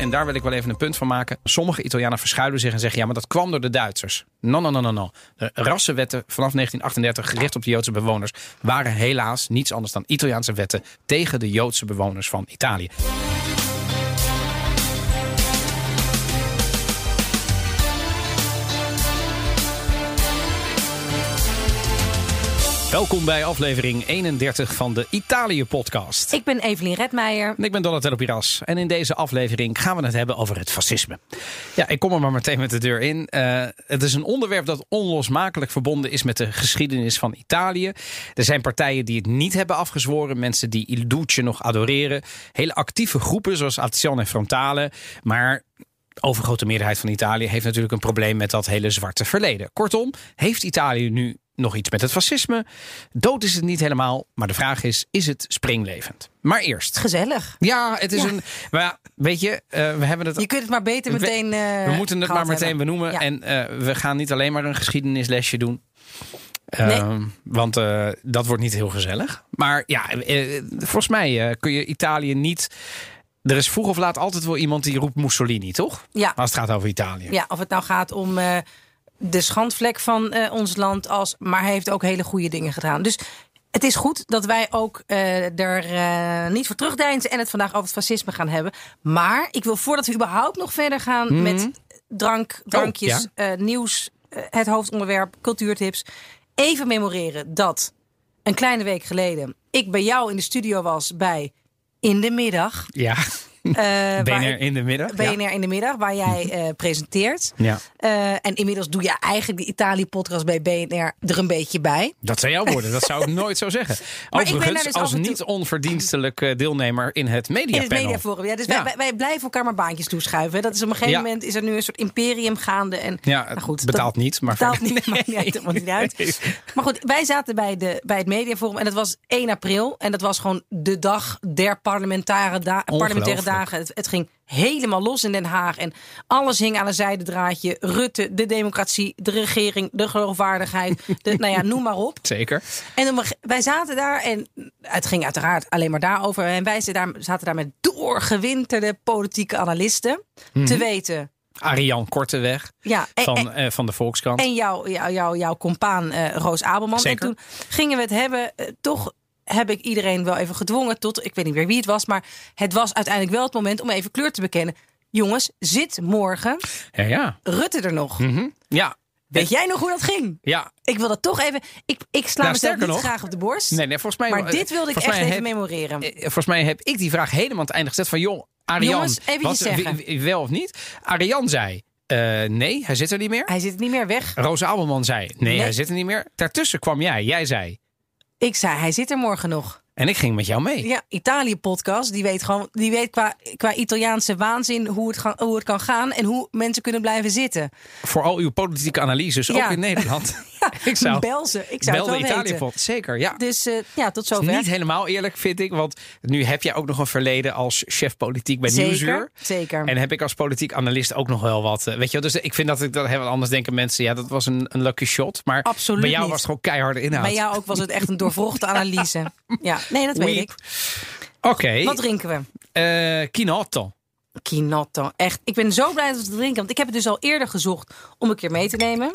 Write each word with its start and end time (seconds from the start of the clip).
En 0.00 0.10
daar 0.10 0.26
wil 0.26 0.34
ik 0.34 0.42
wel 0.42 0.52
even 0.52 0.70
een 0.70 0.76
punt 0.76 0.96
van 0.96 1.06
maken. 1.06 1.38
Sommige 1.44 1.82
Italianen 1.82 2.18
verschuilen 2.18 2.60
zich 2.60 2.72
en 2.72 2.80
zeggen... 2.80 2.98
ja, 2.98 3.04
maar 3.04 3.14
dat 3.14 3.26
kwam 3.26 3.50
door 3.50 3.60
de 3.60 3.70
Duitsers. 3.70 4.24
No, 4.40 4.60
no, 4.60 4.70
no, 4.70 4.80
no, 4.80 4.90
no. 4.90 5.10
De 5.36 5.50
rassenwetten 5.54 6.22
vanaf 6.26 6.52
1938 6.52 7.30
gericht 7.30 7.56
op 7.56 7.64
de 7.64 7.70
Joodse 7.70 7.90
bewoners... 7.90 8.32
waren 8.60 8.92
helaas 8.92 9.48
niets 9.48 9.72
anders 9.72 9.92
dan 9.92 10.04
Italiaanse 10.06 10.52
wetten... 10.52 10.82
tegen 11.06 11.40
de 11.40 11.50
Joodse 11.50 11.84
bewoners 11.84 12.28
van 12.28 12.44
Italië. 12.48 12.88
Welkom 23.00 23.24
bij 23.24 23.44
aflevering 23.44 24.06
31 24.06 24.74
van 24.74 24.94
de 24.94 25.06
Italië-podcast. 25.10 26.32
Ik 26.32 26.44
ben 26.44 26.58
Evelien 26.58 26.94
Redmeijer. 26.94 27.54
En 27.56 27.64
ik 27.64 27.72
ben 27.72 27.82
Donatello 27.82 28.16
Piras. 28.16 28.60
En 28.64 28.78
in 28.78 28.88
deze 28.88 29.14
aflevering 29.14 29.80
gaan 29.80 29.96
we 29.96 30.04
het 30.04 30.12
hebben 30.12 30.36
over 30.36 30.58
het 30.58 30.70
fascisme. 30.70 31.18
Ja, 31.76 31.88
ik 31.88 31.98
kom 31.98 32.12
er 32.12 32.20
maar 32.20 32.32
meteen 32.32 32.58
met 32.58 32.70
de 32.70 32.78
deur 32.78 33.00
in. 33.00 33.28
Uh, 33.30 33.64
het 33.86 34.02
is 34.02 34.14
een 34.14 34.22
onderwerp 34.22 34.66
dat 34.66 34.84
onlosmakelijk 34.88 35.70
verbonden 35.70 36.10
is 36.10 36.22
met 36.22 36.36
de 36.36 36.52
geschiedenis 36.52 37.18
van 37.18 37.34
Italië. 37.38 37.92
Er 38.34 38.44
zijn 38.44 38.60
partijen 38.60 39.04
die 39.04 39.16
het 39.16 39.26
niet 39.26 39.54
hebben 39.54 39.76
afgezworen. 39.76 40.38
Mensen 40.38 40.70
die 40.70 40.86
Il 40.86 41.08
Duce 41.08 41.42
nog 41.42 41.62
adoreren. 41.62 42.22
Hele 42.52 42.74
actieve 42.74 43.18
groepen 43.18 43.56
zoals 43.56 43.80
Azione 43.80 44.26
Frontale. 44.26 44.92
Maar 45.22 45.62
de 46.08 46.22
overgrote 46.22 46.66
meerderheid 46.66 46.98
van 46.98 47.08
Italië 47.08 47.46
heeft 47.46 47.64
natuurlijk 47.64 47.92
een 47.92 47.98
probleem 47.98 48.36
met 48.36 48.50
dat 48.50 48.66
hele 48.66 48.90
zwarte 48.90 49.24
verleden. 49.24 49.70
Kortom, 49.72 50.12
heeft 50.34 50.62
Italië 50.62 51.10
nu 51.10 51.38
nog 51.60 51.76
iets 51.76 51.90
met 51.90 52.00
het 52.00 52.12
fascisme. 52.12 52.66
Dood 53.12 53.44
is 53.44 53.54
het 53.54 53.64
niet 53.64 53.80
helemaal, 53.80 54.26
maar 54.34 54.48
de 54.48 54.54
vraag 54.54 54.82
is: 54.82 55.06
is 55.10 55.26
het 55.26 55.44
springlevend? 55.48 56.30
Maar 56.40 56.60
eerst. 56.60 56.98
Gezellig. 56.98 57.56
Ja, 57.58 57.96
het 57.98 58.12
is 58.12 58.22
een. 58.22 58.40
Maar 58.70 58.80
ja, 58.80 58.98
weet 59.14 59.40
je, 59.40 59.50
uh, 59.50 59.58
we 59.70 60.04
hebben 60.04 60.26
het. 60.26 60.40
Je 60.40 60.46
kunt 60.46 60.60
het 60.60 60.70
maar 60.70 60.82
beter 60.82 61.12
meteen. 61.12 61.44
Uh, 61.52 61.84
we 61.84 61.92
moeten 61.96 62.20
het 62.20 62.30
maar 62.30 62.46
meteen 62.46 62.68
hebben. 62.68 62.86
benoemen. 62.86 63.12
Ja. 63.12 63.18
En 63.18 63.34
uh, 63.34 63.78
we 63.78 63.94
gaan 63.94 64.16
niet 64.16 64.32
alleen 64.32 64.52
maar 64.52 64.64
een 64.64 64.74
geschiedenislesje 64.74 65.56
doen. 65.56 65.82
Nee. 66.76 67.28
want 67.44 67.74
dat 68.22 68.46
wordt 68.46 68.62
niet 68.62 68.74
heel 68.74 68.88
gezellig. 68.88 69.44
Maar 69.50 69.82
ja, 69.86 70.04
volgens 70.78 71.08
mij 71.08 71.56
kun 71.58 71.72
je 71.72 71.84
Italië 71.84 72.34
niet. 72.34 72.68
Er 73.42 73.56
is 73.56 73.70
vroeg 73.70 73.86
of 73.86 73.96
laat 73.96 74.18
altijd 74.18 74.44
wel 74.44 74.56
iemand 74.56 74.84
die 74.84 74.98
roept 74.98 75.14
Mussolini, 75.14 75.72
toch? 75.72 76.06
Ja. 76.12 76.32
Als 76.36 76.50
het 76.50 76.58
gaat 76.58 76.70
over 76.70 76.88
Italië. 76.88 77.30
Ja, 77.30 77.44
of 77.48 77.58
het 77.58 77.68
nou 77.68 77.82
gaat 77.82 78.12
om 78.12 78.38
de 79.22 79.40
schandvlek 79.40 80.00
van 80.00 80.34
uh, 80.34 80.52
ons 80.52 80.76
land 80.76 81.08
als. 81.08 81.34
Maar 81.38 81.62
hij 81.62 81.72
heeft 81.72 81.90
ook 81.90 82.02
hele 82.02 82.22
goede 82.22 82.48
dingen 82.48 82.72
gedaan. 82.72 83.02
Dus 83.02 83.18
het 83.70 83.84
is 83.84 83.94
goed 83.96 84.22
dat 84.26 84.44
wij 84.44 84.66
ook 84.70 85.02
uh, 85.06 85.58
er 85.60 85.92
uh, 85.92 86.52
niet 86.52 86.66
voor 86.66 86.76
terugdeinzen 86.76 87.30
en 87.30 87.38
het 87.38 87.50
vandaag 87.50 87.68
over 87.68 87.82
het 87.82 87.92
fascisme 87.92 88.32
gaan 88.32 88.48
hebben. 88.48 88.72
Maar 89.00 89.48
ik 89.50 89.64
wil 89.64 89.76
voordat 89.76 90.06
we 90.06 90.14
überhaupt 90.14 90.56
nog 90.58 90.72
verder 90.72 91.00
gaan 91.00 91.26
Mhm. 91.32 91.42
met 91.42 91.70
drank, 92.08 92.60
drankjes, 92.64 93.26
Oh, 93.36 93.46
uh, 93.46 93.54
nieuws, 93.56 94.10
het 94.50 94.66
hoofdonderwerp, 94.66 95.34
cultuurtips. 95.40 96.04
Even 96.54 96.86
memoreren 96.86 97.54
dat 97.54 97.92
een 98.42 98.54
kleine 98.54 98.84
week 98.84 99.02
geleden 99.02 99.54
ik 99.70 99.90
bij 99.90 100.02
jou 100.02 100.30
in 100.30 100.36
de 100.36 100.42
studio 100.42 100.82
was 100.82 101.16
bij 101.16 101.52
In 102.00 102.20
de 102.20 102.30
Middag. 102.30 102.86
Ja. 102.88 103.16
BNR 104.24 104.60
in 104.60 104.74
de 104.74 104.82
middag. 104.82 105.14
BNR 105.14 105.40
ja. 105.40 105.50
in 105.50 105.60
de 105.60 105.66
middag, 105.66 105.96
waar 105.96 106.14
jij 106.14 106.50
uh, 106.52 106.68
presenteert. 106.76 107.52
Ja. 107.56 107.78
Uh, 108.00 108.32
en 108.32 108.54
inmiddels 108.54 108.88
doe 108.88 109.02
je 109.02 109.16
eigenlijk 109.20 109.60
de 109.60 109.66
Italië-podcast 109.66 110.44
bij 110.44 110.62
BNR 110.62 111.12
er 111.20 111.38
een 111.38 111.46
beetje 111.46 111.80
bij. 111.80 112.12
Dat 112.20 112.40
zijn 112.40 112.52
jouw 112.52 112.64
woorden, 112.64 112.92
dat 112.92 113.02
zou 113.02 113.22
ik 113.22 113.28
nooit 113.28 113.58
zo 113.58 113.70
zeggen. 113.70 113.96
Maar 114.30 114.42
Overigens, 114.42 114.82
dus 114.82 114.92
als 114.92 115.12
niet 115.12 115.42
onverdienstelijk 115.42 116.54
deelnemer 116.58 117.14
in 117.14 117.26
het 117.26 117.48
mediapanel. 117.48 117.84
In 117.84 117.90
het 117.90 118.02
mediaforum, 118.02 118.44
ja. 118.44 118.56
Dus 118.56 118.66
ja. 118.66 118.84
Wij, 118.84 118.94
wij, 118.96 119.12
blijven 119.12 119.42
elkaar 119.42 119.64
maar 119.64 119.74
baantjes 119.74 120.06
toeschuiven. 120.06 120.62
Dat 120.62 120.74
is 120.74 120.82
op 120.82 120.88
een 120.88 120.96
gegeven 120.96 121.22
moment 121.22 121.42
is 121.42 121.54
er 121.54 121.62
nu 121.62 121.74
een 121.74 121.82
soort 121.82 121.96
imperium 121.96 122.56
gaande. 122.56 122.96
En, 122.96 123.18
ja, 123.22 123.44
nou 123.44 123.60
goed, 123.60 123.84
betaalt 123.84 124.14
dat, 124.14 124.22
niet. 124.22 124.40
Maar 124.40 124.54
betaalt 124.54 124.80
niet, 124.80 125.06
nee. 125.26 125.44
niet, 125.44 125.72
niet 125.72 125.88
uit. 125.88 126.18
Nee. 126.18 126.34
Maar 126.74 126.84
goed, 126.84 126.98
wij 127.00 127.24
zaten 127.24 127.54
bij, 127.54 127.76
de, 127.76 128.02
bij 128.04 128.18
het 128.18 128.26
mediaforum 128.26 128.76
en 128.76 128.84
dat 128.84 128.94
was 128.94 129.16
1 129.26 129.50
april. 129.50 129.94
En 129.98 130.10
dat 130.10 130.20
was 130.20 130.38
gewoon 130.38 130.62
de 130.68 130.98
dag 130.98 131.38
der 131.54 131.80
parlementaire, 131.80 132.58
da 132.58 132.82
parlementaire 132.84 133.42
dagen. 133.52 133.78
Het, 133.78 133.90
het 133.94 134.08
ging 134.08 134.28
helemaal 134.44 135.02
los 135.02 135.24
in 135.24 135.32
Den 135.32 135.44
Haag. 135.44 135.76
En 135.76 135.92
alles 136.26 136.58
hing 136.58 136.78
aan 136.78 136.86
een 136.86 136.94
zijdendraadje. 136.94 137.76
Rutte, 137.80 138.34
de 138.34 138.46
democratie, 138.46 139.12
de 139.16 139.30
regering, 139.30 139.88
de 139.92 140.08
geloofwaardigheid. 140.08 141.02
De, 141.22 141.34
nou 141.36 141.52
ja, 141.52 141.62
noem 141.62 141.82
maar 141.82 141.96
op. 141.96 142.18
Zeker. 142.22 142.62
En 142.94 143.04
dan, 143.04 143.24
wij 143.40 143.60
zaten 143.60 143.96
daar 143.96 144.22
en 144.22 144.48
het 144.82 145.06
ging 145.06 145.24
uiteraard 145.24 145.70
alleen 145.70 145.90
maar 145.90 146.00
daarover. 146.00 146.44
En 146.44 146.64
wij 146.64 146.80
zaten 147.18 147.44
daar 147.44 147.54
met 147.54 147.70
doorgewinterde 147.80 148.98
politieke 149.04 149.56
analisten. 149.56 150.10
Mm 150.10 150.28
Mhm. 150.52 150.58
-hmm. 150.58 150.66
Te 150.66 150.76
weten... 150.76 151.30
Ariane 151.58 152.08
Korteweg 152.08 152.72
ja, 152.80 153.06
en, 153.14 153.24
van, 153.24 153.36
en, 153.36 153.64
uh, 153.64 153.70
van 153.70 153.86
de 153.86 153.92
Volkskrant. 153.92 154.40
En 154.40 154.54
jouw 154.54 154.88
jou, 154.88 155.12
jou, 155.12 155.38
jou 155.38 155.56
compaan 155.56 156.12
uh, 156.12 156.34
Roos 156.34 156.62
Abelman. 156.62 157.00
Zeker. 157.00 157.28
En 157.28 157.34
toen 157.34 157.44
gingen 157.68 157.96
we 157.96 158.02
het 158.02 158.12
hebben, 158.12 158.52
uh, 158.56 158.66
toch 158.80 159.12
heb 159.52 159.70
ik 159.70 159.80
iedereen 159.80 160.24
wel 160.24 160.36
even 160.36 160.54
gedwongen 160.54 160.98
tot, 160.98 161.24
ik 161.24 161.34
weet 161.34 161.44
niet 161.44 161.54
meer 161.54 161.66
wie 161.66 161.76
het 161.76 161.86
was, 161.86 162.06
maar 162.06 162.24
het 162.54 162.72
was 162.72 162.94
uiteindelijk 162.94 163.34
wel 163.34 163.44
het 163.44 163.54
moment 163.54 163.80
om 163.80 163.90
even 163.90 164.10
kleur 164.10 164.30
te 164.32 164.40
bekennen. 164.40 164.74
Jongens, 165.10 165.50
zit 165.58 166.00
morgen 166.02 166.56
ja, 166.92 167.04
ja. 167.04 167.38
Rutte 167.42 167.80
er 167.80 167.92
nog? 167.92 168.18
Mm 168.18 168.36
-hmm. 168.36 168.54
Ja. 168.68 168.96
Weet 169.26 169.48
jij 169.48 169.66
nog 169.66 169.80
hoe 169.80 169.88
dat 169.88 170.02
ging? 170.02 170.38
Ja. 170.42 170.72
Ik 170.84 170.98
wil 170.98 171.08
dat 171.08 171.22
toch 171.22 171.40
even. 171.40 171.60
Ik, 171.86 172.00
ik 172.10 172.28
sla 172.28 172.42
nou, 172.42 172.52
mezelf 172.54 172.76
niet 172.76 172.86
nog, 172.86 172.98
graag 172.98 173.22
op 173.22 173.30
de 173.30 173.36
borst. 173.36 173.70
Nee, 173.70 173.86
nee, 173.86 173.98
volgens 173.98 174.22
mij. 174.22 174.30
Maar 174.30 174.50
dit 174.50 174.70
wilde 174.70 174.90
ik 174.90 174.96
echt 174.96 175.18
even 175.18 175.42
memoreren. 175.42 176.02
Volgens 176.16 176.46
mij 176.46 176.64
heb 176.64 176.80
ik 176.80 176.98
die 176.98 177.10
vraag 177.10 177.30
helemaal 177.30 177.58
aan 177.58 177.64
het 177.64 177.70
einde 177.70 177.88
gezet 177.88 178.08
van 178.08 178.20
joh, 178.20 178.42
Arjan. 178.64 178.92
Jongens, 178.92 179.18
even 179.26 179.42
wat, 179.42 179.56
zeggen. 179.56 180.22
Wel 180.24 180.40
of 180.40 180.50
niet? 180.50 180.78
Arjan 181.02 181.48
zei. 181.48 181.82
Uh, 182.06 182.44
nee, 182.44 182.84
hij 182.84 182.94
zit 182.94 183.10
er 183.10 183.18
niet 183.18 183.30
meer. 183.30 183.44
Hij 183.44 183.58
zit 183.58 183.78
niet 183.78 183.90
meer 183.90 184.06
weg. 184.06 184.34
Roos 184.34 184.64
Abelman 184.64 185.04
zei: 185.04 185.26
nee, 185.26 185.36
nee, 185.38 185.60
hij 185.60 185.72
zit 185.72 185.88
er 185.88 185.94
niet 185.94 186.04
meer. 186.04 186.26
Daartussen 186.34 186.78
kwam 186.78 187.00
jij. 187.00 187.24
Jij 187.24 187.44
zei: 187.44 187.78
Ik 188.40 188.56
zei: 188.56 188.78
hij 188.78 188.92
zit 188.92 189.10
er 189.10 189.18
morgen 189.18 189.48
nog. 189.48 189.82
En 189.94 190.08
ik 190.08 190.16
ging 190.16 190.34
met 190.34 190.46
jou 190.46 190.62
mee. 190.62 190.86
Ja, 190.86 191.02
Italië-podcast. 191.08 192.12
Die 192.12 192.22
weet 192.22 192.42
gewoon, 192.42 192.68
die 192.72 192.90
weet 192.90 193.10
qua, 193.10 193.34
qua 193.56 193.74
Italiaanse 193.74 194.36
waanzin 194.36 194.86
hoe 194.86 195.08
het, 195.08 195.18
gaan, 195.18 195.34
hoe 195.36 195.54
het 195.54 195.64
kan 195.64 195.80
gaan 195.80 196.12
en 196.12 196.24
hoe 196.24 196.48
mensen 196.50 196.82
kunnen 196.82 197.00
blijven 197.00 197.30
zitten. 197.30 197.70
Voor 198.02 198.22
al 198.22 198.38
uw 198.38 198.50
politieke 198.50 199.00
analyses, 199.00 199.46
ja. 199.46 199.64
ook 199.64 199.70
in 199.70 199.78
Nederland. 199.78 200.34
ik 200.84 200.96
zou, 200.96 201.18
bel 201.18 201.46
ze. 201.46 201.64
Ik 201.68 201.82
zou 201.82 201.96
bel 201.96 202.06
het 202.06 202.20
wel 202.20 202.44
de 202.44 202.50
Italië 202.50 202.70
Zeker, 202.74 203.18
ja. 203.18 203.34
Dus 203.36 203.66
uh, 203.66 203.74
ja, 203.94 204.10
tot 204.10 204.26
zover. 204.26 204.52
Niet 204.54 204.66
helemaal 204.66 205.08
eerlijk, 205.08 205.36
vind 205.36 205.60
ik. 205.60 205.72
Want 205.72 206.00
nu 206.20 206.44
heb 206.44 206.62
jij 206.62 206.74
ook 206.74 206.86
nog 206.86 206.98
een 206.98 207.06
verleden 207.06 207.54
als 207.54 207.82
chef 207.86 208.16
politiek 208.16 208.60
bij 208.60 208.70
zeker, 208.70 208.86
Nieuwsuur. 208.86 209.30
Zeker. 209.40 209.84
En 209.84 209.96
heb 209.96 210.12
ik 210.12 210.22
als 210.22 210.34
politiek 210.34 210.72
analist 210.72 211.14
ook 211.14 211.28
nog 211.28 211.40
wel 211.40 211.62
wat. 211.62 211.86
Uh, 211.86 211.94
weet 211.94 212.10
je, 212.10 212.20
dus 212.20 212.34
ik 212.34 212.54
vind 212.54 212.68
dat 212.68 212.82
ik 212.82 212.92
dat 212.92 213.06
heel 213.06 213.20
anders 213.20 213.50
denken 213.50 213.74
mensen. 213.74 214.04
Ja, 214.04 214.14
dat 214.14 214.28
was 214.28 214.46
een, 214.46 214.66
een 214.68 214.82
lucky 214.82 215.04
shot. 215.04 215.40
Maar 215.44 215.62
Absoluut 215.62 216.00
bij 216.00 216.10
jou 216.10 216.22
niet. 216.22 216.30
was 216.30 216.40
het 216.40 216.50
gewoon 216.50 216.60
keiharde 216.60 217.00
inhoud. 217.00 217.22
Bij 217.22 217.34
jou 217.34 217.56
ook 217.56 217.66
was 217.66 217.78
het 217.78 217.90
echt 217.90 218.08
een 218.08 218.16
doorvrochte 218.16 218.66
analyse. 218.66 219.32
Ja, 219.62 219.78
nee, 219.88 220.06
dat 220.06 220.16
weet 220.16 220.34
Weep. 220.34 220.50
ik. 220.50 220.54
Oké. 221.40 221.48
Okay. 221.48 221.84
Wat 221.84 221.96
drinken 221.96 222.28
we? 222.72 223.20
Uh, 223.22 223.28
Kinotto. 223.30 223.92
Kinotto. 224.42 225.10
Echt. 225.16 225.40
Ik 225.44 225.54
ben 225.54 225.72
zo 225.72 225.92
blij 225.92 226.06
dat 226.06 226.16
we 226.16 226.22
het 226.22 226.32
drinken. 226.32 226.56
Want 226.56 226.70
ik 226.70 226.76
heb 226.76 226.86
het 226.86 226.96
dus 226.96 227.06
al 227.06 227.18
eerder 227.20 227.48
gezocht 227.48 227.94
om 228.18 228.30
een 228.30 228.36
keer 228.36 228.50
mee 228.50 228.68
te 228.68 228.76
nemen. 228.76 229.10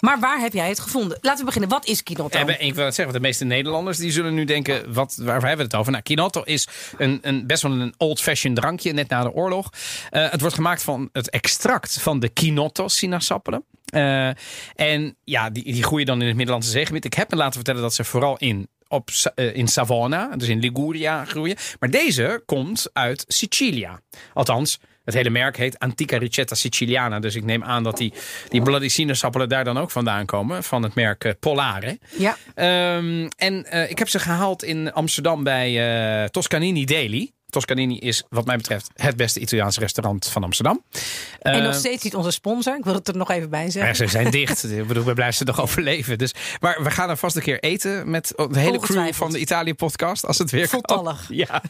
Maar 0.00 0.20
waar 0.20 0.40
heb 0.40 0.52
jij 0.52 0.68
het 0.68 0.80
gevonden? 0.80 1.18
Laten 1.20 1.38
we 1.38 1.44
beginnen. 1.44 1.70
Wat 1.70 1.86
is 1.86 2.02
Kinotto? 2.02 2.46
Ik 2.58 2.74
wil 2.74 2.84
het 2.84 2.94
zeggen, 2.94 3.14
de 3.14 3.20
meeste 3.20 3.44
Nederlanders 3.44 3.98
die 3.98 4.10
zullen 4.10 4.34
nu 4.34 4.44
denken, 4.44 4.92
wat, 4.92 5.16
waar 5.16 5.40
hebben 5.40 5.56
we 5.56 5.62
het 5.62 5.74
over? 5.74 5.92
Nou, 5.92 6.04
Kinotto 6.04 6.42
is 6.42 6.68
een, 6.98 7.18
een, 7.22 7.46
best 7.46 7.62
wel 7.62 7.72
een 7.72 7.94
old-fashioned 7.96 8.60
drankje, 8.60 8.92
net 8.92 9.08
na 9.08 9.22
de 9.22 9.32
oorlog. 9.32 9.70
Uh, 10.10 10.30
het 10.30 10.40
wordt 10.40 10.54
gemaakt 10.54 10.82
van 10.82 11.08
het 11.12 11.30
extract 11.30 12.00
van 12.00 12.20
de 12.20 12.28
Kinotto 12.28 12.88
sinaasappelen. 12.88 13.64
Uh, 13.94 14.30
en 14.74 15.16
ja, 15.24 15.50
die, 15.50 15.64
die 15.64 15.82
groeien 15.82 16.06
dan 16.06 16.20
in 16.20 16.26
het 16.26 16.36
Middellandse 16.36 16.70
zeegebied. 16.70 17.04
Ik 17.04 17.14
heb 17.14 17.30
me 17.30 17.36
laten 17.36 17.54
vertellen 17.54 17.82
dat 17.82 17.94
ze 17.94 18.04
vooral 18.04 18.36
in 18.36 18.68
op, 18.88 19.08
uh, 19.34 19.56
in 19.56 19.68
Savona, 19.68 20.36
dus 20.36 20.48
in 20.48 20.58
Liguria 20.58 21.24
groeien. 21.24 21.56
Maar 21.78 21.90
deze 21.90 22.42
komt 22.46 22.90
uit 22.92 23.24
Sicilia. 23.28 24.00
Althans, 24.34 24.78
het 25.04 25.16
hele 25.16 25.30
merk 25.30 25.56
heet 25.56 25.78
Antica 25.78 26.18
Ricetta 26.18 26.54
Siciliana. 26.54 27.20
Dus 27.20 27.34
ik 27.34 27.44
neem 27.44 27.64
aan 27.64 27.82
dat 27.82 27.96
die, 27.96 28.12
die 28.48 28.62
bloody 28.62 28.88
sinaasappelen 28.88 29.48
daar 29.48 29.64
dan 29.64 29.78
ook 29.78 29.90
vandaan 29.90 30.26
komen. 30.26 30.64
Van 30.64 30.82
het 30.82 30.94
merk 30.94 31.24
uh, 31.24 31.32
Polare. 31.40 31.98
Ja. 32.18 32.36
Um, 32.96 33.28
en 33.36 33.66
uh, 33.72 33.90
ik 33.90 33.98
heb 33.98 34.08
ze 34.08 34.18
gehaald 34.18 34.62
in 34.62 34.92
Amsterdam 34.92 35.44
bij 35.44 35.70
uh, 36.22 36.28
Toscanini 36.28 36.84
Daily. 36.84 37.32
Toscanini 37.50 37.98
is 37.98 38.24
wat 38.28 38.44
mij 38.44 38.56
betreft 38.56 38.90
het 38.94 39.16
beste 39.16 39.40
Italiaanse 39.40 39.80
restaurant 39.80 40.26
van 40.26 40.44
Amsterdam. 40.44 40.82
En 41.40 41.58
uh, 41.58 41.64
nog 41.64 41.74
steeds 41.74 42.04
niet 42.04 42.14
onze 42.14 42.30
sponsor. 42.30 42.76
Ik 42.76 42.84
wil 42.84 42.94
het 42.94 43.08
er 43.08 43.16
nog 43.16 43.30
even 43.30 43.50
bij 43.50 43.70
zeggen. 43.70 43.96
Ze 43.96 44.06
zijn 44.06 44.30
dicht. 44.30 44.64
ik 44.64 44.86
bedoel, 44.86 45.04
we 45.04 45.14
blijven 45.14 45.36
ze 45.36 45.44
nog 45.44 45.60
overleven. 45.64 46.18
Dus, 46.18 46.34
maar 46.60 46.82
we 46.82 46.90
gaan 46.90 47.10
er 47.10 47.16
vast 47.16 47.36
een 47.36 47.42
keer 47.42 47.60
eten 47.60 48.10
met 48.10 48.32
de 48.50 48.58
hele 48.58 48.78
crew 48.78 49.12
van 49.12 49.30
de 49.30 49.38
Italië-podcast. 49.38 50.26
Als 50.26 50.38
het 50.38 50.50
weer 50.50 50.68
Voltallig. 50.68 51.26
kan. 51.26 51.36
Ja, 51.36 51.62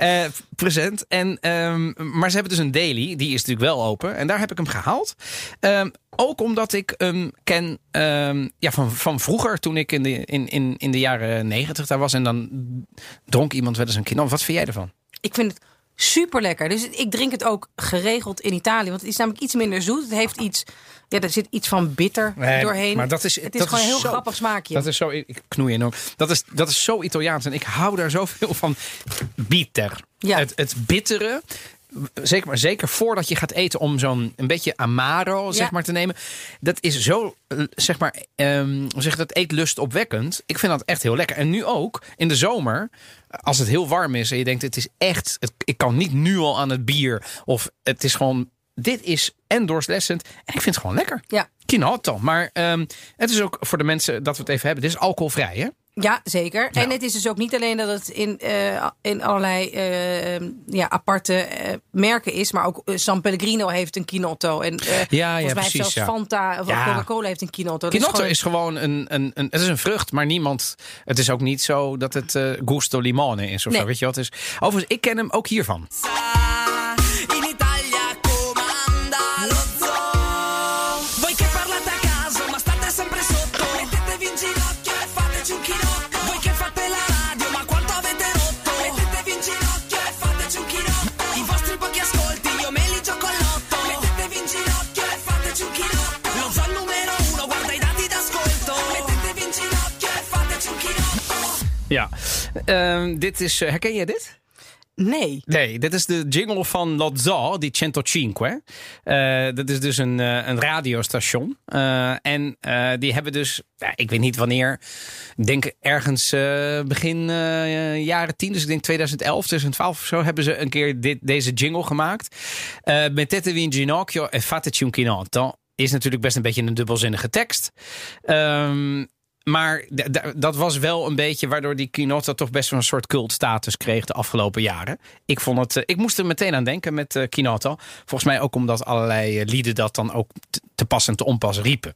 uh, 0.00 0.30
present. 0.56 1.06
En, 1.06 1.50
um, 1.50 1.94
maar 1.96 2.28
ze 2.30 2.36
hebben 2.36 2.56
dus 2.56 2.64
een 2.64 2.70
daily. 2.70 3.16
Die 3.16 3.34
is 3.34 3.44
natuurlijk 3.44 3.60
wel 3.60 3.84
open. 3.84 4.16
En 4.16 4.26
daar 4.26 4.38
heb 4.38 4.50
ik 4.50 4.56
hem 4.56 4.66
gehaald. 4.66 5.14
Um, 5.60 5.90
ook 6.16 6.40
omdat 6.40 6.72
ik 6.72 6.94
hem 6.96 7.32
ken 7.44 7.78
um, 7.90 8.50
ja, 8.58 8.70
van, 8.70 8.92
van 8.92 9.20
vroeger, 9.20 9.58
toen 9.58 9.76
ik 9.76 9.92
in 9.92 10.02
de, 10.02 10.24
in, 10.24 10.48
in, 10.48 10.74
in 10.76 10.90
de 10.90 10.98
jaren 10.98 11.46
negentig 11.46 11.86
daar 11.86 11.98
was. 11.98 12.12
En 12.12 12.22
dan 12.22 12.48
dronk 13.24 13.52
iemand 13.52 13.76
wel 13.76 13.86
eens 13.86 13.94
een 13.94 14.02
kind. 14.02 14.30
Wat 14.30 14.42
vind 14.42 14.58
jij 14.58 14.66
ervan? 14.66 14.90
Ik 15.20 15.34
vind 15.34 15.52
het 15.52 15.60
super 15.94 16.40
lekker. 16.42 16.68
Dus 16.68 16.88
ik 16.88 17.10
drink 17.10 17.32
het 17.32 17.44
ook 17.44 17.68
geregeld 17.76 18.40
in 18.40 18.52
Italië. 18.52 18.88
Want 18.88 19.00
het 19.00 19.10
is 19.10 19.16
namelijk 19.16 19.42
iets 19.42 19.54
minder 19.54 19.82
zoet. 19.82 20.02
Het 20.02 20.10
heeft 20.12 20.40
iets. 20.40 20.64
Ja, 21.08 21.20
er 21.20 21.30
zit 21.30 21.46
iets 21.50 21.68
van 21.68 21.94
bitter 21.94 22.32
Nee, 22.36 22.62
doorheen. 22.62 22.96
maar 22.96 23.08
dat 23.08 23.24
is- 23.24 23.40
het 23.40 23.54
is 23.54 23.60
dat 23.60 23.68
gewoon 23.68 23.80
is 23.84 23.86
een 23.86 23.92
heel 23.94 24.02
zo- 24.02 24.08
grappig 24.08 24.34
smaakje. 24.34 24.74
Dat 24.74 24.86
is 24.86 24.96
zo, 24.96 25.08
ik 25.10 25.42
knoei 25.48 25.74
enorm. 25.74 25.92
Dat 26.16 26.30
is, 26.30 26.42
dat 26.52 26.68
is 26.68 26.84
zo 26.84 27.02
Italiaans 27.02 27.44
en 27.44 27.52
ik 27.52 27.62
hou 27.62 27.96
daar 27.96 28.10
zoveel 28.10 28.54
van. 28.54 28.74
Bitter. 29.34 30.00
Ja. 30.18 30.38
Het, 30.38 30.52
het 30.56 30.74
bittere. 30.86 31.42
Zeker, 32.22 32.46
maar 32.46 32.58
zeker 32.58 32.88
voordat 32.88 33.28
je 33.28 33.36
gaat 33.36 33.52
eten 33.52 33.80
om 33.80 33.98
zo'n 33.98 34.32
een 34.36 34.46
beetje 34.46 34.76
amaro 34.76 35.52
zeg 35.52 35.70
maar 35.70 35.82
te 35.82 35.92
nemen. 35.92 36.14
Dat 36.60 36.78
is 36.80 37.00
zo, 37.00 37.34
eh, 37.46 37.58
zeg 37.70 37.98
maar, 37.98 38.14
hoe 38.36 39.02
zeg 39.02 39.16
dat, 39.16 39.34
eetlust 39.34 39.78
opwekkend. 39.78 40.42
Ik 40.46 40.58
vind 40.58 40.72
dat 40.72 40.82
echt 40.82 41.02
heel 41.02 41.16
lekker. 41.16 41.36
En 41.36 41.50
nu 41.50 41.64
ook, 41.64 42.02
in 42.16 42.28
de 42.28 42.36
zomer, 42.36 42.90
als 43.28 43.58
het 43.58 43.68
heel 43.68 43.88
warm 43.88 44.14
is 44.14 44.30
en 44.30 44.38
je 44.38 44.44
denkt 44.44 44.62
het 44.62 44.76
is 44.76 44.88
echt, 44.98 45.36
het, 45.40 45.52
ik 45.64 45.76
kan 45.76 45.96
niet 45.96 46.12
nu 46.12 46.38
al 46.38 46.58
aan 46.58 46.70
het 46.70 46.84
bier. 46.84 47.24
Of 47.44 47.70
het 47.82 48.04
is 48.04 48.14
gewoon, 48.14 48.50
dit 48.74 49.02
is 49.02 49.34
en 49.46 49.66
doorslessend. 49.66 50.22
En 50.22 50.54
ik 50.54 50.62
vind 50.62 50.74
het 50.74 50.78
gewoon 50.78 50.96
lekker. 50.96 51.22
Ja. 51.26 51.48
Quinoto. 51.64 52.18
Maar 52.18 52.50
ehm, 52.52 52.84
het 53.16 53.30
is 53.30 53.40
ook 53.40 53.56
voor 53.60 53.78
de 53.78 53.84
mensen 53.84 54.22
dat 54.22 54.36
we 54.36 54.42
het 54.42 54.50
even 54.50 54.66
hebben. 54.66 54.84
Dit 54.84 54.94
is 54.94 55.00
alcoholvrij, 55.00 55.56
hè? 55.56 55.68
Ja, 56.00 56.20
zeker. 56.24 56.70
En 56.72 56.90
het 56.90 57.02
is 57.02 57.12
dus 57.12 57.28
ook 57.28 57.36
niet 57.36 57.54
alleen 57.54 57.76
dat 57.76 57.88
het 57.88 58.08
in, 58.08 58.38
eh, 58.38 58.86
in 59.02 59.22
allerlei 59.22 59.70
eh, 59.70 60.40
ja, 60.66 60.90
aparte 60.90 61.34
eh, 61.34 61.74
merken 61.90 62.32
is, 62.32 62.52
maar 62.52 62.66
ook 62.66 62.82
San 62.94 63.20
Pellegrino 63.20 63.68
heeft 63.68 63.96
een 63.96 64.04
Kinotto. 64.04 64.60
En 64.60 64.76
eh, 64.78 64.86
ja, 64.86 64.96
volgens 64.98 65.18
mij 65.18 65.42
heeft 65.42 65.54
precies, 65.54 65.72
zelfs 65.72 65.94
ja. 65.94 66.04
Fanta 66.04 66.60
of 66.60 66.66
Ja. 66.68 66.84
Coca-Cola 66.84 67.26
heeft 67.26 67.42
een 67.42 67.50
Kinotto. 67.50 67.88
Gewoon- 67.90 68.26
is 68.26 68.42
gewoon 68.42 68.76
een, 68.76 69.06
een, 69.08 69.30
een, 69.34 69.46
het 69.50 69.60
is 69.60 69.66
een 69.68 69.78
vrucht, 69.78 70.12
maar 70.12 70.26
niemand. 70.26 70.74
Het 71.04 71.18
is 71.18 71.30
ook 71.30 71.40
niet 71.40 71.62
zo 71.62 71.96
dat 71.96 72.14
het 72.14 72.34
eh, 72.34 72.50
gusto 72.64 72.98
limone 73.00 73.50
is 73.50 73.66
of 73.66 73.72
Nee. 73.72 73.80
zo. 73.80 73.86
Weet 73.86 73.98
je 73.98 74.04
wat? 74.04 74.14
Het 74.16 74.24
is, 74.32 74.56
overigens, 74.60 74.94
ik 74.94 75.00
ken 75.00 75.16
hem 75.16 75.30
ook 75.30 75.46
hiervan. 75.48 75.86
Ehm, 102.64 103.18
dit 103.18 103.40
is. 103.40 103.60
eh, 103.60 103.70
herken 103.70 103.94
je 103.94 104.06
dit? 104.06 104.40
Nee. 104.94 105.42
Nee, 105.44 105.78
dit 105.78 105.94
is 105.94 106.06
de 106.06 106.24
jingle 106.28 106.64
van 106.64 106.96
Lozzo, 106.96 107.58
die 107.58 107.70
105. 107.78 108.58
Eh 109.04 109.48
dat 109.54 109.70
is 109.70 109.80
dus 109.80 109.96
een, 109.96 110.20
eh, 110.20 110.46
een 110.46 110.60
radiostation. 110.60 111.58
En 112.22 112.56
die 112.98 113.12
hebben 113.12 113.32
dus, 113.32 113.62
ja, 113.76 113.92
ik 113.94 114.10
weet 114.10 114.20
niet 114.20 114.36
wanneer, 114.36 114.80
ik 115.36 115.46
denk 115.46 115.72
ergens 115.80 116.30
begin 116.86 117.24
jaren 118.04 118.36
10, 118.36 118.52
dus 118.52 118.62
ik 118.62 118.68
denk 118.68 118.82
2011, 118.82 119.46
2012 119.46 120.00
of 120.00 120.06
zo, 120.06 120.22
hebben 120.22 120.44
ze 120.44 120.56
een 120.56 120.68
keer 120.68 121.00
dit, 121.00 121.18
deze 121.20 121.52
jingle 121.52 121.82
gemaakt. 121.82 122.36
Mettetevi 123.12 123.62
in 123.62 123.72
ginocchio 123.72 124.26
e 124.30 124.40
fateci 124.40 124.84
un 124.84 124.94
chinotto. 124.94 125.52
Is 125.74 125.92
natuurlijk 125.92 126.22
best 126.22 126.36
een 126.36 126.42
beetje 126.42 126.62
een 126.62 126.74
dubbelzinnige 126.74 127.30
tekst. 127.30 127.72
Ehm 128.22 129.04
maar 129.50 129.84
dat 130.36 130.56
was 130.56 130.78
wel 130.78 131.06
een 131.06 131.14
beetje 131.14 131.48
waardoor 131.48 131.76
die 131.76 131.86
Quinoto 131.86 132.34
toch 132.34 132.50
best 132.50 132.70
wel 132.70 132.78
een 132.78 132.84
soort 132.84 133.06
cultstatus 133.06 133.76
kreeg 133.76 134.04
de 134.04 134.12
afgelopen 134.12 134.62
jaren. 134.62 134.98
Ik, 135.24 135.40
vond 135.40 135.58
het, 135.58 135.76
eh, 135.76 135.82
ik 135.86 135.96
moest 135.96 136.18
er 136.18 136.26
meteen 136.26 136.54
aan 136.54 136.64
denken 136.64 136.94
met 136.94 137.26
Quinoto. 137.28 137.76
Volgens 137.78 138.24
mij 138.24 138.40
ook 138.40 138.54
omdat 138.54 138.84
allerlei 138.84 139.40
eh, 139.40 139.46
lieden 139.46 139.74
dat 139.74 139.94
dan 139.94 140.12
ook 140.12 140.30
te 140.74 140.84
pas 140.84 141.08
en 141.08 141.16
te 141.16 141.24
onpas 141.24 141.60
riepen. 141.60 141.92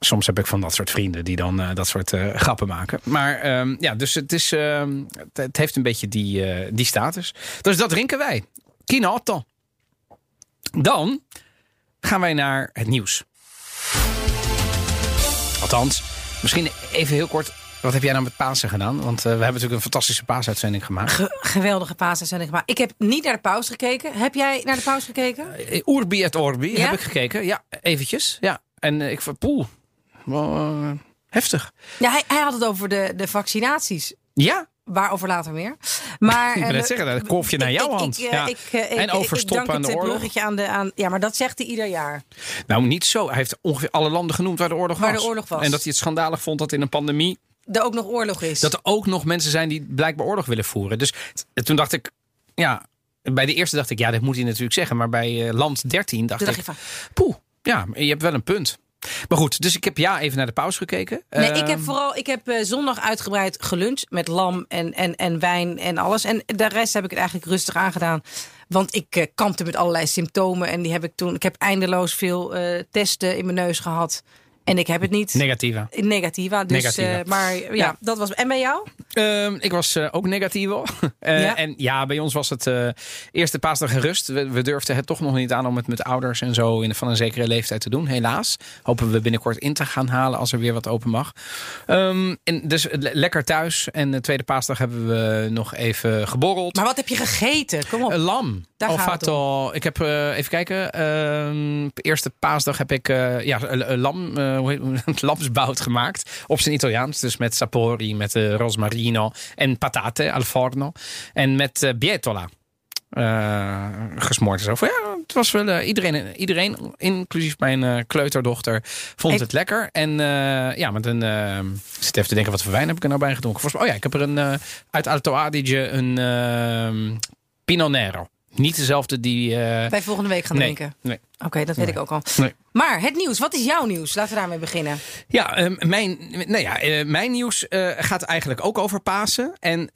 Soms 0.00 0.26
heb 0.26 0.38
ik 0.38 0.46
van 0.46 0.60
dat 0.60 0.74
soort 0.74 0.90
vrienden 0.90 1.24
die 1.24 1.36
dan 1.36 1.74
dat 1.74 1.86
soort 1.86 2.10
grappen 2.34 2.66
maken. 2.66 3.00
Maar 3.02 3.38
ehm, 3.38 3.76
ja, 3.78 3.94
dus 3.94 4.14
het, 4.14 4.32
is, 4.32 4.52
ehm, 4.52 5.02
het, 5.32 5.56
heeft 5.56 5.76
een 5.76 5.82
beetje 5.82 6.08
die, 6.08 6.44
die 6.72 6.86
status. 6.86 7.34
Dus 7.60 7.76
dat 7.76 7.88
drinken 7.88 8.18
wij. 8.18 8.44
Quinoto. 8.84 9.42
Dan 10.72 11.20
gaan 12.00 12.20
wij 12.20 12.34
naar 12.34 12.70
het 12.72 12.86
nieuws. 12.86 13.24
Althans, 15.60 16.02
misschien 16.44 16.68
even 16.92 17.14
heel 17.14 17.26
kort. 17.26 17.52
Wat 17.80 17.92
heb 17.92 18.02
jij 18.02 18.12
nou 18.12 18.24
met 18.24 18.36
Pasen 18.36 18.68
gedaan? 18.68 19.00
Want 19.00 19.18
eh, 19.18 19.22
we 19.24 19.28
hebben 19.28 19.46
natuurlijk 19.46 19.74
een 19.74 19.80
fantastische 19.80 20.24
paasuitzending 20.24 20.84
gemaakt. 20.84 21.10
Ge- 21.12 21.38
geweldige 21.40 21.94
paasuitzending 21.94 22.50
gemaakt. 22.50 22.70
Ik 22.70 22.78
heb 22.78 22.92
niet 22.98 23.24
naar 23.24 23.32
de 23.32 23.40
pauze 23.40 23.70
gekeken. 23.70 24.12
Heb 24.12 24.34
jij 24.34 24.60
naar 24.64 24.76
de 24.76 24.82
pauze 24.82 25.06
gekeken? 25.06 25.54
Eh, 25.68 25.80
Urbi 25.86 26.22
et 26.22 26.34
Orbi 26.36 26.76
Ja? 26.78 26.84
heb 26.84 26.92
ik 26.94 27.00
gekeken. 27.00 27.44
Ja, 27.44 27.62
eventjes. 27.80 28.36
Ja. 28.40 28.60
En 28.78 29.00
eh, 29.00 29.10
ik 29.10 29.20
wel 30.24 30.54
eh, 30.56 30.90
heftig. 31.28 31.72
Ja, 31.98 32.10
hij, 32.10 32.22
hij 32.26 32.40
had 32.42 32.52
het 32.52 32.64
over 32.64 32.88
de, 32.88 33.12
de 33.16 33.28
vaccinaties. 33.28 34.14
Ja, 34.34 34.68
Waarover 34.84 35.28
later 35.28 35.52
meer. 35.52 35.76
Maar, 36.18 36.48
Ik 36.48 36.54
wil 36.60 36.64
eh, 36.68 36.74
net 36.76 36.86
zeggen, 36.86 37.06
dat 37.06 37.26
kolfje 37.26 37.56
naar 37.56 37.72
jouw 37.72 37.90
hand. 37.90 38.18
Ik, 38.18 38.24
eh, 38.24 38.32
Ja. 38.32 38.46
ik, 38.46 38.58
eh, 38.72 38.98
En 38.98 39.06
dank 39.46 39.68
aan 39.68 39.82
de 39.82 39.88
het, 39.88 39.96
oorlog. 39.96 40.36
aan 40.36 40.56
de, 40.56 40.68
aan, 40.68 40.90
ja, 40.94 41.08
maar 41.08 41.20
dat 41.20 41.36
zegt 41.36 41.58
hij 41.58 41.66
ieder 41.66 41.86
jaar. 41.86 42.22
nou 42.66 42.86
niet 42.86 43.04
zo. 43.04 43.26
Hij 43.26 43.36
heeft 43.36 43.58
ongeveer 43.60 43.90
alle 43.90 44.10
landen 44.10 44.34
genoemd 44.34 44.58
waar 44.58 44.68
de 44.68 44.74
oorlog 44.74 44.98
Waar 44.98 45.12
was. 45.12 45.22
de 45.22 45.28
oorlog 45.28 45.48
was. 45.48 45.62
En 45.62 45.70
dat 45.70 45.82
hij 45.82 45.88
het 45.90 45.96
schandalig 45.96 46.42
vond 46.42 46.58
dat 46.58 46.72
in 46.72 46.80
een 46.80 46.88
pandemie... 46.88 47.38
Er 47.72 47.82
ook 47.82 47.94
nog 47.94 48.06
oorlog 48.06 48.42
is. 48.42 48.60
dat 48.60 48.72
er 48.72 48.80
ook 48.82 49.06
nog 49.06 49.24
mensen 49.24 49.50
zijn 49.50 49.68
die 49.68 49.86
blijkbaar 49.88 50.26
oorlog 50.26 50.46
willen 50.46 50.64
voeren. 50.64 50.98
Dus 50.98 51.12
toen 51.54 51.76
dacht 51.76 51.92
ik, 51.92 52.10
ja... 52.54 52.86
Bij 53.32 53.46
de 53.46 53.54
eerste 53.54 53.76
dacht 53.76 53.90
ik, 53.90 53.98
ja, 53.98 54.10
dat 54.10 54.20
moet 54.20 54.34
hij 54.36 54.44
natuurlijk 54.44 54.72
zeggen. 54.72 54.96
Maar 54.96 55.08
bij 55.08 55.52
land 55.52 55.90
13 55.90 56.26
dacht 56.26 56.46
ik, 56.56 56.64
van, 56.64 56.74
poeh, 57.14 57.34
ja, 57.62 57.86
je 57.94 58.08
hebt 58.08 58.22
wel 58.22 58.34
een 58.34 58.42
punt. 58.42 58.78
Maar 59.28 59.38
goed, 59.38 59.60
dus 59.60 59.76
ik 59.76 59.84
heb 59.84 59.98
ja 59.98 60.20
even 60.20 60.36
naar 60.36 60.46
de 60.46 60.52
pauze 60.52 60.78
gekeken. 60.78 61.22
Nee, 61.30 61.52
ik 61.52 61.66
heb 61.66 61.80
vooral 61.80 62.16
ik 62.16 62.26
heb 62.26 62.48
eh, 62.48 62.56
zondag 62.62 63.00
uitgebreid 63.00 63.62
geluncht 63.62 64.06
met 64.08 64.28
lam 64.28 64.64
en, 64.68 64.92
en, 64.92 65.14
en 65.14 65.38
wijn 65.38 65.78
en 65.78 65.98
alles. 65.98 66.24
En 66.24 66.42
de 66.46 66.68
rest 66.68 66.92
heb 66.92 67.04
ik 67.04 67.10
het 67.10 67.18
eigenlijk 67.18 67.48
rustig 67.48 67.74
aangedaan. 67.76 68.22
Want 68.68 68.94
ik 68.94 69.16
eh, 69.16 69.26
kampte 69.34 69.64
met 69.64 69.76
allerlei 69.76 70.06
symptomen. 70.06 70.68
En 70.68 70.82
die 70.82 70.92
heb 70.92 71.04
ik 71.04 71.12
toen. 71.14 71.34
Ik 71.34 71.42
heb 71.42 71.56
eindeloos 71.58 72.14
veel 72.14 72.56
eh, 72.56 72.82
testen 72.90 73.36
in 73.36 73.44
mijn 73.44 73.56
neus 73.56 73.78
gehad. 73.78 74.22
En 74.64 74.78
ik 74.78 74.86
heb 74.86 75.00
het 75.00 75.10
niet. 75.10 75.34
Negativa. 75.34 75.88
Negativa. 75.94 76.64
Dus, 76.64 76.82
Negativa. 76.82 77.18
eh, 77.18 77.24
maar 77.24 77.54
ja, 77.56 77.72
Ja. 77.74 77.96
dat 78.00 78.18
was. 78.18 78.32
En 78.34 78.48
bij 78.48 78.60
jou? 78.60 78.86
Ehm, 79.12 79.54
ik 79.60 79.72
was 79.72 79.96
eh, 79.96 80.08
ook. 80.10 80.26
Eh, 81.18 81.42
Ja? 81.42 81.56
En 81.56 81.74
ja, 81.76 82.06
bij 82.06 82.18
ons 82.18 82.34
was 82.34 82.50
het 82.50 82.66
eh, 82.66 82.88
eerste 83.32 83.58
paasdag 83.58 83.90
gerust. 83.90 84.26
We, 84.26 84.50
we 84.50 84.62
durfden 84.62 84.96
het 84.96 85.06
toch 85.06 85.20
nog 85.20 85.34
niet 85.34 85.52
aan 85.52 85.66
om 85.66 85.76
het 85.76 85.86
met 85.86 86.02
ouders 86.02 86.40
en 86.40 86.54
zo 86.54 86.80
in, 86.80 86.94
van 86.94 87.08
een 87.08 87.16
zekere 87.16 87.46
leeftijd 87.46 87.80
te 87.80 87.90
doen. 87.90 88.06
Helaas. 88.06 88.56
Hopen 88.82 89.10
we 89.12 89.20
binnenkort 89.20 89.58
in 89.58 89.74
te 89.74 89.86
gaan 89.86 90.08
halen 90.08 90.38
als 90.38 90.52
er 90.52 90.58
weer 90.58 90.72
wat 90.72 90.88
open 90.88 91.10
mag. 91.10 91.32
Ehm, 91.86 92.34
en 92.44 92.68
dus 92.68 92.86
le- 92.90 93.10
lekker 93.12 93.44
thuis. 93.44 93.90
En 93.90 94.10
de 94.10 94.20
tweede 94.20 94.42
paasdag 94.42 94.78
hebben 94.78 95.06
we 95.08 95.48
nog 95.50 95.74
even 95.74 96.28
geborreld. 96.28 96.76
Maar 96.76 96.84
wat 96.84 96.96
heb 96.96 97.08
je 97.08 97.16
gegeten? 97.16 97.88
Kom 97.88 98.02
op. 98.04 98.12
Een 98.12 98.18
lam. 98.18 98.64
Daar. 98.86 99.74
Ik 99.74 99.82
heb, 99.82 100.00
eh, 100.00 100.36
even 100.36 100.50
kijken. 100.50 100.92
ehm, 100.92 101.88
eerste 101.94 102.30
paasdag 102.38 102.78
heb 102.78 102.92
ik 102.92 103.08
eh, 103.08 103.44
ja, 103.44 103.60
lam, 103.96 104.36
eh, 104.36 104.58
hoe 104.58 104.70
heet 104.70 104.80
het, 105.04 105.22
lamsbout 105.30 105.80
gemaakt. 105.80 106.44
Op 106.46 106.60
zijn 106.60 106.74
Italiaans. 106.74 107.20
Dus 107.20 107.36
met 107.36 107.54
sapori, 107.54 108.14
met 108.14 108.34
rosmarino 108.34 109.30
en 109.54 109.78
patate 109.78 110.32
al 110.32 110.40
forno. 110.42 110.92
En 111.32 111.56
met 111.56 111.92
bietola. 111.98 112.48
eh, 113.10 113.86
gesmoord 114.16 114.66
en 114.66 114.76
zo. 114.76 114.86
Ja, 114.86 115.16
het 115.22 115.32
was 115.32 115.50
wel 115.50 115.80
iedereen, 115.80 116.36
iedereen, 116.36 116.94
inclusief 116.96 117.58
mijn 117.58 118.06
kleuterdochter, 118.06 118.80
vond 119.16 119.34
Ik- 119.34 119.40
het 119.40 119.52
lekker. 119.52 119.88
En 119.92 120.10
ja, 120.76 120.90
met 120.90 121.06
een. 121.06 121.22
eh, 121.22 121.58
ik 121.58 122.02
zit 122.04 122.16
even 122.16 122.28
te 122.28 122.34
denken, 122.34 122.52
wat 122.52 122.62
voor 122.62 122.72
wijn 122.72 122.86
heb 122.88 122.96
ik 122.96 123.02
er 123.02 123.08
nou 123.08 123.20
bij 123.20 123.34
gedronken? 123.34 123.60
Volgens 123.60 123.82
mij, 123.82 123.90
oh 123.90 123.96
ja, 123.96 124.04
ik 124.04 124.12
heb 124.12 124.14
er 124.14 124.28
een 124.28 124.58
uit 124.90 125.06
Alto 125.06 125.32
Adige 125.34 125.88
een 125.88 126.18
eh, 126.18 127.16
Pinot 127.64 127.90
Nero. 127.90 128.26
Niet 128.54 128.76
dezelfde 128.76 129.20
die. 129.20 129.50
eh, 129.56 129.90
Bij 129.90 130.02
volgende 130.02 130.28
week 130.30 130.44
gaan 130.44 130.56
nee, 130.56 130.74
drinken. 130.74 130.96
nee. 131.00 131.20
Oké, 131.44 131.64
dat 131.64 131.76
weet 131.76 131.88
ik 131.88 131.98
ook 131.98 132.10
al. 132.10 132.22
Nee. 132.36 132.54
Maar 132.72 133.00
het 133.00 133.14
nieuws. 133.14 133.38
Wat 133.38 133.54
is 133.54 133.64
jouw 133.64 133.84
nieuws? 133.84 134.14
Laten 134.14 134.34
we 134.34 134.38
daarmee 134.40 134.58
beginnen. 134.58 134.98
Ja, 135.28 135.56
eh, 135.56 135.70
mijn, 135.78 136.18
nou 136.30 136.58
ja 136.62 136.78
eh, 136.80 137.04
mijn 137.06 137.30
nieuws 137.30 137.68
eh, 137.68 137.90
gaat 137.98 138.22
eigenlijk 138.22 138.64
ook 138.64 138.78
over 138.78 139.00
Pasen. 139.00 139.52
En 139.60 139.88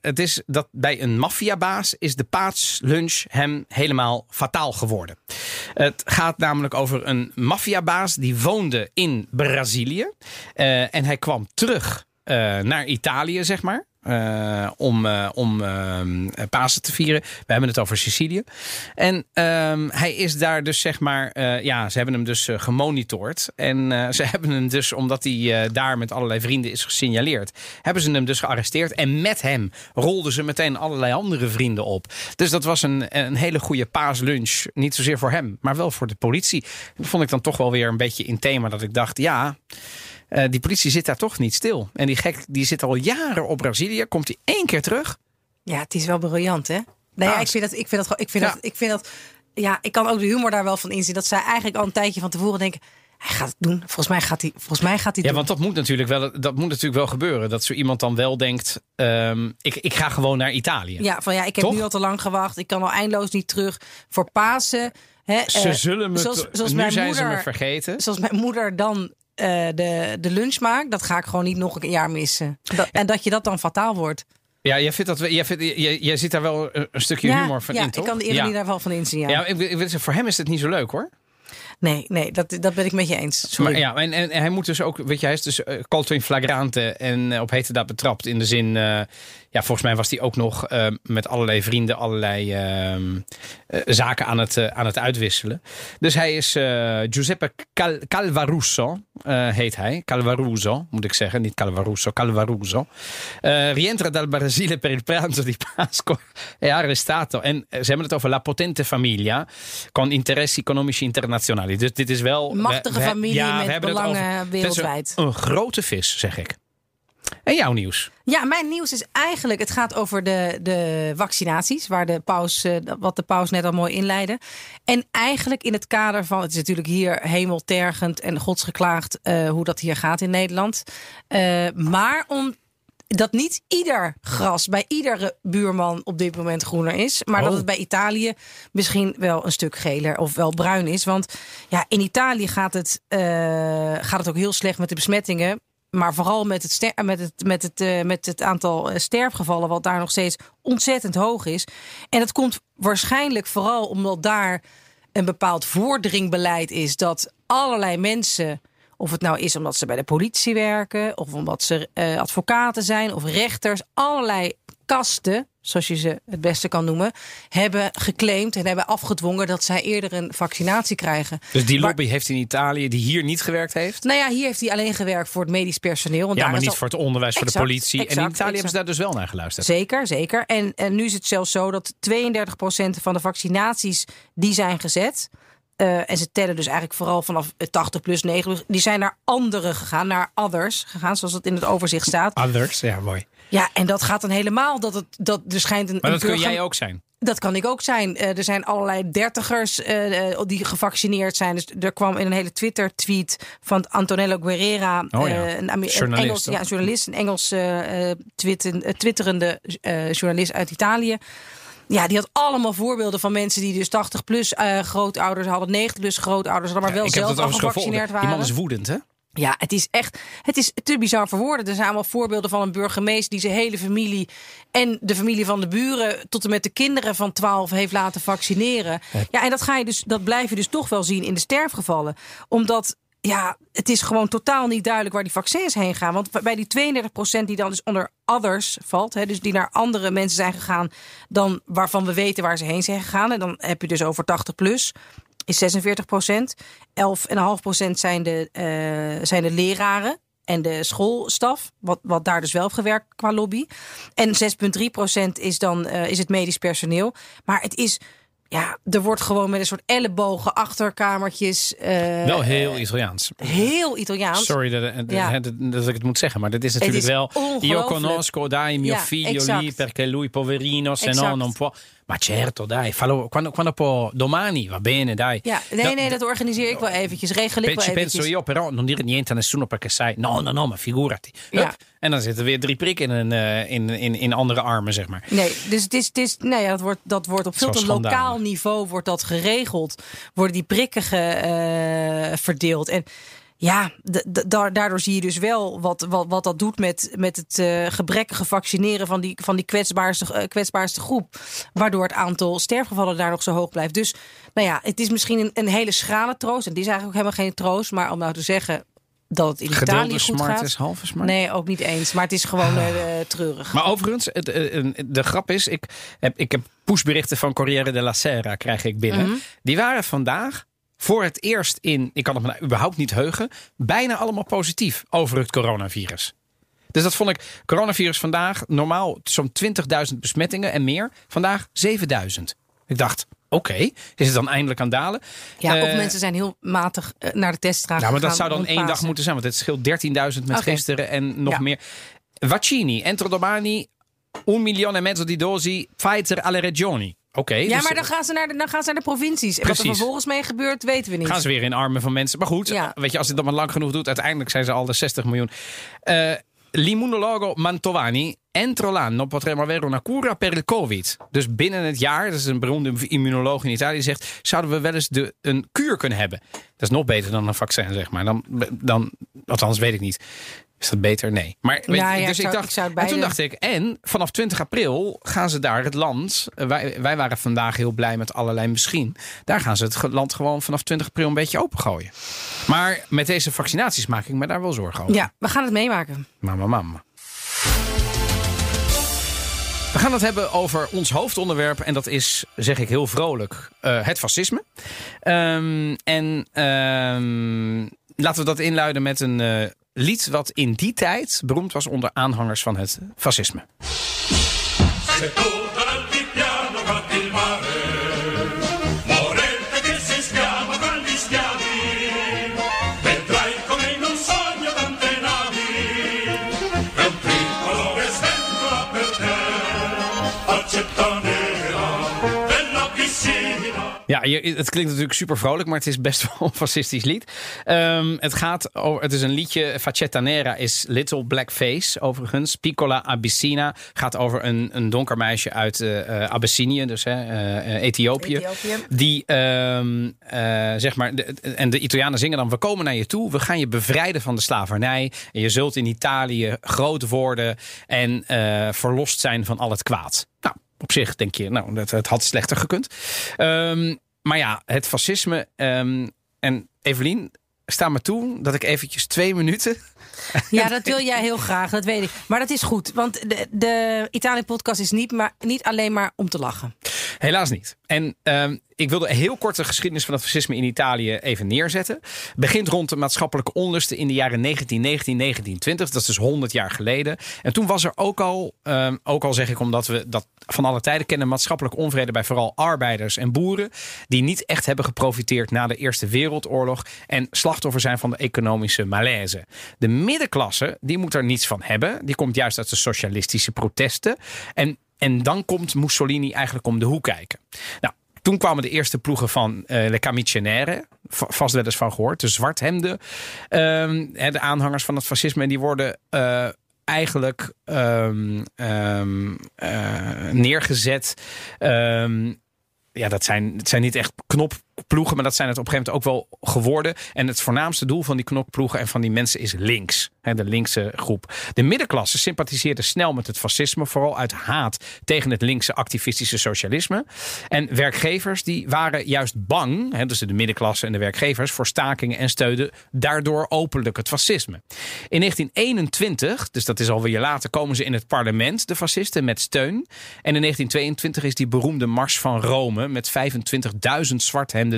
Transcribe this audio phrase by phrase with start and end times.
[0.00, 5.18] het is dat bij een maffiabaas is de paatslunch hem helemaal fataal geworden.
[5.74, 10.10] Het gaat namelijk over een maffiabaas die woonde in Brazilië.
[10.90, 12.06] En hij kwam terug
[12.62, 13.86] naar Italië, zeg maar.
[14.02, 17.20] Eh, om, eh, om ehm, Pasen te vieren.
[17.20, 18.42] We hebben het over Sicilië.
[18.94, 23.48] En ehm, hij is daar dus zeg maar, ja, ze hebben hem dus gemonitord.
[23.56, 28.10] En ze hebben hem dus, omdat hij daar met allerlei vrienden is gesignaleerd, hebben ze
[28.10, 28.94] hem dus gearresteerd.
[28.94, 32.06] En met hem rolden ze meteen allerlei andere vrienden op.
[32.34, 34.64] Dus dat was een, een hele goede paaslunch.
[34.74, 36.64] Niet zozeer voor hem, maar wel voor de politie.
[36.96, 38.68] Dat vond ik dan toch wel weer een beetje in thema.
[38.68, 39.56] Dat ik dacht, ja,
[40.28, 41.90] eh, die politie zit daar toch niet stil.
[41.94, 44.04] En die gek die zit al jaren op Brazilië.
[44.04, 45.18] Komt hij één keer terug?
[45.62, 46.78] Ja, het is wel briljant, hè?
[47.14, 48.50] Nee, ja, Ah, ik vind dat, ik vind dat, ik vind Ja.
[48.54, 49.08] dat, ik vind dat,
[49.54, 51.14] ja, ik kan ook de humor daar wel van inzien.
[51.14, 52.80] Dat zij eigenlijk al een tijdje van tevoren denken,
[53.18, 53.78] hij gaat het doen.
[53.78, 55.36] Volgens mij gaat hij, volgens mij gaat hij Ja, doen.
[55.36, 57.48] want dat moet natuurlijk wel, dat moet natuurlijk wel gebeuren.
[57.48, 61.02] Dat zo iemand dan wel denkt: ehm, ik, ik ga gewoon naar Italië.
[61.02, 61.74] Ja, van ja, ik heb Toch?
[61.74, 62.56] nu al te lang gewacht.
[62.56, 64.92] Ik kan al eindeloos niet terug voor Pasen.
[65.26, 66.18] Ze eh, zullen me.
[66.18, 68.00] zoals, zoals nu mijn zijn moeder, ze me vergeten.
[68.00, 71.82] Zoals mijn moeder dan eh, de, de lunch maakt, dat ga ik gewoon niet nog
[71.82, 72.58] een jaar missen.
[72.62, 74.24] Dat- en dat je dat dan fataal wordt.
[74.60, 77.62] Ja, jij, vindt dat, jij, vindt, jij, jij zit daar wel een, stukje ja, humor
[77.62, 78.04] van ja, in, toch?
[78.04, 78.52] ik kan de ironie ja.
[78.52, 79.20] daar wel van inzien.
[79.20, 79.28] Ja.
[79.28, 81.10] Ja, ik, ik, voor hem is het niet zo leuk hoor.
[81.80, 83.54] Nee, nee dat, dat ben ik met je eens.
[83.54, 83.72] Sorry.
[83.72, 85.60] Maar ja, en, hij moet dus ook, weet je, hij is dus
[86.10, 88.26] uh, flagrante en eh, op hete daad betrapt.
[88.26, 89.00] In de zin, eh,
[89.50, 90.66] ja, volgens mij was hij ook nog
[91.02, 93.20] met allerlei vrienden allerlei ehm,
[93.66, 95.62] eh, zaken aan het, aan het uitwisselen.
[95.98, 96.52] Dus hij is
[97.10, 100.02] Giuseppe Cal- Calvaruso, heet hij.
[100.04, 101.42] Calvaruso, moet ik zeggen.
[101.42, 102.86] Niet Calvaruso, Calvaruso.
[103.72, 106.18] Rientra dal Brasile per il pranzo di Pasqua
[106.58, 107.40] è arrestato.
[107.40, 109.48] En ze hebben het over la potente famiglia
[109.92, 111.67] con interessi economici internazionali.
[111.76, 112.50] Dus dit is wel...
[112.50, 115.12] Een machtige we- we- familie ja, met belangen wereldwijd.
[115.16, 116.56] Een, een grote vis, zeg ik.
[117.44, 118.10] En jouw nieuws?
[118.24, 122.76] Ja, mijn nieuws is eigenlijk, het gaat over de, de vaccinaties, waar de paus, eh,
[122.98, 124.38] wat de paus net al mooi inleidde.
[124.84, 129.64] En eigenlijk in het kader van, het is natuurlijk hier hemeltergend en godsgeklaagd eh, hoe
[129.64, 130.82] dat hier gaat in Nederland.
[131.26, 132.54] Eh, maar om
[133.08, 137.22] dat niet ieder gras bij iedere buurman op dit moment groener is.
[137.24, 137.56] Maar dat Oh.
[137.56, 138.32] het bij Italië
[138.72, 141.04] misschien wel een stuk geler of wel bruin is.
[141.04, 141.34] Want
[141.68, 143.18] ja, in Italië gaat het, eh,
[144.00, 145.60] gaat het ook heel slecht met de besmettingen.
[145.90, 149.68] Maar vooral met het, ster- met het, met het, eh, met het aantal eh, sterfgevallen,
[149.68, 151.66] wat daar nog steeds ontzettend hoog is.
[152.08, 154.62] En dat komt waarschijnlijk vooral omdat daar
[155.12, 158.60] een bepaald voordringbeleid is dat allerlei mensen.
[159.00, 162.82] Of het nou is omdat ze bij de politie werken, of omdat ze eh, advocaten
[162.82, 164.52] zijn, of rechters, allerlei
[164.86, 167.12] kasten, zoals je ze het beste kan noemen,
[167.48, 171.38] hebben geclaimd en hebben afgedwongen dat zij eerder een vaccinatie krijgen.
[171.52, 174.02] Dus die Maar- lobby heeft in Italië, die hier niet gewerkt heeft.
[174.04, 176.26] Nou ja, hier heeft hij alleen gewerkt voor het medisch personeel.
[176.26, 178.00] Want Ja, daar maar niet al- voor het onderwijs, voor de Exact, politie.
[178.00, 178.70] en in exact, Italië hebben exact.
[178.70, 179.66] ze daar dus wel naar geluisterd.
[179.66, 180.44] Zeker, zeker.
[180.46, 185.28] En, en nu is het zelfs zo dat 32% van de vaccinaties die zijn gezet.
[185.78, 188.58] Eh, en ze tellen dus eigenlijk vooral vanaf 80 plus 9.
[188.66, 192.36] Die zijn naar anderen gegaan, naar others gegaan, zoals het in het overzicht staat.
[192.36, 193.26] Others, ja, mooi.
[193.48, 195.94] Ja, en dat gaat dan helemaal dat het dat er schijnt een.
[196.00, 197.02] Maar een dat kun burger- jij ook zijn.
[197.20, 198.16] Dat kan ik ook zijn.
[198.16, 201.54] Eh, er zijn allerlei dertigers eh, eh, die gevaccineerd zijn.
[201.54, 205.88] Dus er kwam in een hele Twitter-tweet van Antonello Guerrera, Oh ja, eh, een, Amer-
[205.88, 210.52] een journalist, Engels, ja, een journalist, een Engels eh, eh, twitten- eh, twitterende eh, journalist
[210.52, 211.16] uit Italië.
[211.88, 216.00] Ja, die had allemaal voorbeelden van mensen die dus 80 plus eh, grootouders hadden, 90
[216.00, 218.06] plus grootouders hadden, maar wel zelf al gevaccineerd gevolgd.
[218.06, 218.28] Die waren.
[218.28, 218.96] man is woedend, hè?
[219.32, 220.18] Ja, het is echt.
[220.42, 221.66] Het is te bizar voor woorden.
[221.66, 224.28] Er zijn allemaal voorbeelden van een burgemeester die zijn hele familie
[224.70, 228.20] en de familie van de buren tot en met de kinderen van 12 heeft laten
[228.20, 229.00] vaccineren.
[229.30, 231.40] Ja, en dat ga je dus, dat blijf je dus toch wel zien in de
[231.40, 232.16] sterfgevallen,
[232.48, 232.96] omdat.
[233.20, 236.14] Ja, het is gewoon totaal niet duidelijk waar die vaccins heen gaan.
[236.14, 236.66] Want bij die
[237.42, 240.88] 32% die dan dus onder others valt, hè, dus die naar andere mensen zijn gegaan
[241.28, 243.32] dan waarvan we weten waar ze heen zijn gegaan.
[243.32, 244.92] En dan heb je dus over 80 plus
[245.48, 246.54] is 46 procent.
[246.94, 251.72] 11,5 procent zijn, de, eh, zijn de leraren en de schoolstaf.
[251.78, 253.66] Wat, wat daar dus wel gewerkt qua lobby.
[254.14, 257.14] En 6,3 procent is dan eh, is het medisch personeel.
[257.44, 258.00] Maar het is...
[258.50, 261.74] Ja, er wordt gewoon met een soort ellebogen, achterkamertjes.
[261.76, 263.30] eh, Wel heel Italiaans.
[263.36, 264.44] heel Italiaans.
[264.44, 265.40] Sorry dat, dat, Ja.
[265.40, 267.30] dat, dat ik het moet zeggen, maar dit is natuurlijk is wel.
[267.60, 269.62] Io conosco dai mio Ja, figlio exact.
[269.62, 271.70] lì perché lui poverino, se no non può.
[272.08, 275.40] Ma certo, dai, fallo quando, quando può domani, va bene, dai.
[275.42, 277.30] Ja, nee, nee, dat organiseer ik wel eventjes.
[277.30, 280.14] Regel ik wel Ci penso io, però non dire niente a nessuno perché sai.
[280.16, 281.30] No, no, no, ma figurati.
[281.50, 281.60] Hup.
[281.60, 281.74] Ja.
[282.00, 285.08] En dan zitten weer drie prikken in, een, eh, in, in, in andere armen, zeg
[285.08, 285.24] maar.
[285.28, 287.86] Nee, dus het is, het is, nou ja, dat, wordt, dat wordt op veel te
[287.86, 290.02] lokaal niveau wordt dat geregeld.
[290.34, 292.88] Worden die prikken ge- eh, verdeeld.
[292.88, 293.04] En
[293.60, 293.92] ja,
[294.72, 298.44] daardoor zie je dus wel wat, wat, wat dat doet met, met het eh, gebrekkige
[298.44, 301.40] vaccineren van die, van die kwetsbaarste, eh, kwetsbaarste groep.
[301.72, 303.94] Waardoor het aantal sterfgevallen daar nog zo hoog blijft.
[303.94, 304.14] Dus
[304.54, 306.66] nou ja, het is misschien een, een hele schrale troost.
[306.66, 307.92] En die is eigenlijk ook helemaal geen troost.
[307.92, 308.84] Maar om nou te zeggen,
[309.28, 310.62] dat het in Italië Gedeelde goed smart gaat.
[310.62, 311.28] is halve smart.
[311.28, 312.12] Nee, ook niet eens.
[312.12, 313.72] Maar het is gewoon eh, treurig.
[313.72, 314.44] Maar overigens, het,
[315.06, 315.84] de grap is, ik
[316.20, 319.26] heb, ik heb pushberichten van Corriere della Sera krijg ik binnen.
[319.26, 319.36] Mhm.
[319.62, 320.66] Die waren vandaag
[320.98, 325.02] voor het eerst in, ik kan het me nou überhaupt niet heugen, bijna allemaal positief
[325.10, 326.32] over het coronavirus.
[326.90, 329.52] Dus dat vond ik, coronavirus vandaag, normaal zo'n
[330.12, 331.10] 20.000 besmettingen en meer.
[331.28, 332.42] Vandaag 7.000.
[332.86, 335.20] Ik dacht, oké, is het dan eindelijk aan het dalen?
[335.58, 338.48] ja, of Eh, mensen zijn heel matig eh, naar de teststraat Nou, maar dat zou
[338.48, 339.84] dan één dag moeten zijn, want het scheelt
[340.38, 341.60] 13.000 met gisteren en nog Ja.
[341.60, 341.78] meer.
[342.34, 343.86] Vaccini, entro domani,
[344.44, 347.14] un milione e mezzo di dosi Pfizer alle regioni.
[347.32, 349.58] Oké, Ja, dus maar dan gaan, ze naar de, dan gaan ze naar de provincies.
[349.58, 351.26] En wat er vervolgens mee gebeurt, weten we niet.
[351.26, 352.38] gaan ze weer in armen van mensen.
[352.38, 352.90] Maar goed, Ja.
[352.94, 355.24] weet je, als dit dan maar lang genoeg doet, uiteindelijk zijn ze al de 60
[355.24, 355.50] miljoen.
[356.00, 356.32] Eh
[356.70, 361.16] L'immunologo Mantovani, entro l'anno potremmo avere una cura per il Covid.
[361.30, 364.94] Dus binnen het jaar, dat is een beroemde immunoloog in Italië, zegt, zouden we wel
[364.94, 366.40] eens de, een kuur kunnen hebben.
[366.50, 368.24] Dat is nog beter dan een vaccin, zeg maar.
[368.24, 369.10] Dan, dan,
[369.46, 370.24] althans, weet ik niet.
[370.78, 371.32] Is dat beter?
[371.32, 371.56] Nee.
[371.60, 373.52] Maar weet Ja, je, ja, dus ik ik zou- dacht, ik en toen dacht ik,
[373.52, 376.46] en vanaf 20 april gaan ze daar het land.
[376.54, 379.16] eh, Wij, wij waren vandaag heel blij met allerlei misschien.
[379.44, 382.10] Daar gaan ze het land gewoon vanaf 20 april een beetje opengooien.
[382.66, 385.14] Maar met deze vaccinaties maak ik me daar wel zorgen over.
[385.14, 386.26] Ja, we gaan het meemaken.
[386.38, 387.02] Mama, mama.
[389.92, 391.80] We gaan het hebben over ons hoofdonderwerp.
[391.80, 394.64] En dat is, zeg ik heel vrolijk, eh, het fascisme.
[395.20, 397.90] Ehm, en em,
[398.22, 402.10] laten we dat inluiden met een eh, lied wat in die tijd beroemd was onder
[402.12, 403.64] aanhangers van het fascisme.
[424.08, 427.32] Ja, je, het klinkt natuurlijk super vrolijk, maar het is best wel een fascistisch lied.
[427.64, 432.56] Ehm, het gaat over, het is een liedje, Facetta Nera is Little Black Face overigens.
[432.56, 437.10] Piccola Abyssina gaat over een, een donker meisje uit eh, eh, Abyssinië, dus hè,
[437.60, 438.36] eh, Ethiopië.
[438.36, 438.84] Ethiopië.
[438.88, 440.40] Die, ehm, eh,
[440.76, 443.58] zeg maar, de- en de Italianen zingen dan, we komen naar je toe, we gaan
[443.58, 445.12] je bevrijden van de slavernij.
[445.32, 448.24] En je zult in Italië groot worden en
[448.74, 450.26] verlost zijn van al het kwaad.
[450.40, 452.86] Nou, op zich denk je, nou, dat, het had slechter gekund.
[453.36, 455.48] Ehm, maar ja, het fascisme.
[455.56, 456.06] ehm,
[456.40, 457.32] en Evelien,
[457.66, 459.76] sta me toe dat ik eventjes twee minuten.
[460.50, 462.10] Ja, dat wil jij heel graag, dat weet ik.
[462.26, 466.28] Maar dat is goed, want de, de Italië-podcast is niet, maar, niet alleen maar om
[466.28, 466.74] te lachen.
[467.18, 467.76] Helaas niet.
[467.86, 472.00] En ehm, ik wilde heel kort de geschiedenis van het fascisme in Italië even neerzetten.
[472.36, 475.90] Begint rond de maatschappelijke onlusten in de jaren 1919, 1920.
[475.90, 477.16] Dat is dus 100 jaar geleden.
[477.42, 480.64] En toen was er ook al, ehm, ook al zeg ik omdat we dat van
[480.64, 483.70] alle tijden kennen, maatschappelijke onvrede bij vooral arbeiders en boeren.
[484.08, 486.84] Die niet echt hebben geprofiteerd na de Eerste Wereldoorlog.
[487.06, 489.46] En slachtoffer zijn van de economische malaise.
[489.78, 492.06] De middenklasse, die moet er niets van hebben.
[492.06, 494.16] Die komt juist uit de socialistische protesten.
[494.54, 497.38] En en dan komt Mussolini eigenlijk om de hoek kijken.
[497.80, 500.86] Nou, toen kwamen de eerste ploegen van eh Le Camicenere.
[501.08, 502.20] va- Vast wel eens van gehoord.
[502.20, 502.98] De zwarthemden.
[503.48, 505.42] ehm, de aanhangers van het fascisme.
[505.42, 506.48] En die worden eh,
[506.84, 511.14] eigenlijk ehm, ehm, eh, neergezet.
[512.92, 514.12] Ja, dat zijn, het zijn niet echt
[514.78, 516.94] knopploegen, maar dat zijn het op een gegeven moment ook wel geworden.
[517.12, 520.10] En het voornaamste doel van die knopploegen en van die mensen is links.
[520.20, 521.32] Hè, de linkse groep.
[521.52, 527.06] De middenklasse sympathiseerde snel met het fascisme, vooral uit haat tegen het linkse activistische socialisme.
[527.48, 532.18] En werkgevers die waren juist bang, hè, dus de middenklasse en de werkgevers, voor stakingen
[532.18, 534.62] en steunden daardoor openlijk het fascisme.
[535.08, 539.40] In 1921, dus dat is alweer later, komen ze in het parlement, de fascisten, met
[539.40, 539.86] steun.
[540.22, 543.12] En in 1922 is die beroemde Mars van Rome met
[544.10, 544.14] 25.000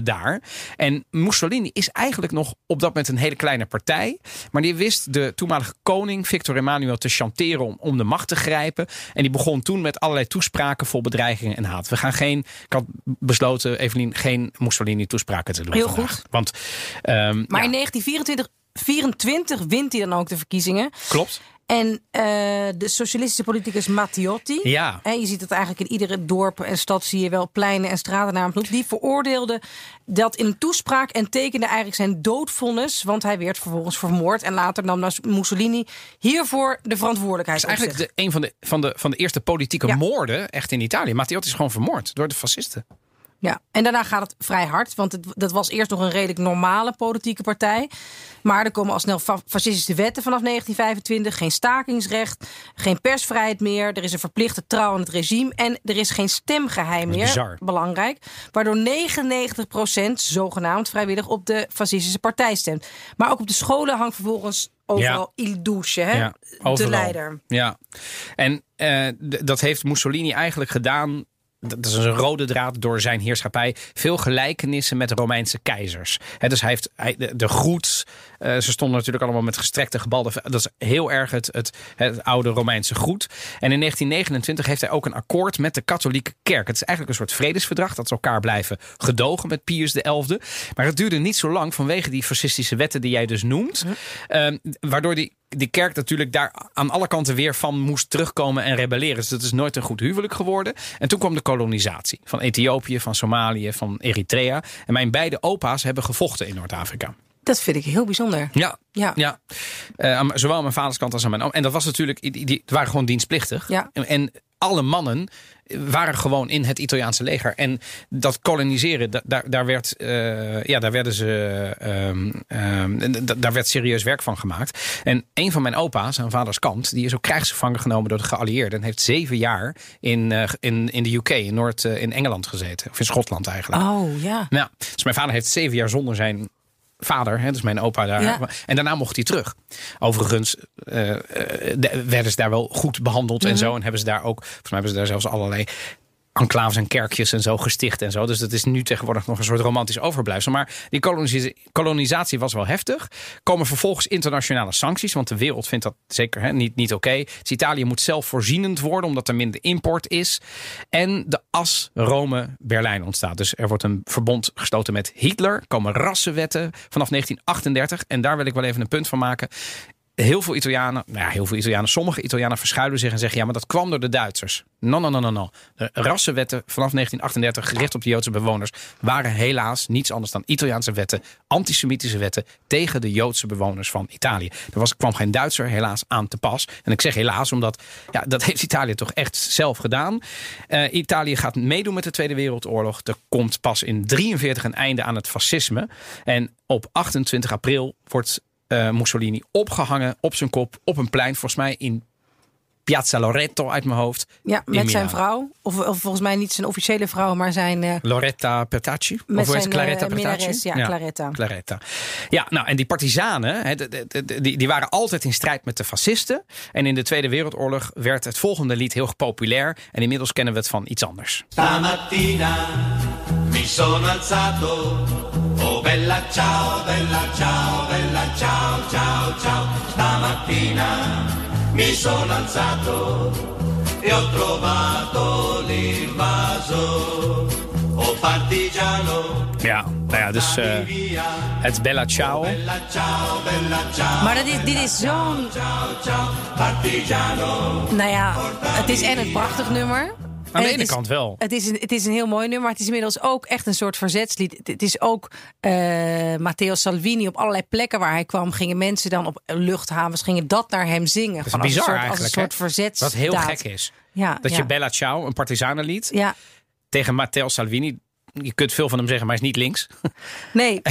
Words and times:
daar. 0.03 0.43
En 0.77 1.05
Mussolini 1.11 1.71
is 1.73 1.89
eigenlijk 1.89 2.33
nog 2.33 2.55
op 2.67 2.81
dat 2.81 2.89
moment 2.89 3.09
een 3.09 3.17
hele 3.17 3.37
kleine 3.37 3.67
partij. 3.67 4.19
Maar 4.51 4.63
die 4.63 4.75
wist 4.75 5.13
de 5.13 5.33
toenmalige 5.35 5.75
koning 5.83 6.29
Victor 6.29 6.57
Emmanuel 6.57 6.97
te 6.97 7.09
chanteren 7.09 7.67
om, 7.67 7.77
om 7.79 7.97
de 7.97 8.05
macht 8.05 8.29
te 8.29 8.37
grijpen. 8.37 8.87
En 9.15 9.23
die 9.23 9.31
begon 9.31 9.63
toen 9.63 9.81
met 9.81 10.01
allerlei 10.01 10.27
toespraken 10.27 10.87
vol 10.87 11.01
bedreigingen 11.01 11.57
en 11.57 11.65
haat. 11.65 11.89
We 11.89 11.97
gaan 11.97 12.13
geen, 12.13 12.39
ik 12.39 12.73
had 12.73 12.85
besloten, 13.05 13.79
Evelien, 13.79 14.15
geen 14.15 14.53
Mussolini 14.59 15.07
toespraken 15.07 15.55
te 15.55 15.63
doen. 15.63 15.73
Heel 15.75 15.89
vandaag. 15.89 16.15
goed. 16.15 16.23
Want, 16.31 16.51
ehm, 17.03 17.17
Maar 17.49 17.61
ja, 17.61 17.65
in 17.65 17.71
1924 17.71 18.49
24 18.73 19.61
wint 19.69 19.93
hij 19.93 20.01
dan 20.05 20.13
ook 20.13 20.29
de 20.29 20.37
verkiezingen. 20.37 20.91
klopt. 21.09 21.41
En 21.71 22.01
eh, 22.11 22.23
de 22.77 22.89
socialistische 22.89 23.45
politicus 23.45 23.87
Matteotti. 23.87 24.61
Ja. 24.63 25.01
En 25.03 25.21
je 25.21 25.27
ziet 25.27 25.41
het 25.41 25.51
eigenlijk 25.51 25.81
in 25.81 25.93
iedere 25.93 26.25
dorp 26.25 26.61
en 26.61 26.79
stad 26.79 27.05
zie 27.05 27.21
je 27.21 27.31
wel 27.31 27.51
pleinen 27.53 27.91
en 27.91 27.99
stratennamen. 27.99 28.53
genoemd. 28.53 28.71
Die 28.71 28.85
veroordeelde 28.87 29.61
dat 30.05 30.37
in 30.37 30.47
een 30.47 30.59
toespraak 30.59 31.11
en 31.11 31.31
tekende 31.31 31.67
eigenlijk 31.67 31.97
zijn 31.97 32.23
doodvonnis. 32.23 33.03
Want 33.03 33.23
hij 33.23 33.39
werd 33.39 33.59
vervolgens 33.59 33.99
vermoord. 33.99 34.43
En 34.43 34.53
later 34.53 34.85
nam 34.85 35.11
Mussolini 35.27 35.85
hiervoor 36.19 36.79
de 36.83 36.97
verantwoordelijkheid 36.97 37.63
Het 37.63 37.71
is 37.71 37.77
op 37.77 37.83
eigenlijk 37.83 38.15
de, 38.17 38.23
een 38.23 38.33
van 38.33 38.41
de, 38.41 38.55
van, 38.61 38.81
de, 38.81 38.93
van 38.97 39.11
de 39.11 39.17
eerste 39.17 39.41
politieke 39.41 39.87
Ja. 39.87 39.97
moorden 39.97 40.49
echt 40.49 40.73
in 40.73 40.81
Italië. 40.81 41.15
Matteotti 41.15 41.49
is 41.49 41.55
gewoon 41.55 41.71
vermoord 41.71 42.15
door 42.15 42.29
de 42.29 42.35
fascisten. 42.35 42.87
Ja, 43.41 43.61
en 43.71 43.83
daarna 43.83 44.03
gaat 44.03 44.23
het 44.23 44.35
vrij 44.39 44.67
hard. 44.67 44.95
Want 44.95 45.13
het, 45.13 45.27
dat 45.35 45.53
was 45.53 45.69
eerst 45.71 45.91
nog 45.91 46.01
een 46.01 46.11
redelijk 46.11 46.39
normale 46.39 46.95
politieke 46.97 47.43
partij. 47.43 47.91
Maar 48.43 48.65
er 48.65 48.71
komen 48.71 48.93
al 48.93 48.99
snel 48.99 49.19
fa- 49.19 49.41
fascistische 49.47 49.95
wetten 49.95 50.23
vanaf 50.23 50.41
1925. 50.43 51.37
Geen 51.39 51.51
stakingsrecht, 51.51 52.47
geen 52.75 53.01
persvrijheid 53.01 53.61
meer. 53.61 53.93
Er 53.93 54.03
is 54.03 54.13
een 54.13 54.19
verplichte 54.19 54.67
trouw 54.67 54.93
aan 54.93 55.01
het 55.01 55.09
regime. 55.09 55.53
En 55.55 55.79
er 55.85 55.97
is 55.97 56.11
geen 56.11 56.29
stemgeheim 56.29 57.09
meer. 57.09 57.25
bizar. 57.25 57.57
Belangrijk. 57.59 58.19
Waardoor 58.51 58.77
99% 58.77 60.13
zogenaamd 60.15 60.89
vrijwillig 60.89 61.29
op 61.29 61.47
de 61.47 61.67
fascistische 61.73 62.19
partij 62.19 62.55
stemt. 62.55 62.87
Maar 63.17 63.31
ook 63.31 63.41
op 63.41 63.47
de 63.47 63.53
scholen 63.53 63.97
hangt 63.99 64.15
vervolgens 64.15 64.71
overal 64.87 65.33
il 65.35 65.63
douche, 65.63 66.01
hè? 66.01 66.13
Ja, 66.19 66.35
de 66.75 66.89
leider. 66.89 67.41
Ja, 67.47 67.79
en 68.37 68.63
eh, 68.77 69.09
dat 69.19 69.61
heeft 69.61 69.85
Mussolini 69.85 70.31
eigenlijk 70.33 70.71
gedaan. 70.71 71.25
Dat 71.61 71.87
is 71.87 71.95
een 71.95 72.15
rode 72.15 72.45
draad 72.45 72.81
door 72.81 73.01
zijn 73.01 73.21
heerschappij. 73.21 73.77
Veel 73.95 74.17
gelijkenissen 74.17 74.97
met 74.97 75.09
de 75.09 75.15
Romeinse 75.15 75.59
keizers. 75.59 76.19
Dus 76.39 76.61
hij 76.61 76.71
heeft 76.71 76.91
hij, 76.97 77.15
de, 77.19 77.37
de 77.37 77.49
groet. 77.49 78.07
eh, 78.39 78.59
ze 78.59 78.71
stonden 78.71 78.97
natuurlijk 78.97 79.25
allemaal 79.25 79.43
met 79.43 79.57
gestrekte 79.57 79.99
gebalde. 79.99 80.31
Dat 80.43 80.55
is 80.55 80.89
heel 80.89 81.13
erg 81.13 81.31
het, 81.31 81.49
het, 81.53 81.77
het 81.97 82.25
oude 82.25 82.49
Romeinse 82.49 82.95
groet. 82.95 83.27
En 83.59 83.73
in 83.73 83.79
1929 83.79 84.67
heeft 84.67 84.81
hij 84.81 84.91
ook 84.91 85.07
een 85.07 85.15
akkoord 85.15 85.59
met 85.59 85.75
de 85.75 85.81
katholieke 85.81 86.35
kerk. 86.43 86.67
Het 86.67 86.77
is 86.77 86.85
eigenlijk 86.85 87.19
een 87.19 87.27
soort 87.27 87.39
vredesverdrag. 87.39 87.95
Dat 87.95 88.09
ze 88.09 88.15
elkaar 88.15 88.41
blijven 88.41 88.79
gedogen 88.97 89.49
met 89.49 89.65
Pius 89.65 89.93
XI. 89.93 90.39
Maar 90.75 90.87
het 90.87 90.97
duurde 90.97 91.19
niet 91.19 91.37
zo 91.37 91.51
lang 91.51 91.75
vanwege 91.75 92.11
die 92.11 92.23
fascistische 92.23 92.77
wetten 92.77 93.01
die 93.01 93.11
jij 93.11 93.27
dus 93.27 93.43
noemt. 93.43 93.85
Ehm, 94.27 94.59
waardoor 94.81 95.15
die 95.15 95.39
die 95.57 95.69
kerk 95.69 95.95
natuurlijk 95.95 96.33
daar 96.33 96.53
aan 96.73 96.91
alle 96.91 97.09
kanten 97.09 97.35
weer 97.35 97.55
van 97.55 97.81
moest 97.81 98.11
terugkomen 98.11 98.65
en 98.65 98.75
rebelleren. 98.75 99.17
Dus 99.17 99.29
dat 99.29 99.43
is 99.43 99.53
nooit 99.53 99.77
een 99.77 99.83
goed 99.83 100.01
huwelijk 100.01 100.35
geworden. 100.35 100.75
En 100.99 101.09
toen 101.09 101.19
kwam 101.19 101.35
de 101.35 101.41
kolonisatie 101.41 102.21
van 102.25 102.41
Ethiopië, 102.41 103.01
van 103.01 103.15
Somalië, 103.15 103.73
van 103.73 103.97
Eritrea. 104.01 104.63
En 104.87 104.93
mijn 104.93 105.11
beide 105.11 105.43
opa's 105.43 105.83
hebben 105.83 106.05
gevochten 106.05 106.47
in 106.49 106.55
Noord-Afrika. 106.55 107.15
Dat 107.43 107.61
vind 107.61 107.77
ik 107.77 107.85
heel 107.85 108.05
bijzonder. 108.05 108.49
Ja, 108.53 108.79
Ja. 108.93 109.13
ja. 109.17 109.41
Eh, 109.97 110.29
zowel 110.35 110.57
aan 110.57 110.63
mijn 110.63 110.75
vaders 110.75 110.99
kant 110.99 111.13
als 111.13 111.25
aan 111.25 111.31
mijn 111.31 111.43
oom. 111.43 111.51
En 111.51 111.63
dat 111.63 111.73
was 111.73 111.85
natuurlijk, 111.85 112.21
die, 112.21 112.47
die 112.47 112.63
waren 112.67 112.89
gewoon 112.89 113.05
dienstplichtig. 113.05 113.69
Ja. 113.69 113.91
En, 113.93 114.07
en 114.07 114.31
alle 114.61 114.83
mannen 114.83 115.29
waren 115.79 116.15
gewoon 116.19 116.49
in 116.51 116.65
het 116.65 116.79
Italiaanse 116.79 117.23
leger. 117.23 117.53
En 117.57 117.79
dat 118.09 118.39
koloniseren, 118.39 119.11
da- 119.11 119.23
daar, 119.25 119.51
daar, 119.51 119.67
werd, 119.67 119.97
eh, 119.97 120.63
ja, 120.65 120.79
daar, 120.79 120.91
werden 120.93 121.13
ze, 121.13 121.75
ehm, 121.79 122.31
ehm, 122.47 123.25
da- 123.25 123.35
daar 123.37 123.53
werd 123.53 123.69
serieus 123.69 124.03
werk 124.03 124.23
van 124.23 124.39
gemaakt. 124.39 125.01
En 125.05 125.25
een 125.35 125.53
van 125.53 125.63
mijn 125.63 125.75
opa's, 125.77 126.21
aan 126.21 126.31
vaders 126.31 126.59
kant, 126.59 126.91
die 126.91 127.05
is 127.05 127.15
ook 127.15 127.23
krijgsgevangen 127.23 127.81
genomen 127.81 128.09
door 128.09 128.19
de 128.19 128.25
geallieerden. 128.25 128.79
En 128.79 128.85
heeft 128.85 129.01
zeven 129.01 129.37
jaar 129.37 129.77
in, 130.01 130.33
eh, 130.33 130.49
in, 130.61 130.91
in 130.91 131.03
de 131.03 131.15
UK, 131.15 131.29
in 131.29 131.55
Noord, 131.55 131.85
eh, 131.85 132.03
in 132.03 132.13
Engeland 132.13 132.47
gezeten. 132.47 132.91
Of 132.91 132.99
in 132.99 133.05
Schotland 133.05 133.47
eigenlijk. 133.47 133.83
Oh 133.83 134.23
ja. 134.23 134.47
Ja, 134.51 134.71
dus 134.95 135.05
mijn 135.05 135.17
vader 135.17 135.33
heeft 135.33 135.47
zeven 135.47 135.77
jaar 135.77 135.89
zonder 135.89 136.15
zijn 136.17 136.49
vader, 137.01 137.41
hè, 137.41 137.53
dus 137.53 137.61
mijn 137.63 137.81
opa 137.81 138.07
daar. 138.07 138.23
Ja. 138.23 138.39
En 138.67 138.75
daarna 138.75 138.95
mocht 138.95 139.15
hij 139.17 139.25
terug. 139.25 139.55
Overigens 139.99 140.57
eh, 140.75 141.11
eh, 141.11 141.19
de- 141.79 142.05
werden 142.07 142.31
ze 142.31 142.37
daar 142.37 142.51
wel 142.51 142.69
goed 142.73 143.03
behandeld 143.03 143.43
Mhm. 143.43 143.51
en 143.51 143.59
zo. 143.59 143.75
En 143.75 143.83
hebben 143.83 144.01
ze 144.01 144.07
daar 144.07 144.23
ook, 144.25 144.39
volgens 144.45 144.71
mij 144.71 144.81
hebben 144.81 144.91
ze 144.91 144.97
daar 144.97 145.07
zelfs 145.07 145.27
allerlei 145.27 145.65
enclaves 146.41 146.77
en 146.77 146.87
kerkjes 146.87 147.33
en 147.33 147.41
zo 147.41 147.57
gesticht 147.57 148.03
en 148.03 148.11
zo. 148.11 148.27
Dus 148.27 148.39
dat 148.39 148.53
is 148.53 148.65
nu 148.65 148.83
tegenwoordig 148.83 149.27
nog 149.27 149.39
een 149.39 149.45
soort 149.45 149.61
romantisch 149.61 149.99
overblijfsel. 149.99 150.53
Maar 150.53 150.73
die 150.89 151.01
kolonisatie 151.73 152.39
was 152.39 152.53
wel 152.53 152.67
heftig. 152.67 153.09
Komen 153.43 153.67
vervolgens 153.67 154.07
internationale 154.07 154.73
sancties, 154.73 155.13
want 155.13 155.29
de 155.29 155.37
wereld 155.37 155.69
vindt 155.69 155.85
dat 155.85 155.95
zeker 156.07 156.43
hè, 156.43 156.53
niet, 156.53 156.77
niet 156.77 156.95
oké. 156.95 157.25
Dus 157.25 157.51
Italië 157.51 157.85
moet 157.85 158.01
zelfvoorzienend 158.01 158.81
worden, 158.81 159.09
omdat 159.09 159.29
er 159.29 159.35
minder 159.35 159.65
import 159.65 160.09
is. 160.09 160.41
En 160.89 161.25
de 161.27 161.41
as 161.51 161.91
Rome-Berlijn 161.95 163.05
ontstaat. 163.05 163.37
Dus 163.37 163.55
er 163.57 163.69
wordt 163.69 163.83
een 163.83 164.01
verbond 164.05 164.51
gesloten 164.55 164.93
met 164.93 165.13
Hitler. 165.15 165.65
Komen 165.67 165.93
rassenwetten 165.93 166.71
vanaf 166.89 167.09
1938. 167.09 168.05
En 168.07 168.21
daar 168.21 168.37
wil 168.37 168.47
ik 168.47 168.55
wel 168.55 168.65
even 168.65 168.81
een 168.81 168.89
punt 168.89 169.09
van 169.09 169.19
maken. 169.19 169.49
Heel 170.23 170.43
veel 170.43 170.57
Italianen, 170.57 171.03
nou 171.07 171.19
ja, 171.19 171.31
heel 171.31 171.47
veel 171.47 171.57
Italianen, 171.57 171.89
sommige 171.89 172.23
Italianen 172.23 172.59
verschuilen 172.59 172.99
zich 172.99 173.13
en 173.13 173.19
zeggen: 173.19 173.39
ja, 173.39 173.45
maar 173.45 173.55
dat 173.55 173.67
kwam 173.67 173.91
door 173.91 174.01
de 174.01 174.09
Duitsers. 174.09 174.65
No, 174.79 174.99
no, 174.99 175.09
no, 175.09 175.21
no, 175.21 175.31
no. 175.31 175.51
De 175.77 175.91
rassenwetten 175.93 176.63
vanaf 176.67 176.91
1938 176.91 177.69
gericht 177.69 177.95
op 177.95 178.03
de 178.03 178.11
Joodse 178.11 178.31
bewoners 178.31 178.71
waren 179.01 179.31
helaas 179.31 179.89
niets 179.89 180.13
anders 180.13 180.33
dan 180.33 180.43
Italiaanse 180.47 180.93
wetten, 180.93 181.23
antisemitische 181.47 182.19
wetten 182.19 182.45
tegen 182.67 183.01
de 183.01 183.13
Joodse 183.13 183.47
bewoners 183.47 183.91
van 183.91 184.07
Italië. 184.11 184.49
Er 184.73 184.79
was, 184.79 184.97
kwam 184.97 185.15
geen 185.15 185.31
Duitser 185.31 185.67
helaas 185.67 186.05
aan 186.09 186.29
te 186.29 186.37
pas. 186.37 186.69
En 186.85 186.93
ik 186.93 187.01
zeg 187.01 187.15
helaas, 187.15 187.53
omdat 187.53 187.83
ja, 188.11 188.25
dat 188.29 188.45
heeft 188.45 188.63
Italië 188.63 188.95
toch 188.95 189.13
echt 189.13 189.37
zelf 189.37 189.79
gedaan. 189.79 190.19
Eh, 190.69 190.93
Italië 190.93 191.37
gaat 191.37 191.57
meedoen 191.57 191.95
met 191.95 192.05
de 192.05 192.11
Tweede 192.11 192.35
Wereldoorlog. 192.35 193.01
Er 193.05 193.17
komt 193.29 193.61
pas 193.61 193.83
in 193.83 194.07
43 194.07 194.65
een 194.65 194.75
einde 194.75 195.03
aan 195.03 195.15
het 195.15 195.29
fascisme. 195.29 195.89
En 196.25 196.55
op 196.67 196.87
28 196.93 197.53
april 197.53 197.95
wordt 198.05 198.41
eh, 198.71 198.91
Mussolini 198.91 199.43
opgehangen 199.51 200.17
op 200.21 200.35
zijn 200.35 200.51
kop 200.51 200.79
op 200.85 200.97
een 200.97 201.11
plein, 201.11 201.33
volgens 201.33 201.55
mij 201.55 201.75
in 201.79 202.05
Piazza 202.85 203.19
Loreto 203.19 203.69
uit 203.71 203.85
mijn 203.85 203.99
hoofd. 203.99 204.27
Ja, 204.43 204.63
met 204.65 204.91
zijn 204.91 205.09
vrouw. 205.11 205.51
Of, 205.63 205.79
of 205.87 205.99
volgens 205.99 206.23
mij 206.23 206.37
niet 206.37 206.53
zijn 206.53 206.67
officiële 206.67 207.09
vrouw, 207.09 207.35
maar 207.35 207.53
zijn... 207.53 207.83
eh, 207.83 207.95
Loretta 208.03 208.65
Petacci. 208.65 209.19
Met 209.27 209.39
of 209.39 209.47
zijn, 209.47 209.59
het? 209.63 209.69
Claretta 209.73 210.07
eh, 210.09 210.15
Petacci? 210.15 210.69
ja, 210.69 210.85
Claretta. 210.87 211.31
Claretta. 211.31 211.79
Ja, 212.29 212.47
nou 212.49 212.67
en 212.67 212.77
die 212.77 212.87
partizanen, 212.87 213.67
hè, 213.67 213.75
de- 213.75 213.89
de- 213.89 214.25
de- 214.25 214.41
die, 214.41 214.57
die 214.57 214.69
waren 214.69 214.89
altijd 214.89 215.25
in 215.25 215.33
strijd 215.33 215.65
met 215.65 215.77
de 215.77 215.85
fascisten. 215.85 216.45
En 216.73 216.87
in 216.87 216.95
de 216.95 217.03
Tweede 217.03 217.29
Wereldoorlog 217.29 217.91
werd 217.95 218.25
het 218.25 218.39
volgende 218.39 218.77
lied 218.77 218.93
heel 218.93 219.15
populair. 219.17 219.77
En 219.93 220.03
inmiddels 220.03 220.33
kennen 220.33 220.53
we 220.53 220.59
het 220.59 220.69
van 220.69 220.85
iets 220.89 221.05
anders. 221.05 221.45
Stamattina 221.49 222.67
mi 223.51 223.65
sono 223.65 224.07
alzato. 224.07 224.97
Bella 225.91 226.23
ciao, 226.31 226.85
bella 226.85 227.23
ciao, 227.35 227.87
bella 227.89 228.25
ciao, 228.37 228.79
ciao, 228.91 229.35
ciao. 229.41 229.67
Stamattina 229.89 230.87
mi 231.73 231.93
sono 231.95 232.33
alzato 232.33 233.33
e 233.99 234.13
ho 234.13 234.29
trovato 234.31 235.65
l'invaso. 235.67 237.49
Oh 237.97 238.15
partigiano, 238.21 239.49
Ja, 239.59 239.85
nou 240.07 240.21
ja, 240.21 240.31
dus 240.31 240.57
eh, 240.57 240.85
via. 240.85 241.25
het 241.61 241.83
Bella 241.83 242.07
Ciao. 242.07 242.41
Bella 242.43 242.81
ciao, 242.89 243.43
bella 243.43 243.83
ciao, 243.93 244.23
Maar 244.25 244.35
dat 244.35 244.47
is, 244.47 244.65
dit 244.65 244.79
is 244.79 244.99
zo'n... 244.99 245.49
partigiano. 246.57 247.83
Nou 247.91 248.11
ja, 248.11 248.35
het 248.63 248.89
is 248.89 249.03
en 249.03 249.19
een 249.19 249.33
prachtig 249.33 249.71
nummer. 249.71 250.15
Aan 250.53 250.63
de 250.63 250.69
ene 250.69 250.87
kant 250.87 251.07
wel. 251.07 251.35
Het 251.39 251.53
is, 251.53 251.67
een, 251.67 251.77
het 251.81 251.93
is 251.93 252.07
een 252.07 252.13
heel 252.13 252.27
mooi 252.27 252.43
nummer, 252.43 252.61
maar 252.61 252.71
het 252.71 252.81
is 252.81 252.87
inmiddels 252.87 253.21
ook 253.23 253.47
echt 253.47 253.67
een 253.67 253.75
soort 253.75 253.97
verzetslied. 253.97 254.57
Het, 254.57 254.67
het 254.67 254.83
is 254.83 255.01
ook 255.01 255.31
eh 255.61 256.37
Matteo 256.37 256.75
Salvini 256.75 257.27
op 257.27 257.37
allerlei 257.37 257.63
plekken 257.69 257.99
waar 257.99 258.13
hij 258.13 258.25
kwam, 258.25 258.51
gingen 258.53 258.79
mensen 258.79 259.11
dan 259.11 259.27
op 259.27 259.43
luchthavens, 259.47 260.23
gingen 260.23 260.47
dat 260.47 260.71
naar 260.71 260.87
hem 260.87 261.07
zingen. 261.07 261.37
Dat 261.37 261.47
is 261.47 261.53
als 261.53 261.63
bizar 261.63 261.79
een 261.79 261.85
soort, 261.85 261.97
eigenlijk. 261.97 262.21
Als 262.23 262.37
een 262.37 262.41
soort 262.41 262.53
hè? 262.53 262.59
verzetsdaad. 262.59 263.13
Wat 263.13 263.21
heel 263.21 263.37
gek 263.37 263.63
is. 263.63 263.93
Ja, 264.13 264.39
Dat 264.41 264.51
ja. 264.51 264.57
je 264.57 264.65
Bella 264.67 264.89
Ciao, 264.89 265.27
een 265.27 265.33
partisanenlied, 265.33 266.09
Ja, 266.13 266.35
tegen 266.89 267.15
Matteo 267.15 267.49
Salvini. 267.49 267.99
Je 268.33 268.55
kunt 268.55 268.73
veel 268.73 268.89
van 268.89 268.99
hem 268.99 269.09
zeggen, 269.09 269.27
maar 269.27 269.37
hij 269.37 269.45
is 269.49 269.53
niet 269.55 269.63
links. 269.65 269.87
nee. 270.53 270.81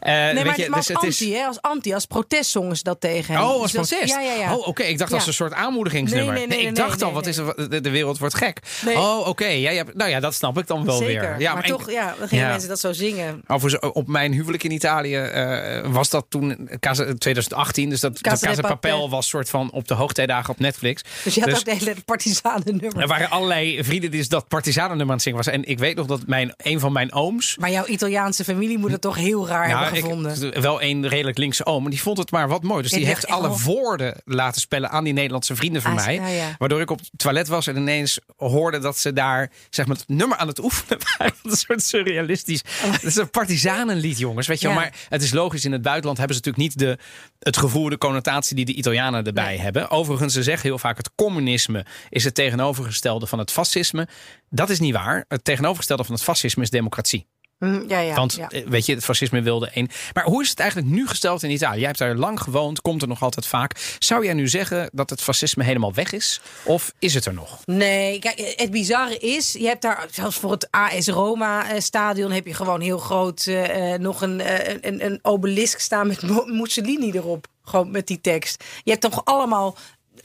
Eh, 0.00 0.12
Nee, 0.12 0.34
weet 0.34 0.44
maar, 0.44 0.60
je, 0.60 0.68
maar 0.68 0.78
dus 0.78 0.94
als 0.94 1.02
het 1.02 1.12
is- 1.12 1.20
anti, 1.20 1.34
hè? 1.34 1.44
Als 1.46 1.60
anti, 1.60 1.94
als 1.94 2.06
protest 2.06 2.50
zongen 2.50 2.76
ze 2.76 2.82
dat 2.82 3.00
tegen 3.00 3.34
hem. 3.34 3.42
Oh, 3.42 3.52
Dus 3.52 3.60
als 3.62 3.72
dat- 3.72 3.88
protest? 3.88 4.12
Ja, 4.14 4.20
ja, 4.20 4.32
ja. 4.32 4.56
Oh, 4.56 4.68
oké. 4.68 4.82
Ik 4.82 4.98
dacht 4.98 5.12
als 5.12 5.26
een 5.26 5.32
soort 5.32 5.52
aanmoedigingsnummer. 5.52 6.34
Nee, 6.34 6.46
nee, 6.46 6.58
nee, 6.58 6.66
ik 6.66 6.74
dacht 6.74 7.02
al, 7.02 7.12
wat 7.12 7.26
is 7.26 7.36
er, 7.36 7.68
de, 7.70 7.80
de 7.80 7.90
wereld 7.90 8.18
wordt 8.18 8.34
gek. 8.34 8.58
Oh, 8.86 9.28
oké. 9.28 9.46
Ja, 9.46 9.70
ja, 9.70 9.84
nou 9.94 10.10
ja, 10.10 10.20
dat 10.20 10.34
snap 10.34 10.58
ik 10.58 10.66
dan 10.66 10.84
wel 10.84 10.96
Zeker. 10.96 11.20
weer. 11.20 11.40
Ja, 11.40 11.54
maar 11.54 11.62
toch, 11.62 11.90
ja, 11.90 12.14
dan 12.18 12.28
gingen 12.28 12.48
mensen 12.48 12.68
dat 12.68 12.80
zo 12.80 12.92
zingen. 12.92 13.42
Overigens, 13.46 13.92
op 13.92 14.08
mijn 14.08 14.32
huwelijk 14.32 14.62
in 14.64 14.70
Italië 14.70 15.16
eh, 15.16 15.80
was 15.92 16.10
dat 16.10 16.26
toen 16.28 16.68
Casa- 16.80 17.14
2018. 17.18 17.88
Dus 17.90 18.00
dat 18.00 18.20
Casa 18.20 18.46
Casa 18.46 18.60
Papel 18.62 19.10
was 19.10 19.28
soort 19.28 19.48
van 19.50 19.70
op 19.72 19.88
de 19.88 19.94
hoogtijdagen 19.94 20.50
op 20.50 20.58
Netflix. 20.58 21.02
Dus 21.24 21.34
je 21.34 21.40
had 21.40 21.48
Dus- 21.50 21.58
ook 21.58 21.64
de 21.64 21.74
hele 21.74 21.94
partisanen 22.04 22.76
nummer. 22.80 23.00
Er 23.00 23.06
waren 23.08 23.30
allerlei 23.30 23.84
vrienden 23.84 24.10
die 24.10 24.18
dus 24.20 24.28
dat 24.28 24.48
partisanennummer 24.48 25.06
aan 25.06 25.12
het 25.12 25.22
zingen 25.22 25.38
was. 25.38 25.46
En 25.46 25.64
ik 25.64 25.78
weet 25.78 25.96
nog 25.96 26.06
dat 26.06 26.26
mijn, 26.26 26.54
een 26.62 26.80
van 26.80 26.92
mijn 26.92 27.12
ooms... 27.12 27.56
Maar 27.56 27.70
jouw 27.70 27.86
Italiaanse 27.86 28.44
familie 28.44 28.78
moet 28.78 28.90
het 28.92 29.00
toch 29.00 29.16
heel 29.16 29.46
raar 29.48 29.68
hebben 29.68 29.84
Nou, 29.84 29.96
ik- 29.96 30.02
gevonden. 30.02 30.60
wel 30.62 30.82
een 30.82 31.08
redelijk 31.08 31.38
linkse 31.38 31.66
oom. 31.66 31.82
Maar 31.82 31.90
die 31.90 32.02
vond 32.02 32.18
het 32.18 32.30
maar 32.30 32.48
wat 32.48 32.62
mooi. 32.62 32.82
Dus 32.82 32.90
Ja, 32.90 32.96
die 32.96 33.06
die 33.06 33.14
heeft 33.14 33.26
alle 33.28 33.48
oh. 33.48 33.62
woorden 33.64 34.20
laten 34.24 34.60
spellen 34.60 34.90
aan 34.90 35.04
die 35.04 35.12
Nederlandse 35.12 35.56
vrienden 35.56 35.82
van 35.82 35.98
Ah, 35.98 36.04
mij. 36.04 36.34
ja. 36.36 36.54
Waardoor 36.58 36.80
ik 36.80 36.90
op 36.90 36.98
het 36.98 37.10
toilet 37.16 37.48
was 37.48 37.66
en 37.66 37.76
ineens 37.76 38.18
hoorde 38.36 38.78
dat 38.78 38.98
ze 38.98 39.12
daar 39.12 39.50
zeg 39.70 39.86
maar, 39.86 39.96
het 39.96 40.08
nummer 40.08 40.36
aan 40.38 40.46
het 40.48 40.58
oefenen 40.62 40.98
waren. 41.18 41.34
een 41.42 41.56
soort 41.56 41.82
surrealistisch. 41.82 42.62
Het 42.66 43.02
is 43.02 43.16
een 43.16 43.30
partisanenlied, 43.30 44.18
jongens. 44.18 44.46
Weet 44.46 44.60
je 44.60 44.66
wel. 44.66 44.76
Ja. 44.76 44.82
Maar 44.82 44.92
het 45.08 45.22
is 45.22 45.32
logisch. 45.32 45.64
In 45.64 45.72
het 45.72 45.82
buitenland 45.82 46.18
hebben 46.18 46.36
ze 46.36 46.42
natuurlijk 46.44 46.74
niet 46.74 46.86
de, 46.86 46.98
het 47.38 47.56
gevoel, 47.56 47.88
de 47.88 47.98
connotatie 47.98 48.56
die 48.56 48.64
de 48.64 48.74
Italianen 48.74 49.24
erbij 49.26 49.44
Nee. 49.44 49.58
hebben. 49.58 49.90
Overigens, 49.90 50.32
ze 50.34 50.42
zeggen 50.42 50.68
heel 50.68 50.78
vaak 50.78 50.96
het 50.96 51.10
communisme 51.14 51.84
is 52.08 52.24
het 52.24 52.34
tegenovergestelde 52.34 53.26
van 53.26 53.38
het 53.38 53.50
fascisme. 53.50 54.08
Dat 54.50 54.70
is 54.70 54.80
niet 54.80 54.94
waar. 54.94 55.24
Het 55.28 55.44
tegenovergestelde 55.44 56.04
van 56.04 56.14
het 56.14 56.22
fascisme 56.24 56.51
is 56.60 56.70
democratie. 56.70 57.26
Hm, 57.62 57.88
ja, 57.88 57.98
ja, 57.98 58.14
Want 58.14 58.34
ja. 58.34 58.48
eh, 58.48 58.66
weet 58.66 58.86
je, 58.86 58.94
het 58.94 59.04
fascisme 59.04 59.42
wilde 59.42 59.70
één. 59.70 59.88
Maar 60.12 60.24
hoe 60.24 60.42
is 60.42 60.48
het 60.48 60.58
eigenlijk 60.58 60.90
nu 60.90 61.08
gesteld 61.08 61.42
in 61.42 61.50
Italië? 61.50 61.78
Jij 61.78 61.86
hebt 61.86 61.98
daar 61.98 62.14
lang 62.14 62.40
gewoond, 62.40 62.80
komt 62.80 63.02
er 63.02 63.08
nog 63.08 63.22
altijd 63.22 63.46
vaak. 63.46 63.96
Zou 63.98 64.24
jij 64.24 64.34
nu 64.34 64.48
zeggen 64.48 64.90
dat 64.92 65.10
het 65.10 65.22
fascisme 65.22 65.64
helemaal 65.64 65.94
weg 65.94 66.12
is? 66.12 66.40
Of 66.64 66.92
is 66.98 67.14
het 67.14 67.24
er 67.24 67.34
nog? 67.34 67.60
Nee, 67.64 68.18
kijk, 68.18 68.54
het 68.56 68.70
bizarre 68.70 69.18
is, 69.18 69.52
je 69.52 69.66
hebt 69.66 69.82
daar 69.82 70.06
zelfs 70.10 70.36
voor 70.36 70.50
het 70.50 70.68
AS 70.70 71.06
Roma 71.08 71.70
eh, 71.70 71.80
stadion 71.80 72.30
heb 72.30 72.46
je 72.46 72.54
gewoon 72.54 72.80
heel 72.80 72.98
groot 72.98 73.46
eh, 73.46 73.94
nog 73.94 74.20
een, 74.22 74.40
een, 74.86 75.04
een 75.04 75.18
obelisk 75.22 75.78
staan 75.78 76.06
met 76.06 76.46
Mussolini 76.46 77.10
erop. 77.10 77.46
Gewoon 77.64 77.90
met 77.90 78.06
die 78.06 78.20
tekst. 78.20 78.64
Je 78.84 78.90
hebt 78.90 79.02
toch 79.02 79.24
allemaal 79.24 79.76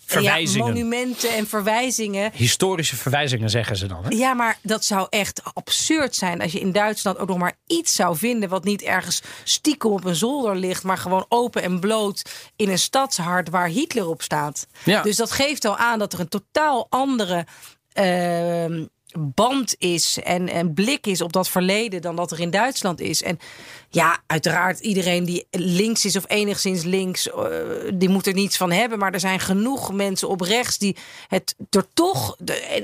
Verwijzingen. 0.08 0.68
Ja, 0.68 0.74
monumenten 0.74 1.36
en 1.36 1.48
verwijzingen. 1.48 2.32
Historische 2.34 2.96
verwijzingen 2.96 3.50
zeggen 3.50 3.76
ze 3.76 3.86
dan. 3.86 4.04
Hè? 4.04 4.10
Ja, 4.10 4.34
maar 4.34 4.58
dat 4.62 4.86
zou 4.86 5.08
echt 5.10 5.42
absurd 5.54 6.16
zijn 6.16 6.42
als 6.42 6.52
je 6.52 6.60
in 6.60 6.72
Duitsland 6.72 7.18
ook 7.18 7.28
nog 7.28 7.38
maar 7.38 7.58
iets 7.66 7.96
zou 7.96 8.18
vinden 8.18 8.50
wat 8.50 8.64
niet 8.64 8.82
ergens 8.82 9.22
stiekem 9.44 9.92
op 9.92 10.06
een 10.06 10.16
zolder 10.16 10.56
ligt, 10.56 10.84
maar 10.84 10.98
gewoon 10.98 11.26
open 11.30 11.64
en 11.64 11.80
bloot 11.80 12.22
in 12.56 12.70
een 12.70 12.80
stadshart 12.80 13.50
waar 13.50 13.68
Hitler 13.68 14.08
op 14.08 14.22
staat. 14.22 14.68
Ja. 14.84 15.02
Dus 15.02 15.16
dat 15.16 15.32
geeft 15.32 15.66
al 15.66 15.78
aan 15.78 16.00
dat 16.00 16.14
er 16.14 16.20
een 16.20 16.30
totaal 16.30 16.88
andere 16.90 17.46
ehm, 17.98 18.86
band 19.20 19.76
is 19.78 20.20
en, 20.24 20.50
en 20.50 20.74
blik 20.74 21.08
is 21.08 21.22
op 21.22 21.34
dat 21.34 21.50
verleden 21.50 22.02
dan 22.02 22.16
dat 22.16 22.32
er 22.32 22.40
in 22.40 22.50
Duitsland 22.50 23.00
is. 23.00 23.24
En 23.24 23.40
ja, 23.90 24.20
uiteraard 24.26 24.80
iedereen 24.80 25.26
die 25.26 25.48
links 25.52 26.06
is 26.06 26.16
of 26.16 26.24
enigszins 26.28 26.84
links, 26.84 27.30
eh, 27.30 27.48
die 27.94 28.10
moet 28.10 28.28
er 28.28 28.34
niets 28.34 28.58
van 28.58 28.72
hebben. 28.72 29.00
Maar 29.00 29.14
er 29.14 29.20
zijn 29.20 29.40
genoeg 29.40 29.94
mensen 29.94 30.30
op 30.30 30.42
rechts 30.42 30.78
die 30.78 30.96
het 31.28 31.56
er 31.70 31.86
toch, 31.94 32.36
de, 32.40 32.80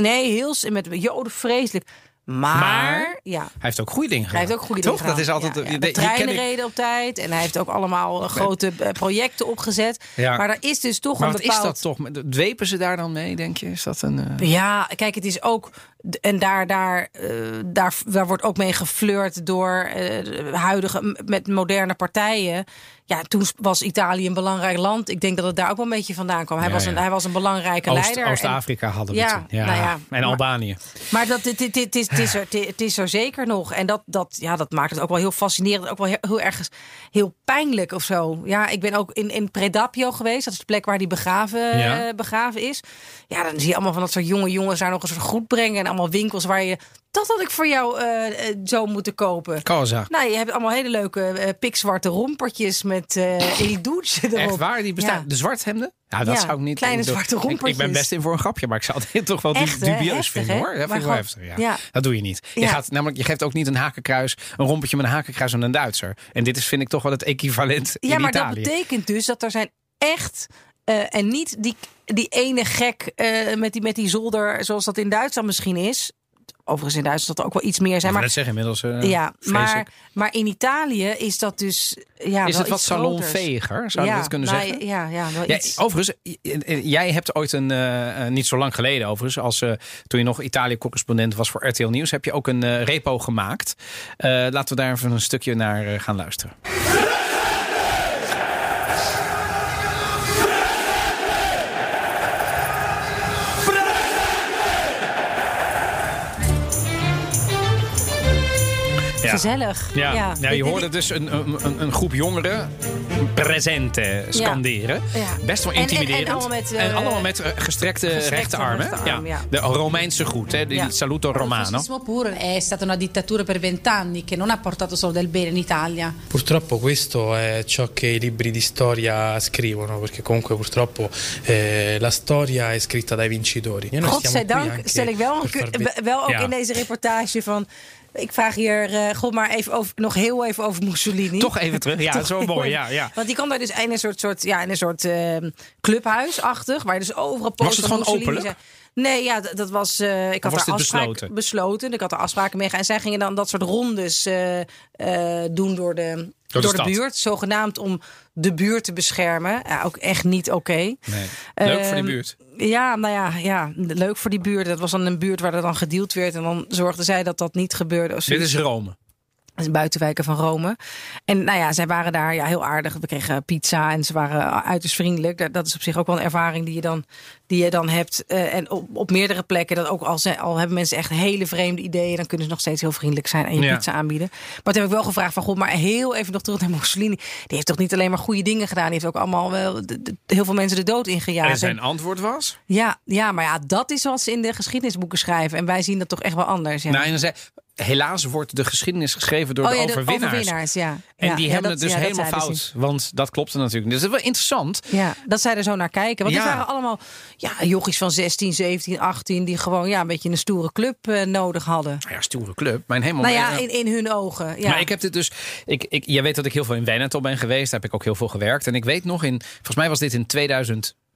nee, 0.00 0.30
heel 0.30 0.54
met 0.70 0.88
joden 0.90 1.32
vreselijk. 1.32 1.86
Maar, 2.28 2.58
Maar- 2.58 3.20
ja, 3.22 3.40
Hij 3.40 3.48
heeft 3.58 3.80
ook 3.80 3.90
goede 3.90 4.08
dingen 4.08 4.28
hij 4.28 4.30
gedaan. 4.30 4.46
heeft 4.48 4.60
ook 4.60 4.66
goede 4.66 4.82
Toch? 4.82 4.96
dingen 4.96 5.10
Dat 5.12 5.18
is 5.20 5.28
altijd. 5.30 5.54
Ja, 5.54 5.76
ja. 5.80 5.92
treinen 5.92 6.34
reden 6.34 6.64
op 6.64 6.74
tijd 6.74 7.18
en 7.18 7.30
hij 7.32 7.40
heeft 7.40 7.58
ook 7.58 7.68
allemaal 7.68 8.20
grote 8.20 8.72
eh, 8.78 8.90
projecten 8.92 9.46
opgezet. 9.46 10.04
Ja. 10.16 10.36
Maar 10.36 10.50
er 10.50 10.56
is 10.60 10.80
dus 10.80 10.98
toch 10.98 11.18
Maar 11.18 11.28
een 11.28 11.34
wat 11.34 11.42
bepaald... 11.42 11.76
is 11.76 11.82
dat 11.82 11.96
toch? 11.96 12.10
Dwepen 12.30 12.66
ze 12.66 12.76
daar 12.76 12.96
dan 12.96 13.12
mee, 13.12 13.36
denk 13.36 13.56
je? 13.56 13.70
Is 13.70 13.82
dat 13.82 14.02
een. 14.02 14.38
eh, 14.40 14.50
Ja, 14.50 14.88
kijk, 14.96 15.14
het 15.14 15.24
is 15.24 15.42
ook. 15.42 15.70
En 16.20 16.38
daar, 16.38 16.66
daar, 16.66 17.08
eh, 17.12 17.30
daar, 17.66 17.94
daar 18.06 18.26
wordt 18.26 18.42
ook 18.42 18.56
mee 18.56 18.72
geflirt 18.72 19.46
door 19.46 19.88
eh, 19.94 20.54
huidige. 20.54 21.22
met 21.26 21.46
moderne 21.48 21.94
partijen. 21.94 22.64
Ja, 23.04 23.22
toen 23.22 23.42
was 23.56 23.82
Italië 23.82 24.26
een 24.26 24.34
belangrijk 24.34 24.78
land. 24.78 25.08
Ik 25.08 25.20
denk 25.20 25.36
dat 25.36 25.46
het 25.46 25.56
daar 25.56 25.70
ook 25.70 25.76
wel 25.76 25.84
een 25.84 25.90
beetje 25.92 26.14
vandaan 26.14 26.44
kwam. 26.44 26.58
Hij, 26.58 26.66
Ja, 26.68 26.72
was, 26.74 26.84
een, 26.86 26.96
hij 26.96 27.10
was 27.10 27.24
een 27.24 27.32
belangrijke 27.32 27.90
Oost- 27.90 28.00
leider. 28.02 28.26
Oost-Afrika 28.32 28.88
hadden 28.88 29.14
we 29.14 29.20
Ja, 29.20 29.32
toen. 29.32 29.44
Ja. 29.48 29.64
nou 29.64 29.76
ja, 29.76 29.98
en 30.10 30.22
Albanië. 30.24 30.76
maar 31.10 31.26
dat, 31.26 31.42
dit, 31.42 31.58
dit, 31.58 31.74
dit, 31.74 31.94
is, 31.94 32.10
het, 32.10 32.18
is 32.18 32.34
er, 32.34 32.46
het 32.66 32.80
is 32.80 32.98
er 32.98 33.08
zeker 33.08 33.46
nog. 33.46 33.72
En 33.72 33.86
dat, 33.86 34.02
dat, 34.06 34.36
ja, 34.40 34.56
dat 34.56 34.70
maakt 34.70 34.90
het 34.90 35.00
ook 35.00 35.08
wel 35.08 35.18
heel 35.18 35.30
fascinerend. 35.32 35.88
Ook 35.88 35.98
wel 35.98 36.06
heel, 36.06 36.16
heel 36.20 36.40
erg 36.40 36.68
heel 37.10 37.34
pijnlijk 37.44 37.92
of 37.92 38.02
zo. 38.02 38.40
Ja, 38.44 38.68
ik 38.68 38.80
ben 38.80 38.94
ook 38.94 39.12
in, 39.12 39.30
in 39.30 39.50
Predapio 39.50 40.10
geweest. 40.12 40.44
Dat 40.44 40.52
is 40.52 40.58
de 40.58 40.64
plek 40.64 40.84
waar 40.84 40.98
die 40.98 41.06
begraven, 41.06 41.72
eh, 41.72 42.14
begraven 42.16 42.60
is. 42.68 42.80
Ja, 43.26 43.42
dan 43.42 43.60
zie 43.60 43.68
je 43.68 43.74
allemaal 43.74 43.92
van 43.92 44.02
dat 44.02 44.12
soort 44.12 44.26
jonge 44.26 44.50
jongens 44.50 44.78
daar 44.80 44.90
nog 44.90 45.02
een 45.02 45.08
soort 45.08 45.20
goed 45.20 45.46
brengen. 45.46 45.86
Allemaal 45.88 46.10
winkels 46.10 46.44
waar 46.44 46.62
je... 46.62 46.76
Dat 47.10 47.26
had 47.26 47.40
ik 47.40 47.50
voor 47.50 47.66
jou 47.68 48.00
eh, 48.00 48.48
eh, 48.48 48.56
zo 48.64 48.86
moeten 48.86 49.14
kopen. 49.14 49.62
Cosa. 49.62 50.04
Nou, 50.08 50.30
je 50.30 50.36
hebt 50.36 50.50
allemaal 50.50 50.70
hele 50.70 50.88
leuke 50.88 51.20
eh, 51.28 51.48
pikzwarte 51.58 52.08
rompertjes 52.08 52.82
met 52.82 53.16
eh 53.16 53.60
El 53.60 53.82
Douce 53.82 54.20
erop. 54.26 54.38
Echt 54.38 54.56
waar? 54.56 54.82
Die 54.82 54.92
bestaan. 54.92 55.18
Ja. 55.20 55.24
De 55.26 55.36
zwarthemden? 55.36 55.92
Ja, 56.08 56.24
dat 56.24 56.34
Ja, 56.34 56.40
zou 56.40 56.52
ik 56.52 56.58
niet 56.58 56.78
kleine 56.78 57.02
zwarte 57.02 57.34
ik- 57.36 57.42
Ik, 57.42 57.48
ben 57.48 57.58
rompertjes. 57.58 57.90
best 57.92 58.12
in 58.12 58.22
voor 58.22 58.32
een 58.32 58.38
grapje, 58.38 58.66
maar 58.66 58.76
ik 58.76 58.82
zou 58.82 59.02
het 59.12 59.26
toch 59.26 59.42
wel 59.42 59.54
hè? 59.54 59.64
dubieus 59.64 60.10
Heftig, 60.14 60.32
vinden 60.32 60.56
hoor. 60.56 60.66
Dat 60.66 60.76
Maar 60.76 60.88
vind 60.88 60.90
ik 60.90 60.90
wel 60.90 61.00
gewoon- 61.00 61.16
heftig. 61.16 61.42
Ja. 61.46 61.54
ja. 61.56 61.76
Dat 61.92 62.02
doe 62.02 62.14
je 62.16 62.20
niet. 62.20 62.40
Je, 62.54 62.66
gaat, 62.68 62.90
namelijk, 62.90 63.16
je 63.16 63.24
geeft 63.24 63.42
ook 63.42 63.52
niet 63.52 63.66
een 63.66 63.76
hakenkruis, 63.76 64.36
een 64.56 64.66
rompertje 64.66 64.96
met 64.96 65.06
een 65.06 65.12
hakenkruis 65.12 65.54
aan 65.54 65.62
een 65.62 65.70
Duitser. 65.70 66.16
En 66.32 66.44
dit 66.44 66.56
is 66.56 66.66
vind 66.66 66.82
ik 66.82 66.88
toch 66.88 67.02
wel 67.02 67.12
het 67.12 67.22
equivalent 67.22 67.96
Ja, 68.00 68.14
in 68.14 68.20
maar 68.20 68.30
Italië. 68.30 68.62
dat 68.62 68.72
betekent 68.72 69.06
dus 69.06 69.26
dat 69.26 69.42
er 69.42 69.50
zijn 69.50 69.70
echt. 69.98 70.46
Eh, 70.88 71.04
en 71.08 71.28
niet 71.28 71.56
die, 71.62 71.76
die 72.04 72.26
ene 72.28 72.64
gek 72.64 73.12
eh, 73.14 73.54
met, 73.56 73.72
die, 73.72 73.82
met 73.82 73.94
die 73.94 74.08
zolder, 74.08 74.64
zoals 74.64 74.84
dat 74.84 74.98
in 74.98 75.08
Duitsland 75.08 75.46
misschien 75.46 75.76
is. 75.76 76.12
Overigens 76.64 76.96
in 76.96 77.04
Duitsland 77.04 77.38
er 77.38 77.44
ook 77.44 77.52
wel 77.52 77.62
iets 77.64 77.78
meer 77.78 78.00
zijn. 78.00 78.02
Maar 78.02 78.12
Maar, 78.12 78.22
dat 78.22 78.32
zeggen 78.32 78.56
inmiddels. 78.56 78.82
eh, 78.82 79.10
ja, 79.10 79.32
maar, 79.40 79.78
ik. 79.80 79.88
maar 80.12 80.34
in 80.34 80.46
Italië 80.46 81.06
is 81.06 81.38
dat 81.38 81.58
dus. 81.58 81.96
Ja, 82.18 82.46
is 82.46 82.52
wel 82.52 82.60
het 82.60 82.70
wat 82.70 82.80
salonveger? 82.80 83.90
Zou 83.90 84.06
je 84.06 84.12
ja, 84.12 84.18
dat 84.18 84.28
kunnen 84.28 84.48
nou, 84.48 84.66
zeggen? 84.66 84.86
Ja, 84.86 85.06
ja, 85.08 85.28
wel 85.32 85.44
Ja, 85.46 85.54
iets. 85.56 85.78
overigens, 85.78 86.16
jij 86.82 87.12
hebt 87.12 87.34
ooit 87.34 87.52
een, 87.52 88.32
niet 88.32 88.46
zo 88.46 88.58
lang 88.58 88.74
geleden 88.74 89.08
overigens, 89.08 89.44
als, 89.44 89.62
eh, 89.62 89.72
toen 90.06 90.18
je 90.18 90.24
nog 90.24 90.42
Italië-correspondent 90.42 91.34
was 91.34 91.50
voor 91.50 91.66
RTL 91.68 91.88
Nieuws, 91.88 92.10
heb 92.10 92.24
je 92.24 92.32
ook 92.32 92.48
een 92.48 92.84
repo 92.84 93.18
gemaakt. 93.18 93.74
Eh, 94.16 94.30
laten 94.30 94.76
we 94.76 94.82
daar 94.82 94.92
even 94.92 95.10
een 95.10 95.20
stukje 95.20 95.54
naar 95.54 96.00
gaan 96.00 96.16
luisteren. 96.16 96.52
Gezellig. 109.40 109.90
Ja, 109.94 110.12
ja. 110.12 110.32
Nou, 110.40 110.54
je 110.54 110.64
hoorde 110.64 110.88
dus 110.88 111.10
een, 111.10 111.32
een, 111.32 111.80
een- 111.80 111.92
groep 111.92 112.12
jongeren 112.14 112.70
presente 113.34 114.24
scanderen. 114.28 115.02
Ja. 115.14 115.26
Best 115.44 115.64
wel 115.64 115.72
En- 115.72 115.78
en- 115.78 115.84
en 115.88 115.90
intimiderend. 115.92 116.28
allemaal 116.28 116.48
met, 116.48 116.72
eh, 116.72 116.84
En 116.84 116.94
allemaal 116.94 117.20
met 117.20 117.40
eh, 117.40 117.50
gestrekte, 117.54 118.06
gestrekte 118.06 118.34
rechterarmen. 118.34 118.90
rechterarm, 118.90 119.26
ja. 119.26 119.40
De 119.50 119.56
Romeinse 119.58 120.24
groet, 120.24 120.52
hè, 120.52 120.66
de 120.66 120.74
Ja. 120.74 120.90
saluto 120.90 121.28
Il 121.28 121.34
romano. 121.34 121.64
fascismo 121.64 122.00
pure 122.00 122.36
è 122.36 122.60
stata 122.60 122.84
una 122.84 122.96
dittatura 122.96 123.44
per 123.44 123.58
vent'anni 123.58 124.24
che 124.24 124.36
non 124.36 124.50
ha 124.50 124.58
portato 124.58 124.96
solo 124.96 125.12
del 125.12 125.28
bene 125.28 125.48
in 125.48 125.56
Italia. 125.56 126.14
Purtroppo 126.26 126.78
questo 126.78 127.34
è 127.36 127.62
ciò 127.66 127.88
che 127.92 128.06
i 128.06 128.20
libri 128.20 128.50
di 128.50 128.60
storia 128.60 129.38
scrivono, 129.40 129.98
perché 129.98 130.22
comunque 130.22 130.56
purtroppo 130.56 131.10
eh, 131.42 131.96
la 132.00 132.10
storia 132.10 132.72
è 132.72 132.78
scritta 132.78 133.14
dai 133.14 133.28
vincitori. 133.28 133.88
E 133.92 134.00
Godzijdank 134.00 134.70
anche 134.70 134.88
stel 134.88 135.08
ik 135.08 135.16
wel, 135.16 135.40
ook 136.22 136.30
Ja. 136.30 136.40
in 136.42 136.50
deze 136.50 136.72
reportage 136.72 137.42
van. 137.42 137.66
Ik 138.18 138.32
vraag 138.32 138.54
hier 138.54 139.14
God 139.16 139.34
maar 139.34 139.50
even 139.50 139.72
over, 139.72 139.92
nog 139.96 140.14
heel 140.14 140.46
even 140.46 140.64
over 140.64 140.84
Mussolini. 140.84 141.38
Toch 141.38 141.58
even 141.58 141.80
terug. 141.80 142.00
Ja, 142.00 142.22
zo 142.24 142.42
mooi. 142.42 142.70
Ja, 142.70 142.88
ja. 142.88 143.10
Want 143.14 143.26
die 143.26 143.36
kwam 143.36 143.48
daar 143.48 143.58
dus 143.58 143.70
in 143.70 143.90
een 143.92 143.98
soort, 143.98 144.20
soort, 144.20 144.42
ja, 144.42 144.62
in 144.62 144.70
een 144.70 144.76
soort 144.76 145.04
eh, 145.04 145.36
clubhuisachtig, 145.80 146.82
waar 146.82 146.94
je 146.94 147.00
dus 147.00 147.14
overal 147.14 147.52
Was 147.56 147.66
posters 147.66 147.76
het 147.76 147.86
van 147.86 148.04
gewoon 148.04 148.18
Mussolini 148.18 148.38
openlijk? 148.38 148.44
zijn. 148.44 148.76
Nee, 148.94 149.24
ja, 149.24 149.40
dat 149.40 149.70
was. 149.70 150.00
eh, 150.00 150.32
ik 150.32 150.44
had 150.44 150.52
dit 150.52 150.60
afspraken 150.60 150.76
besloten? 150.76 151.34
besloten. 151.34 151.92
Ik 151.92 152.00
had 152.00 152.12
er 152.12 152.18
afspraken 152.18 152.58
mee. 152.58 152.70
En 152.70 152.84
zij 152.84 153.00
gingen 153.00 153.18
dan 153.18 153.34
dat 153.34 153.48
soort 153.48 153.62
rondes 153.62 154.26
eh, 154.26 154.60
doen 155.50 155.74
door 155.74 155.94
de, 155.94 156.32
door 156.46 156.76
de, 156.76 156.82
buurt. 156.82 157.16
Zogenaamd 157.16 157.78
om 157.78 158.00
de 158.40 158.54
buurt 158.54 158.84
te 158.84 158.92
beschermen. 158.92 159.62
Ja, 159.68 159.82
ook 159.82 159.96
echt 159.96 160.24
niet 160.24 160.50
oké. 160.50 160.72
Nee. 160.72 160.96
Leuk 161.54 161.72
voor 161.84 161.84
die 161.84 161.94
Ehm, 161.94 162.04
buurt. 162.04 162.36
Ja, 162.56 162.96
nou 162.96 163.14
ja, 163.14 163.36
ja, 163.36 163.72
leuk 163.76 164.16
voor 164.16 164.30
die 164.30 164.40
buurt. 164.40 164.66
Dat 164.66 164.78
was 164.78 164.90
dan 164.90 165.06
een 165.06 165.18
buurt 165.18 165.40
waar 165.40 165.54
er 165.54 165.62
dan 165.62 165.76
gedeeld 165.76 166.12
werd. 166.12 166.34
En 166.34 166.42
dan 166.42 166.64
zorgden 166.68 167.04
zij 167.04 167.22
dat 167.22 167.38
dat 167.38 167.54
niet 167.54 167.74
gebeurde. 167.74 168.14
Dit 168.14 168.40
is 168.40 168.56
Rome. 168.56 168.96
Buitenwijken 169.70 170.24
van 170.24 170.36
Rome. 170.36 170.76
En 171.24 171.44
nou 171.44 171.58
ja, 171.58 171.72
zij 171.72 171.86
waren 171.86 172.12
daar 172.12 172.34
ja, 172.34 172.44
heel 172.44 172.64
aardig. 172.64 172.96
We 173.00 173.06
kregen 173.06 173.44
pizza 173.44 173.92
en 173.92 174.04
ze 174.04 174.12
waren 174.12 174.64
uiterst 174.64 174.94
vriendelijk. 174.94 175.38
Dat- 175.38 175.52
Dat 175.52 175.66
is 175.66 175.74
op 175.74 175.82
zich 175.82 175.96
ook 175.96 176.06
wel 176.06 176.16
een 176.18 176.22
ervaring 176.24 176.64
die 176.64 176.74
je 176.74 176.80
dan, 176.80 177.04
die 177.48 177.64
je 177.64 177.70
dan 177.70 177.88
hebt. 177.88 178.24
Eh, 178.26 178.54
en 178.54 178.70
op, 178.70 178.88
op 178.92 179.10
meerdere 179.10 179.42
plekken, 179.42 179.76
dat 179.76 179.86
ook 179.88 180.02
al, 180.02 180.18
zijn, 180.18 180.38
al 180.38 180.56
hebben 180.56 180.74
mensen 180.74 180.96
echt 180.98 181.10
hele 181.10 181.46
vreemde 181.46 181.82
ideeën, 181.82 182.16
dan 182.16 182.26
kunnen 182.26 182.46
ze 182.46 182.52
nog 182.52 182.60
steeds 182.60 182.80
heel 182.80 182.92
vriendelijk 182.92 183.26
zijn 183.26 183.46
en 183.46 183.54
je 183.54 183.60
Ja. 183.62 183.74
pizza 183.76 183.92
aanbieden. 183.92 184.28
Maar 184.64 184.72
toen 184.74 184.82
heb 184.82 184.84
ik 184.84 184.96
wel 184.96 185.02
gevraagd 185.06 185.32
van, 185.32 185.42
god, 185.42 185.56
maar 185.56 185.68
heel 185.70 186.14
even 186.16 186.32
nog 186.32 186.42
terug 186.42 186.60
naar 186.60 186.70
Mussolini. 186.70 187.14
Die 187.16 187.22
heeft 187.46 187.66
toch 187.66 187.78
niet 187.78 187.92
alleen 187.92 188.10
maar 188.10 188.18
goede 188.18 188.42
dingen 188.42 188.68
gedaan. 188.68 188.84
Die 188.84 188.92
heeft 188.92 189.06
ook 189.06 189.16
allemaal 189.16 189.50
wel 189.50 189.86
de- 189.86 190.02
de- 190.02 190.16
heel 190.26 190.44
veel 190.44 190.54
mensen 190.54 190.76
de 190.76 190.82
dood 190.82 191.06
ingejaagd. 191.06 191.50
En 191.50 191.58
zijn 191.58 191.80
antwoord 191.80 192.20
was? 192.20 192.58
Ja, 192.66 192.98
ja, 193.04 193.32
maar 193.32 193.44
ja, 193.44 193.58
dat 193.66 193.90
is 193.90 194.02
wat 194.04 194.20
ze 194.20 194.32
in 194.32 194.42
de 194.42 194.52
geschiedenisboeken 194.52 195.18
schrijven. 195.18 195.58
En 195.58 195.64
wij 195.64 195.82
zien 195.82 195.98
dat 195.98 196.08
toch 196.08 196.22
echt 196.22 196.34
wel 196.34 196.44
anders. 196.44 196.82
Ja. 196.82 196.90
Nou, 196.90 197.04
en 197.04 197.10
dan 197.10 197.18
zei, 197.18 197.32
helaas 197.74 198.24
wordt 198.24 198.56
de 198.56 198.64
geschiedenis 198.64 199.14
geschreven 199.14 199.54
door 199.54 199.64
oh 199.64 199.70
de 199.70 199.76
ja, 199.76 199.82
overwinnaars. 199.82 200.72
ja. 200.72 200.98
En 201.16 201.28
Ja, 201.28 201.34
die 201.34 201.46
ja, 201.46 201.52
hebben 201.52 201.70
dat- 201.70 201.80
het 201.80 201.90
dus 201.90 201.98
helemaal 202.00 202.26
fout. 202.26 202.72
Want 202.74 203.10
dat 203.16 203.30
klopte 203.30 203.58
natuurlijk. 203.58 203.90
Dus 203.92 204.00
dat 204.00 204.10
is 204.10 204.16
wel 204.16 204.26
interessant. 204.26 204.80
Ja, 204.88 205.14
dat 205.26 205.40
zij 205.40 205.56
er 205.56 205.62
zo 205.62 205.74
naar 205.76 205.88
kijken. 205.88 206.24
Want 206.24 206.36
dit 206.36 206.44
waren 206.46 206.66
allemaal 206.66 206.98
ja, 207.40 207.64
jochies 207.64 207.98
van 207.98 208.10
16, 208.10 208.52
17, 208.52 209.00
18... 209.00 209.44
die 209.44 209.58
gewoon 209.58 209.88
ja, 209.88 210.00
een 210.00 210.06
beetje 210.06 210.30
een 210.30 210.38
stoere 210.38 210.72
club 210.72 210.96
eh, 211.08 211.22
nodig 211.22 211.64
hadden. 211.64 211.98
Ja, 212.10 212.20
stoere 212.20 212.54
club. 212.54 212.82
Mijn 212.86 213.02
hemel. 213.02 213.22
Nou 213.22 213.34
ja, 213.34 213.58
in, 213.58 213.70
in 213.70 213.92
hun 213.92 214.12
ogen. 214.12 214.60
Ja. 214.60 214.68
Maar 214.68 214.80
ik 214.80 214.88
heb 214.88 215.00
dit 215.00 215.12
dus. 215.12 215.32
Ik, 215.64 215.84
ik, 215.88 216.04
jij 216.06 216.22
weet 216.22 216.34
dat 216.34 216.46
ik 216.46 216.52
heel 216.52 216.64
veel 216.64 216.74
in 216.74 216.84
Veneto 216.84 217.20
ben 217.20 217.38
geweest. 217.38 217.70
Daar 217.70 217.80
heb 217.80 217.88
ik 217.88 217.94
ook 217.94 218.04
heel 218.04 218.14
veel 218.14 218.28
gewerkt. 218.28 218.66
En 218.66 218.74
ik 218.74 218.84
weet 218.84 219.04
nog 219.04 219.24
in. 219.24 219.40
Volgens 219.54 219.76
mij 219.76 219.88
was 219.88 219.98
dit 219.98 220.14
in 220.14 220.26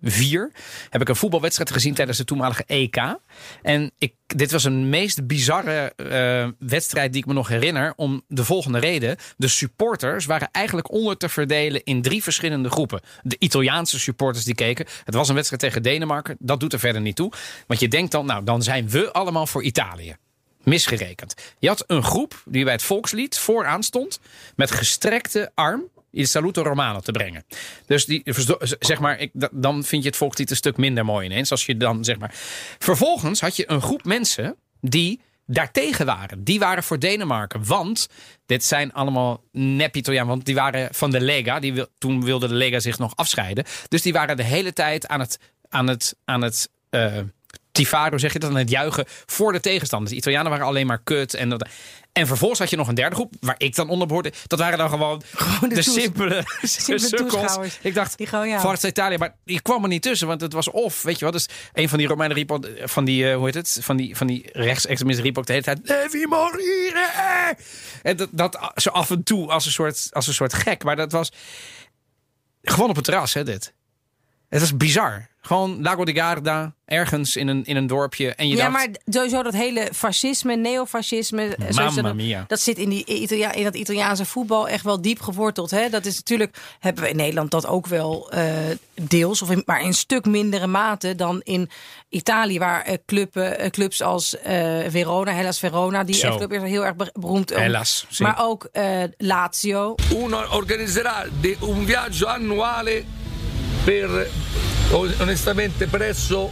2004. 0.02 0.52
Heb 0.90 1.00
ik 1.00 1.08
een 1.08 1.16
voetbalwedstrijd 1.16 1.70
gezien 1.70 1.94
tijdens 1.94 2.18
de 2.18 2.24
toenmalige 2.24 2.64
EK. 2.66 3.16
En 3.62 3.90
ik, 3.98 4.14
dit 4.26 4.50
was 4.50 4.64
een 4.64 4.88
meest 4.88 5.26
bizarre 5.26 5.92
eh, 5.96 6.48
wedstrijd 6.68 7.12
die 7.12 7.20
ik 7.20 7.26
me 7.26 7.32
nog 7.32 7.48
herinner. 7.48 7.92
Om 7.96 8.22
de 8.28 8.44
volgende 8.44 8.78
reden. 8.78 9.16
De 9.36 9.48
supporters 9.48 10.26
waren 10.26 10.48
eigenlijk 10.52 10.90
onder 10.90 11.16
te 11.16 11.28
verdelen 11.28 11.84
in 11.84 12.02
drie 12.02 12.22
verschillende 12.22 12.70
groepen. 12.70 13.00
De 13.22 13.36
Italiaanse 13.38 14.00
supporters 14.00 14.44
die 14.44 14.54
keken. 14.54 14.86
Het 15.04 15.14
was 15.14 15.28
een 15.28 15.34
wedstrijd 15.34 15.62
tegen 15.62 15.82
Denemarken. 15.82 16.36
Dat 16.38 16.60
doet 16.60 16.72
er 16.72 16.78
verder 16.78 17.00
niet 17.00 17.16
toe. 17.16 17.32
Want 17.66 17.80
je 17.80 17.88
denkt 17.88 18.12
dan, 18.12 18.26
nou, 18.26 18.44
dan 18.44 18.62
zijn 18.62 18.88
we 18.88 19.12
allemaal 19.12 19.46
voor 19.46 19.62
Italië. 19.62 20.16
misgerekend. 20.62 21.34
Je 21.58 21.68
had 21.68 21.84
een 21.86 22.02
groep 22.02 22.42
die 22.44 22.64
bij 22.64 22.72
het 22.72 22.82
volkslied 22.82 23.38
vooraan 23.38 23.82
stond 23.82 24.20
met 24.56 24.70
gestrekte 24.70 25.50
arm 25.54 25.82
il 26.12 26.26
saluto 26.26 26.62
romano 26.62 27.00
te 27.00 27.12
brengen. 27.12 27.44
Dus 27.86 28.04
die, 28.04 28.22
zeg 28.78 28.98
maar, 28.98 29.20
ik, 29.20 29.30
dan 29.50 29.84
vind 29.84 30.02
je 30.02 30.08
het 30.08 30.18
volkslied 30.18 30.50
een 30.50 30.56
stuk 30.56 30.76
minder 30.76 31.04
mooi 31.04 31.26
ineens. 31.26 31.50
Als 31.50 31.66
je 31.66 31.76
dan, 31.76 32.04
zeg 32.04 32.18
maar. 32.18 32.30
Vervolgens 32.78 33.40
had 33.40 33.56
je 33.56 33.70
een 33.70 33.82
groep 33.82 34.04
mensen 34.04 34.56
die 34.80 35.20
daartegen 35.46 36.06
waren. 36.06 36.44
Die 36.44 36.58
waren 36.58 36.82
voor 36.82 36.98
Denemarken. 36.98 37.66
Want 37.66 38.08
dit 38.46 38.64
zijn 38.64 38.92
allemaal 38.92 39.42
nep 39.52 39.96
Italianen. 39.96 40.30
Want 40.30 40.44
die 40.44 40.54
waren 40.54 40.94
van 40.94 41.10
de 41.10 41.20
Lega. 41.20 41.60
Die 41.60 41.72
wil, 41.72 41.86
toen 41.98 42.24
wilde 42.24 42.48
de 42.48 42.54
Lega 42.54 42.80
zich 42.80 42.98
nog 42.98 43.16
afscheiden. 43.16 43.64
Dus 43.88 44.02
die 44.02 44.12
waren 44.12 44.36
de 44.36 44.44
hele 44.44 44.72
tijd 44.72 45.06
aan 45.06 45.20
het, 45.20 45.38
aan 45.68 45.86
het, 45.86 46.16
aan 46.24 46.42
het 46.42 46.70
uh, 46.90 47.18
tifaro, 47.72 48.18
zeg 48.18 48.32
je 48.32 48.38
dat, 48.38 48.50
aan 48.50 48.56
het 48.56 48.70
juichen 48.70 49.04
voor 49.06 49.52
de 49.52 49.60
tegenstanders. 49.60 50.10
De 50.10 50.16
Italianen 50.16 50.50
waren 50.50 50.66
alleen 50.66 50.86
maar 50.86 51.02
kut. 51.02 51.34
En, 51.34 51.48
dat, 51.48 51.68
en 52.12 52.26
vervolgens 52.26 52.60
had 52.60 52.70
je 52.70 52.76
nog 52.76 52.88
een 52.88 52.94
derde 52.94 53.14
groep, 53.14 53.32
waar 53.40 53.54
ik 53.58 53.74
dan 53.74 53.88
onder 53.88 54.06
behoorde. 54.06 54.32
Dat 54.46 54.58
waren 54.58 54.78
dan 54.78 54.88
gewoon, 54.88 55.22
Gewoon 55.34 55.68
de, 55.68 55.74
toes- 55.74 55.92
simpele, 55.92 56.44
simpele. 56.62 57.70
Ik 57.82 57.94
dacht, 57.94 58.16
Die 58.18 58.26
gewoon, 58.26 58.48
ja. 58.48 58.60
Forza 58.60 58.88
Italia. 58.88 59.18
Maar 59.18 59.34
die 59.44 59.60
kwam 59.60 59.82
er 59.82 59.88
niet 59.88 60.02
tussen, 60.02 60.26
want 60.26 60.40
het 60.40 60.52
was 60.52 60.70
of, 60.70 61.02
weet 61.02 61.18
je 61.18 61.24
wat. 61.24 61.34
Dus 61.34 61.48
een 61.72 61.88
van 61.88 61.98
die 61.98 62.06
Romeinen 62.06 62.36
riep, 62.36 62.58
van 62.84 63.04
die, 63.04 63.28
eh, 63.30 63.36
hoe 63.36 63.44
heet 63.44 63.54
het, 63.54 63.78
van 63.80 63.96
die, 63.96 64.16
van 64.16 64.26
die 64.26 64.48
rechtsextremisten 64.52 65.24
riep 65.24 65.38
ook 65.38 65.46
de 65.46 65.52
hele 65.52 65.64
tijd, 65.64 66.26
morire! 66.28 67.56
En 68.02 68.16
dat, 68.16 68.28
dat 68.32 68.72
zo 68.74 68.90
af 68.90 69.10
en 69.10 69.22
toe 69.22 69.48
als 69.50 69.66
een 69.66 69.72
soort, 69.72 70.08
als 70.12 70.26
een 70.26 70.34
soort 70.34 70.54
gek. 70.54 70.84
Maar 70.84 70.96
dat 70.96 71.12
was 71.12 71.32
gewoon 72.62 72.88
op 72.90 72.96
het 72.96 73.04
terras, 73.04 73.34
hè, 73.34 73.44
dit. 73.44 73.72
Het 74.48 74.60
was 74.60 74.76
bizar. 74.76 75.28
Gewoon 75.44 75.82
Lago 75.82 76.04
di 76.04 76.14
Garda, 76.14 76.74
ergens 76.84 77.36
in 77.36 77.48
een, 77.48 77.64
in 77.64 77.76
een 77.76 77.86
dorpje. 77.86 78.34
En 78.34 78.48
je 78.48 78.56
ja, 78.56 78.62
dacht, 78.62 78.72
maar 78.72 78.88
sowieso 79.04 79.42
dat 79.42 79.52
hele 79.52 79.88
fascisme, 79.94 80.56
neofascisme, 80.56 81.56
eh, 81.56 81.94
dat, 82.02 82.14
mia. 82.14 82.44
dat 82.48 82.60
zit 82.60 82.78
in, 82.78 82.88
die 82.88 83.04
Italia, 83.04 83.52
in 83.52 83.64
dat 83.64 83.74
Italiaanse 83.74 84.24
voetbal 84.24 84.68
echt 84.68 84.84
wel 84.84 85.00
diep 85.02 85.20
geworteld. 85.20 85.70
Hè? 85.70 85.88
Dat 85.88 86.04
is 86.04 86.16
natuurlijk, 86.16 86.56
hebben 86.80 87.02
we 87.02 87.10
in 87.10 87.16
Nederland 87.16 87.50
dat 87.50 87.66
ook 87.66 87.86
wel 87.86 88.30
eh, 88.30 88.44
deels, 89.02 89.42
of 89.42 89.50
in, 89.50 89.62
maar 89.66 89.80
in 89.80 89.86
een 89.86 89.94
stuk 89.94 90.24
mindere 90.24 90.66
mate 90.66 91.14
dan 91.14 91.40
in 91.44 91.70
Italië, 92.08 92.58
waar 92.58 92.82
eh, 92.82 92.94
club, 93.06 93.56
clubs 93.70 94.02
als 94.02 94.38
eh, 94.38 94.78
Verona, 94.88 95.32
Hellas 95.32 95.58
Verona, 95.58 96.04
die 96.04 96.22
echt 96.22 96.36
club 96.36 96.52
is 96.52 96.62
heel 96.62 96.84
erg 96.84 96.96
be- 96.96 97.12
beroemd. 97.12 97.52
om. 97.54 97.60
Hellas. 97.60 98.06
Maar 98.18 98.36
ook 98.46 98.68
eh, 98.72 99.02
Lazio. 99.16 99.94
uno 100.14 100.42
organizzerà 100.62 101.28
de- 101.40 101.56
un 101.60 101.86
viaggio 101.86 102.26
annuale 102.26 103.04
per 103.84 104.20
eh, 104.20 105.20
onestamente 105.20 105.86
presso 105.86 106.50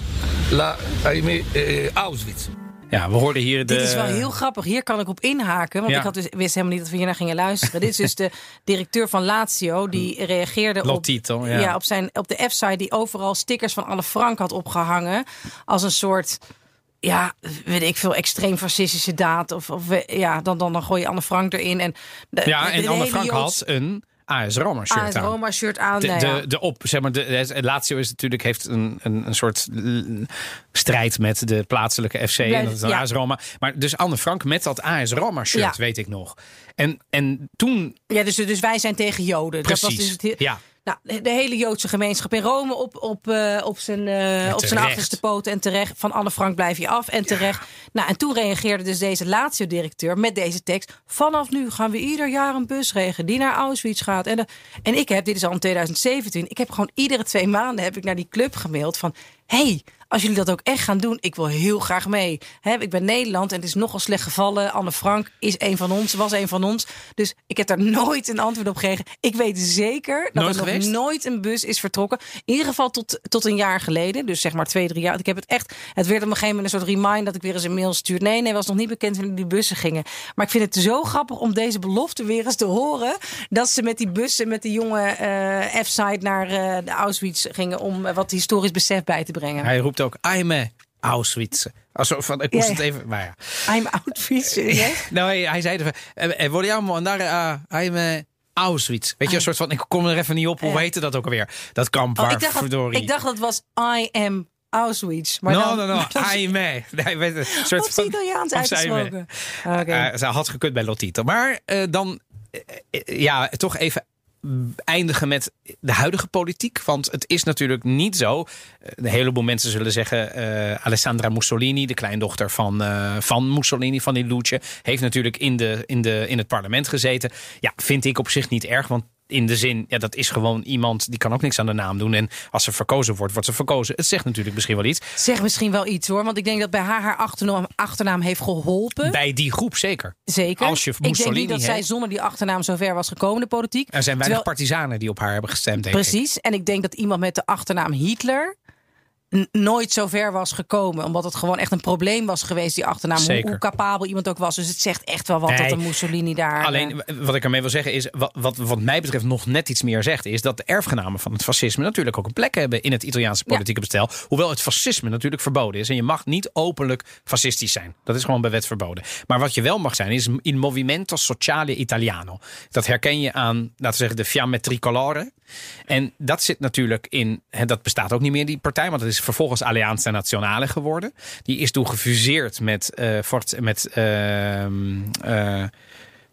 la 0.51 0.77
ahimè, 1.05 1.43
eh, 1.53 1.91
Auschwitz. 1.93 2.49
ja, 2.91 3.11
we 3.11 3.17
hoorden 3.17 3.43
hier 3.43 3.67
de... 3.67 3.75
Dit 3.75 3.83
is 3.83 3.95
wel 3.95 4.05
heel 4.05 4.31
grappig. 4.31 4.65
Hier 4.65 4.83
kan 4.83 5.01
ik 5.01 5.09
op 5.09 5.21
inhaken. 5.21 5.81
Want 5.81 5.93
Ja. 5.93 5.99
ik 5.99 6.05
had 6.05 6.15
dus, 6.15 6.27
wist 6.31 6.55
helemaal 6.55 6.75
niet 6.77 6.83
dat 6.83 6.91
we 6.93 6.97
hier 6.97 7.07
naar 7.07 7.15
gingen 7.15 7.35
luisteren. 7.35 7.81
Dit 7.81 7.91
is 7.91 7.97
dus 7.97 8.15
de 8.15 8.31
directeur 8.65 9.09
van 9.09 9.25
Lazio. 9.25 9.89
Die 9.89 10.25
reageerde 10.25 10.85
Lotito, 10.85 11.37
op, 11.39 11.47
ja. 11.47 11.75
op, 11.75 11.83
zijn, 11.83 12.11
op 12.13 12.29
de 12.29 12.35
F-site. 12.49 12.77
Die 12.77 12.93
overal 12.93 13.35
stickers 13.35 13.73
van 13.73 13.85
Anne 13.87 14.03
Frank 14.03 14.39
had 14.39 14.53
opgehangen. 14.53 15.25
Als 15.65 15.83
een 15.83 15.91
soort... 15.91 16.39
Ja, 17.01 17.33
weet 17.65 17.83
ik 17.83 17.97
veel, 17.97 18.15
extreem 18.15 18.57
fascistische 18.57 19.15
daad. 19.15 19.53
Of, 19.53 19.71
of 19.71 19.83
ja, 20.07 20.41
dan, 20.41 20.59
dan, 20.59 20.73
dan 20.73 20.83
gooi 20.83 21.01
je 21.01 21.09
Anne 21.09 21.23
Frank 21.23 21.53
erin. 21.53 21.81
En 21.81 21.95
de, 22.31 22.43
Ja, 22.45 22.65
de- 22.65 22.71
en 22.71 22.83
de 22.83 22.89
Anne 22.89 23.07
Frank 23.07 23.25
Joods- 23.31 23.59
had 23.59 23.69
een 23.69 24.05
AS 24.31 24.57
Roma 24.57 24.85
shirt 24.85 25.01
AS 25.01 25.15
aan. 25.15 25.25
Roma 25.25 25.51
shirt 25.51 25.79
aan. 25.79 26.01
De, 26.01 26.07
nou 26.07 26.27
ja. 26.27 26.41
de, 26.41 26.47
de 26.47 26.61
op, 26.61 26.83
zeg 26.85 27.01
maar, 27.01 27.13
de, 27.13 27.59
Lazio 27.61 27.97
is 27.99 28.09
natuurlijk, 28.09 28.43
heeft 28.43 28.65
een, 28.67 28.99
een, 29.03 29.27
een 29.27 29.35
soort 29.35 29.67
strijd 30.73 31.19
met 31.19 31.49
de 31.49 31.63
plaatselijke 31.67 32.29
FC. 32.29 32.39
En 32.39 32.65
dat 32.65 32.73
is 32.75 32.81
dan 32.81 32.91
Ja. 32.91 33.01
AS 33.01 33.11
Roma. 33.13 33.39
Maar 33.59 33.79
dus 33.79 33.97
Anne 33.97 34.17
Frank 34.17 34.45
met 34.45 34.63
dat 34.63 34.83
AS 34.83 35.13
Roma 35.13 35.45
shirt, 35.45 35.63
Ja. 35.77 35.83
weet 35.83 35.99
ik 35.99 36.09
nog. 36.09 36.35
En, 36.75 36.99
en 37.11 37.49
toen, 37.57 37.97
Ja, 38.07 38.23
dus, 38.23 38.35
dus 38.35 38.61
wij 38.61 38.79
zijn 38.79 38.95
tegen 38.95 39.25
Joden. 39.25 39.63
Dat 39.63 39.71
was 39.71 39.81
precies. 39.81 39.99
dus 39.99 40.11
het, 40.11 40.23
he- 40.23 40.35
ja, 40.45 40.59
Nou, 41.03 41.23
de 41.23 41.31
hele 41.31 41.57
Joodse 41.57 41.89
gemeenschap 41.89 42.35
in 42.35 42.43
Rome 42.43 42.75
op, 42.75 43.03
op, 43.03 43.29
eh, 43.29 43.61
op 43.65 43.79
zijn, 43.79 44.09
eh, 44.09 44.53
op 44.55 44.65
zijn 44.65 44.81
achterste 44.81 45.21
poten 45.21 45.53
en 45.53 45.61
terecht. 45.61 45.93
Van 45.97 46.13
Anne 46.13 46.31
Frank 46.31 46.55
blijf 46.55 46.79
je 46.79 46.89
af 46.89 47.09
en 47.09 47.27
terecht. 47.27 47.67
Nou, 47.93 48.09
en 48.09 48.17
toen 48.17 48.35
reageerde 48.35 48.85
dus 48.85 48.99
deze 48.99 49.27
Lazio-directeur 49.27 50.19
met 50.19 50.35
deze 50.35 50.63
tekst. 50.63 51.01
Vanaf 51.07 51.51
nu 51.51 51.71
gaan 51.71 51.91
we 51.91 51.99
ieder 51.99 52.29
jaar 52.29 52.55
een 52.55 52.67
bus 52.67 52.93
regelen 52.93 53.27
die 53.27 53.39
naar 53.39 53.55
Auschwitz 53.55 54.03
gaat. 54.03 54.27
En, 54.27 54.37
de- 54.37 54.47
en 54.83 54.95
ik 54.95 55.09
heb, 55.09 55.25
dit 55.25 55.37
is 55.37 55.45
al 55.45 55.53
in 55.53 55.59
2017, 55.59 56.45
ik 56.49 56.59
heb 56.59 56.71
gewoon 56.71 56.91
iedere 56.95 57.25
twee 57.25 57.47
maanden 57.47 57.85
heb 57.85 57.97
ik 57.97 58.05
naar 58.05 58.17
die 58.17 58.29
club 58.31 58.57
gemaild 58.57 58.97
van... 58.97 59.15
hey, 59.47 59.83
als 60.11 60.23
jullie 60.23 60.37
dat 60.37 60.51
ook 60.51 60.61
echt 60.63 60.85
gaan 60.85 60.99
doen, 60.99 61.19
ik 61.21 61.35
wil 61.35 61.47
heel 61.47 61.79
graag 61.79 62.09
mee. 62.09 62.39
Hè, 62.61 62.75
ik 62.79 62.91
ben 62.91 63.05
Nederland 63.05 63.51
en 63.53 63.57
het 63.57 63.69
is 63.69 63.75
nogal 63.75 63.99
slecht 63.99 64.23
gevallen. 64.23 64.73
Anne 64.73 64.93
Frank 64.93 65.31
is 65.39 65.55
een 65.59 65.77
van 65.77 65.93
ons, 65.93 66.15
was 66.15 66.33
een 66.33 66.49
van 66.49 66.65
ons. 66.65 66.87
Dus 67.15 67.35
ik 67.47 67.57
heb 67.57 67.67
daar 67.67 67.81
nooit 68.01 68.29
een 68.29 68.39
antwoord 68.39 68.69
op 68.69 68.77
gekregen. 68.77 69.05
Ik 69.21 69.35
weet 69.35 69.59
zeker 69.59 70.31
dat 70.33 70.43
Nooit 70.43 70.57
er 70.57 70.65
geweest? 70.65 70.89
nog 70.91 71.03
nooit 71.03 71.25
een 71.25 71.41
bus 71.41 71.65
is 71.65 71.81
vertrokken. 71.81 72.19
In 72.45 72.53
ieder 72.53 72.67
geval 72.67 72.91
tot, 72.91 73.21
tot 73.23 73.45
een 73.45 73.57
jaar 73.57 73.81
geleden. 73.81 74.27
Dus 74.27 74.41
zeg 74.41 74.53
maar 74.53 74.67
twee, 74.67 74.89
drie 74.89 75.03
jaar. 75.03 75.19
Ik 75.19 75.27
heb 75.27 75.37
het 75.37 75.47
echt. 75.47 75.75
Het 75.95 76.07
werd 76.07 76.23
op 76.23 76.29
een 76.29 76.35
gegeven 76.35 76.55
moment 76.57 76.73
een 76.73 76.81
soort 76.81 76.91
remind 76.91 77.27
dat 77.27 77.35
ik 77.35 77.43
weer 77.43 77.55
eens 77.55 77.65
een 77.65 77.75
mail 77.75 77.93
stuurde. 77.95 78.25
Nee, 78.25 78.43
nee, 78.43 78.53
was 78.53 78.67
nog 78.67 78.77
niet 78.77 78.89
bekend 78.89 79.17
wanneer 79.17 79.35
die 79.37 79.47
bussen 79.47 79.77
gingen. 79.77 80.03
Maar 80.35 80.45
ik 80.45 80.51
vind 80.53 80.65
het 80.75 80.85
zo 80.85 81.03
grappig 81.03 81.39
om 81.39 81.55
deze 81.55 81.79
belofte 81.79 82.25
weer 82.25 82.45
eens 82.47 82.57
te 82.57 82.65
horen. 82.65 83.17
Dat 83.49 83.69
ze 83.69 83.83
met 83.83 83.99
die 83.99 84.09
bussen, 84.09 84.49
met 84.49 84.63
die 84.63 84.73
jonge 84.73 85.01
eh 85.09 85.83
F-site 85.83 86.19
naar 86.21 86.49
eh, 86.49 86.85
de 86.85 86.91
Auschwitz 86.91 87.47
gingen. 87.51 87.81
om 87.81 88.07
eh, 88.07 88.15
wat 88.15 88.31
historisch 88.31 88.71
besef 88.71 89.05
bij 89.05 89.25
te 89.25 89.33
brengen. 89.33 89.65
hij 89.65 89.79
roept 89.79 90.00
ook, 90.01 90.17
Aime 90.21 90.71
Auschwitz. 91.01 91.67
Alsof, 91.93 92.25
van, 92.25 92.43
ik 92.43 92.53
moest 92.53 92.67
Ja, 92.67 92.73
het 92.73 92.83
even, 92.83 93.03
maar 93.07 93.35
ja. 93.67 93.75
I'm 93.77 93.87
Auschwitz. 93.87 94.57
Nou, 95.11 95.29
hij, 95.29 95.41
hij 95.41 95.61
zei 95.61 95.79
er, 95.79 95.95
eh, 96.15 96.45
eh, 96.45 96.51
vogliamo 96.53 96.95
andare 96.95 97.23
a 97.25 97.63
Aime 97.69 98.27
Auschwitz. 98.53 99.15
Weet 99.19 99.31
je, 99.31 99.37
een 99.37 99.43
soort 99.43 99.57
van, 99.57 99.71
ik 99.71 99.85
kom 99.89 100.07
er 100.07 100.19
even 100.19 100.35
niet 100.35 100.47
op, 100.47 100.61
hoe 100.61 100.79
heette 100.79 101.01
dat 101.01 101.17
ook 101.17 101.25
alweer? 101.25 101.49
Dat 101.73 101.91
kamp 101.91 102.19
Oh, 102.19 102.25
waar, 102.25 102.33
ik, 102.33 102.41
dacht 102.41 102.71
dat, 102.71 102.95
ik 102.95 103.07
dacht 103.09 103.25
dat 103.25 103.39
was 103.39 103.63
I 103.99 104.09
am 104.13 104.49
Auschwitz. 104.71 105.39
Maar 105.39 105.53
no, 105.55 105.61
dan, 105.61 105.77
no, 105.77 105.87
no, 105.87 106.03
dan- 106.13 106.23
Aime. 106.23 106.83
Nee, 106.91 107.17
weet 107.19 107.33
je, 107.33 107.39
een 107.39 107.67
soort 107.67 107.81
Op 107.81 107.87
het 107.97 108.07
Italiaans 108.07 108.53
me. 108.53 108.59
uitgesproken. 108.59 109.27
Oké. 109.67 109.93
Eh, 109.93 110.17
ze 110.17 110.27
had 110.27 110.49
gekund 110.49 110.73
bij 110.73 110.85
Lotito. 110.85 111.23
Maar 111.23 111.61
eh, 111.65 111.83
dan, 111.91 112.21
eh, 112.51 112.61
eh, 112.91 113.21
ja, 113.21 113.49
toch 113.49 113.77
even 113.77 114.05
eindigen 114.85 115.29
met 115.29 115.53
de 115.81 115.93
huidige 115.93 116.27
politiek. 116.27 116.83
Want 116.83 117.11
het 117.11 117.25
is 117.29 117.43
natuurlijk 117.43 117.85
niet 117.85 118.17
zo. 118.17 118.45
Een 118.81 119.05
heleboel 119.05 119.43
mensen 119.43 119.71
zullen 119.71 119.93
zeggen... 119.93 120.35
eh, 120.35 120.87
Alessandra 120.87 121.29
Mussolini, 121.29 121.87
de 121.87 121.95
kleindochter 121.95 122.51
van, 122.51 122.83
eh, 122.83 123.17
van 123.21 123.53
Mussolini, 123.53 124.01
van 124.01 124.15
die 124.15 124.27
heeft 124.83 125.03
natuurlijk 125.03 125.37
in, 125.37 125.57
de, 125.57 125.83
in, 125.87 126.03
de, 126.03 126.25
in 126.29 126.39
het 126.39 126.47
parlement 126.47 126.89
gezeten. 126.89 127.31
Ja, 127.61 127.73
vind 127.77 128.05
ik 128.05 128.19
op 128.19 128.29
zich 128.29 128.49
niet 128.49 128.65
erg, 128.65 128.89
want... 128.89 129.05
In 129.31 129.47
de 129.47 129.57
zin, 129.57 129.85
ja, 129.89 129.99
dat 129.99 130.15
is 130.15 130.31
gewoon 130.31 130.63
iemand 130.63 131.09
die 131.09 131.19
kan 131.19 131.33
ook 131.33 131.41
niks 131.43 131.59
aan 131.59 131.67
de 131.67 131.73
naam 131.73 131.99
doen. 131.99 132.15
En 132.15 132.29
als 132.51 132.65
ze 132.65 132.73
verkozen 132.73 133.15
wordt, 133.15 133.33
wordt 133.33 133.49
ze 133.49 133.55
verkozen. 133.55 133.95
Het 133.97 134.07
zegt 134.07 134.25
natuurlijk 134.25 134.55
misschien 134.55 134.77
wel 134.77 134.85
iets. 134.85 135.01
Zeg 135.17 135.43
misschien 135.43 135.71
wel 135.71 135.87
iets 135.87 136.09
hoor. 136.09 136.25
Want 136.25 136.37
ik 136.37 136.45
denk 136.45 136.61
dat 136.61 136.71
bij 136.71 136.81
haar 136.81 137.03
haar 137.03 137.17
achternaam, 137.17 137.67
achternaam 137.75 138.21
heeft 138.21 138.41
geholpen. 138.41 139.11
Bij 139.11 139.33
die 139.33 139.53
groep 139.53 139.77
zeker. 139.77 140.15
Zeker. 140.25 140.67
als 140.67 140.85
je 140.85 140.91
ik 140.91 140.97
denk 141.03 141.17
Mussolini 141.17 141.41
niet 141.41 141.49
dat 141.49 141.63
zij 141.63 141.83
zonder 141.83 142.09
die 142.09 142.23
achternaam 142.23 142.63
zo 142.63 142.77
ver 142.77 142.95
was 142.95 143.09
gekomen, 143.09 143.41
de 143.41 143.47
politiek. 143.47 143.87
Er 143.95 144.03
zijn 144.03 144.19
weinig 144.19 144.39
Terwijl- 144.39 144.57
partizanen 144.57 144.99
die 144.99 145.09
op 145.09 145.19
haar 145.19 145.33
hebben 145.33 145.51
gestemd. 145.51 145.83
denk 145.83 145.97
ik. 145.97 146.03
Precies. 146.03 146.41
En 146.41 146.53
ik 146.53 146.67
denk 146.67 146.83
dat 146.83 146.95
iemand 146.95 147.21
met 147.21 147.35
de 147.35 147.47
achternaam 147.47 147.93
Hitler 147.93 148.57
nooit 149.53 149.93
zo 149.93 150.07
ver 150.07 150.33
was 150.33 150.53
gekomen. 150.53 151.05
Omdat 151.05 151.25
het 151.25 151.35
gewoon 151.35 151.59
echt 151.59 151.73
een 151.73 151.81
probleem 151.81 152.27
was 152.27 152.43
geweest, 152.43 152.75
die 152.75 152.87
achternaam. 152.87 153.23
Hoe, 153.23 153.41
hoe 153.43 153.59
capabel 153.59 154.07
iemand 154.07 154.29
ook 154.29 154.39
was. 154.39 154.55
Dus 154.57 154.69
het 154.69 154.81
zegt 154.81 155.05
echt 155.05 155.29
wel 155.29 155.41
wat 155.41 155.51
Nee. 155.51 155.59
dat 155.59 155.71
een 155.71 155.83
Mussolini 155.85 156.35
daar... 156.35 156.65
Alleen 156.65 157.03
eh, 157.03 157.17
w- 157.17 157.25
wat 157.27 157.35
ik 157.35 157.45
ermee 157.45 157.61
wil 157.61 157.71
zeggen 157.71 157.93
is, 157.93 158.09
wat, 158.11 158.31
wat, 158.39 158.57
wat 158.57 158.81
mij 158.81 159.01
betreft 159.01 159.25
nog 159.25 159.47
net 159.47 159.69
iets 159.69 159.83
meer 159.83 160.03
zegt, 160.03 160.27
is 160.27 160.43
dat 160.43 160.57
de 160.57 160.63
erfgenamen 160.65 161.21
van 161.21 161.33
het 161.33 161.43
fascisme 161.45 161.85
natuurlijk 161.85 162.19
ook 162.19 162.27
een 162.27 162.33
plek 162.33 162.55
hebben 162.55 162.83
in 162.83 162.93
het 162.93 163.03
Italiaanse 163.03 163.45
politieke 163.45 163.81
bestel. 163.81 164.09
Hoewel 164.29 164.51
het 164.51 164.61
fascisme 164.61 165.09
natuurlijk 165.09 165.43
verboden 165.43 165.81
is. 165.81 165.89
En 165.89 165.95
je 165.97 166.03
mag 166.03 166.27
niet 166.27 166.51
openlijk 166.53 167.05
fascistisch 167.25 167.73
zijn. 167.73 167.95
Dat 168.05 168.17
is 168.17 168.25
gewoon 168.25 168.41
bij 168.41 168.51
wet 168.51 168.67
verboden. 168.67 169.05
Maar 169.27 169.39
wat 169.39 169.55
je 169.55 169.63
wel 169.63 169.79
mag 169.79 169.95
zijn, 169.95 170.11
is 170.11 170.29
il 170.43 170.57
Movimento 170.59 171.17
Sociale 171.17 171.75
Italiano. 171.75 172.39
Dat 172.71 172.87
herken 172.87 173.21
je 173.21 173.33
aan, 173.33 173.57
laten 173.57 173.91
we 173.91 173.97
zeggen, 173.97 174.17
de 174.17 174.25
Fiamme 174.25 174.61
Tricolore. 174.61 175.33
En 175.87 176.13
dat 176.19 176.43
zit 176.43 176.61
natuurlijk 176.61 177.07
in, 177.09 177.43
hè, 177.51 177.65
dat 177.65 177.83
bestaat 177.83 178.13
ook 178.13 178.21
niet 178.21 178.33
meer, 178.33 178.47
die 178.47 178.59
partij, 178.59 178.89
want 178.89 179.01
dat 179.01 179.11
is 179.11 179.20
vervolgens 179.21 179.63
Alleanza 179.63 180.11
Nazionale 180.11 180.69
geworden. 180.69 181.13
Die 181.43 181.59
is 181.59 181.71
toen 181.71 181.89
gefuseerd 181.89 182.61
met, 182.61 182.95
eh 182.95 183.23
Fort, 183.23 183.61
met 183.61 183.87
eh, 183.87 184.65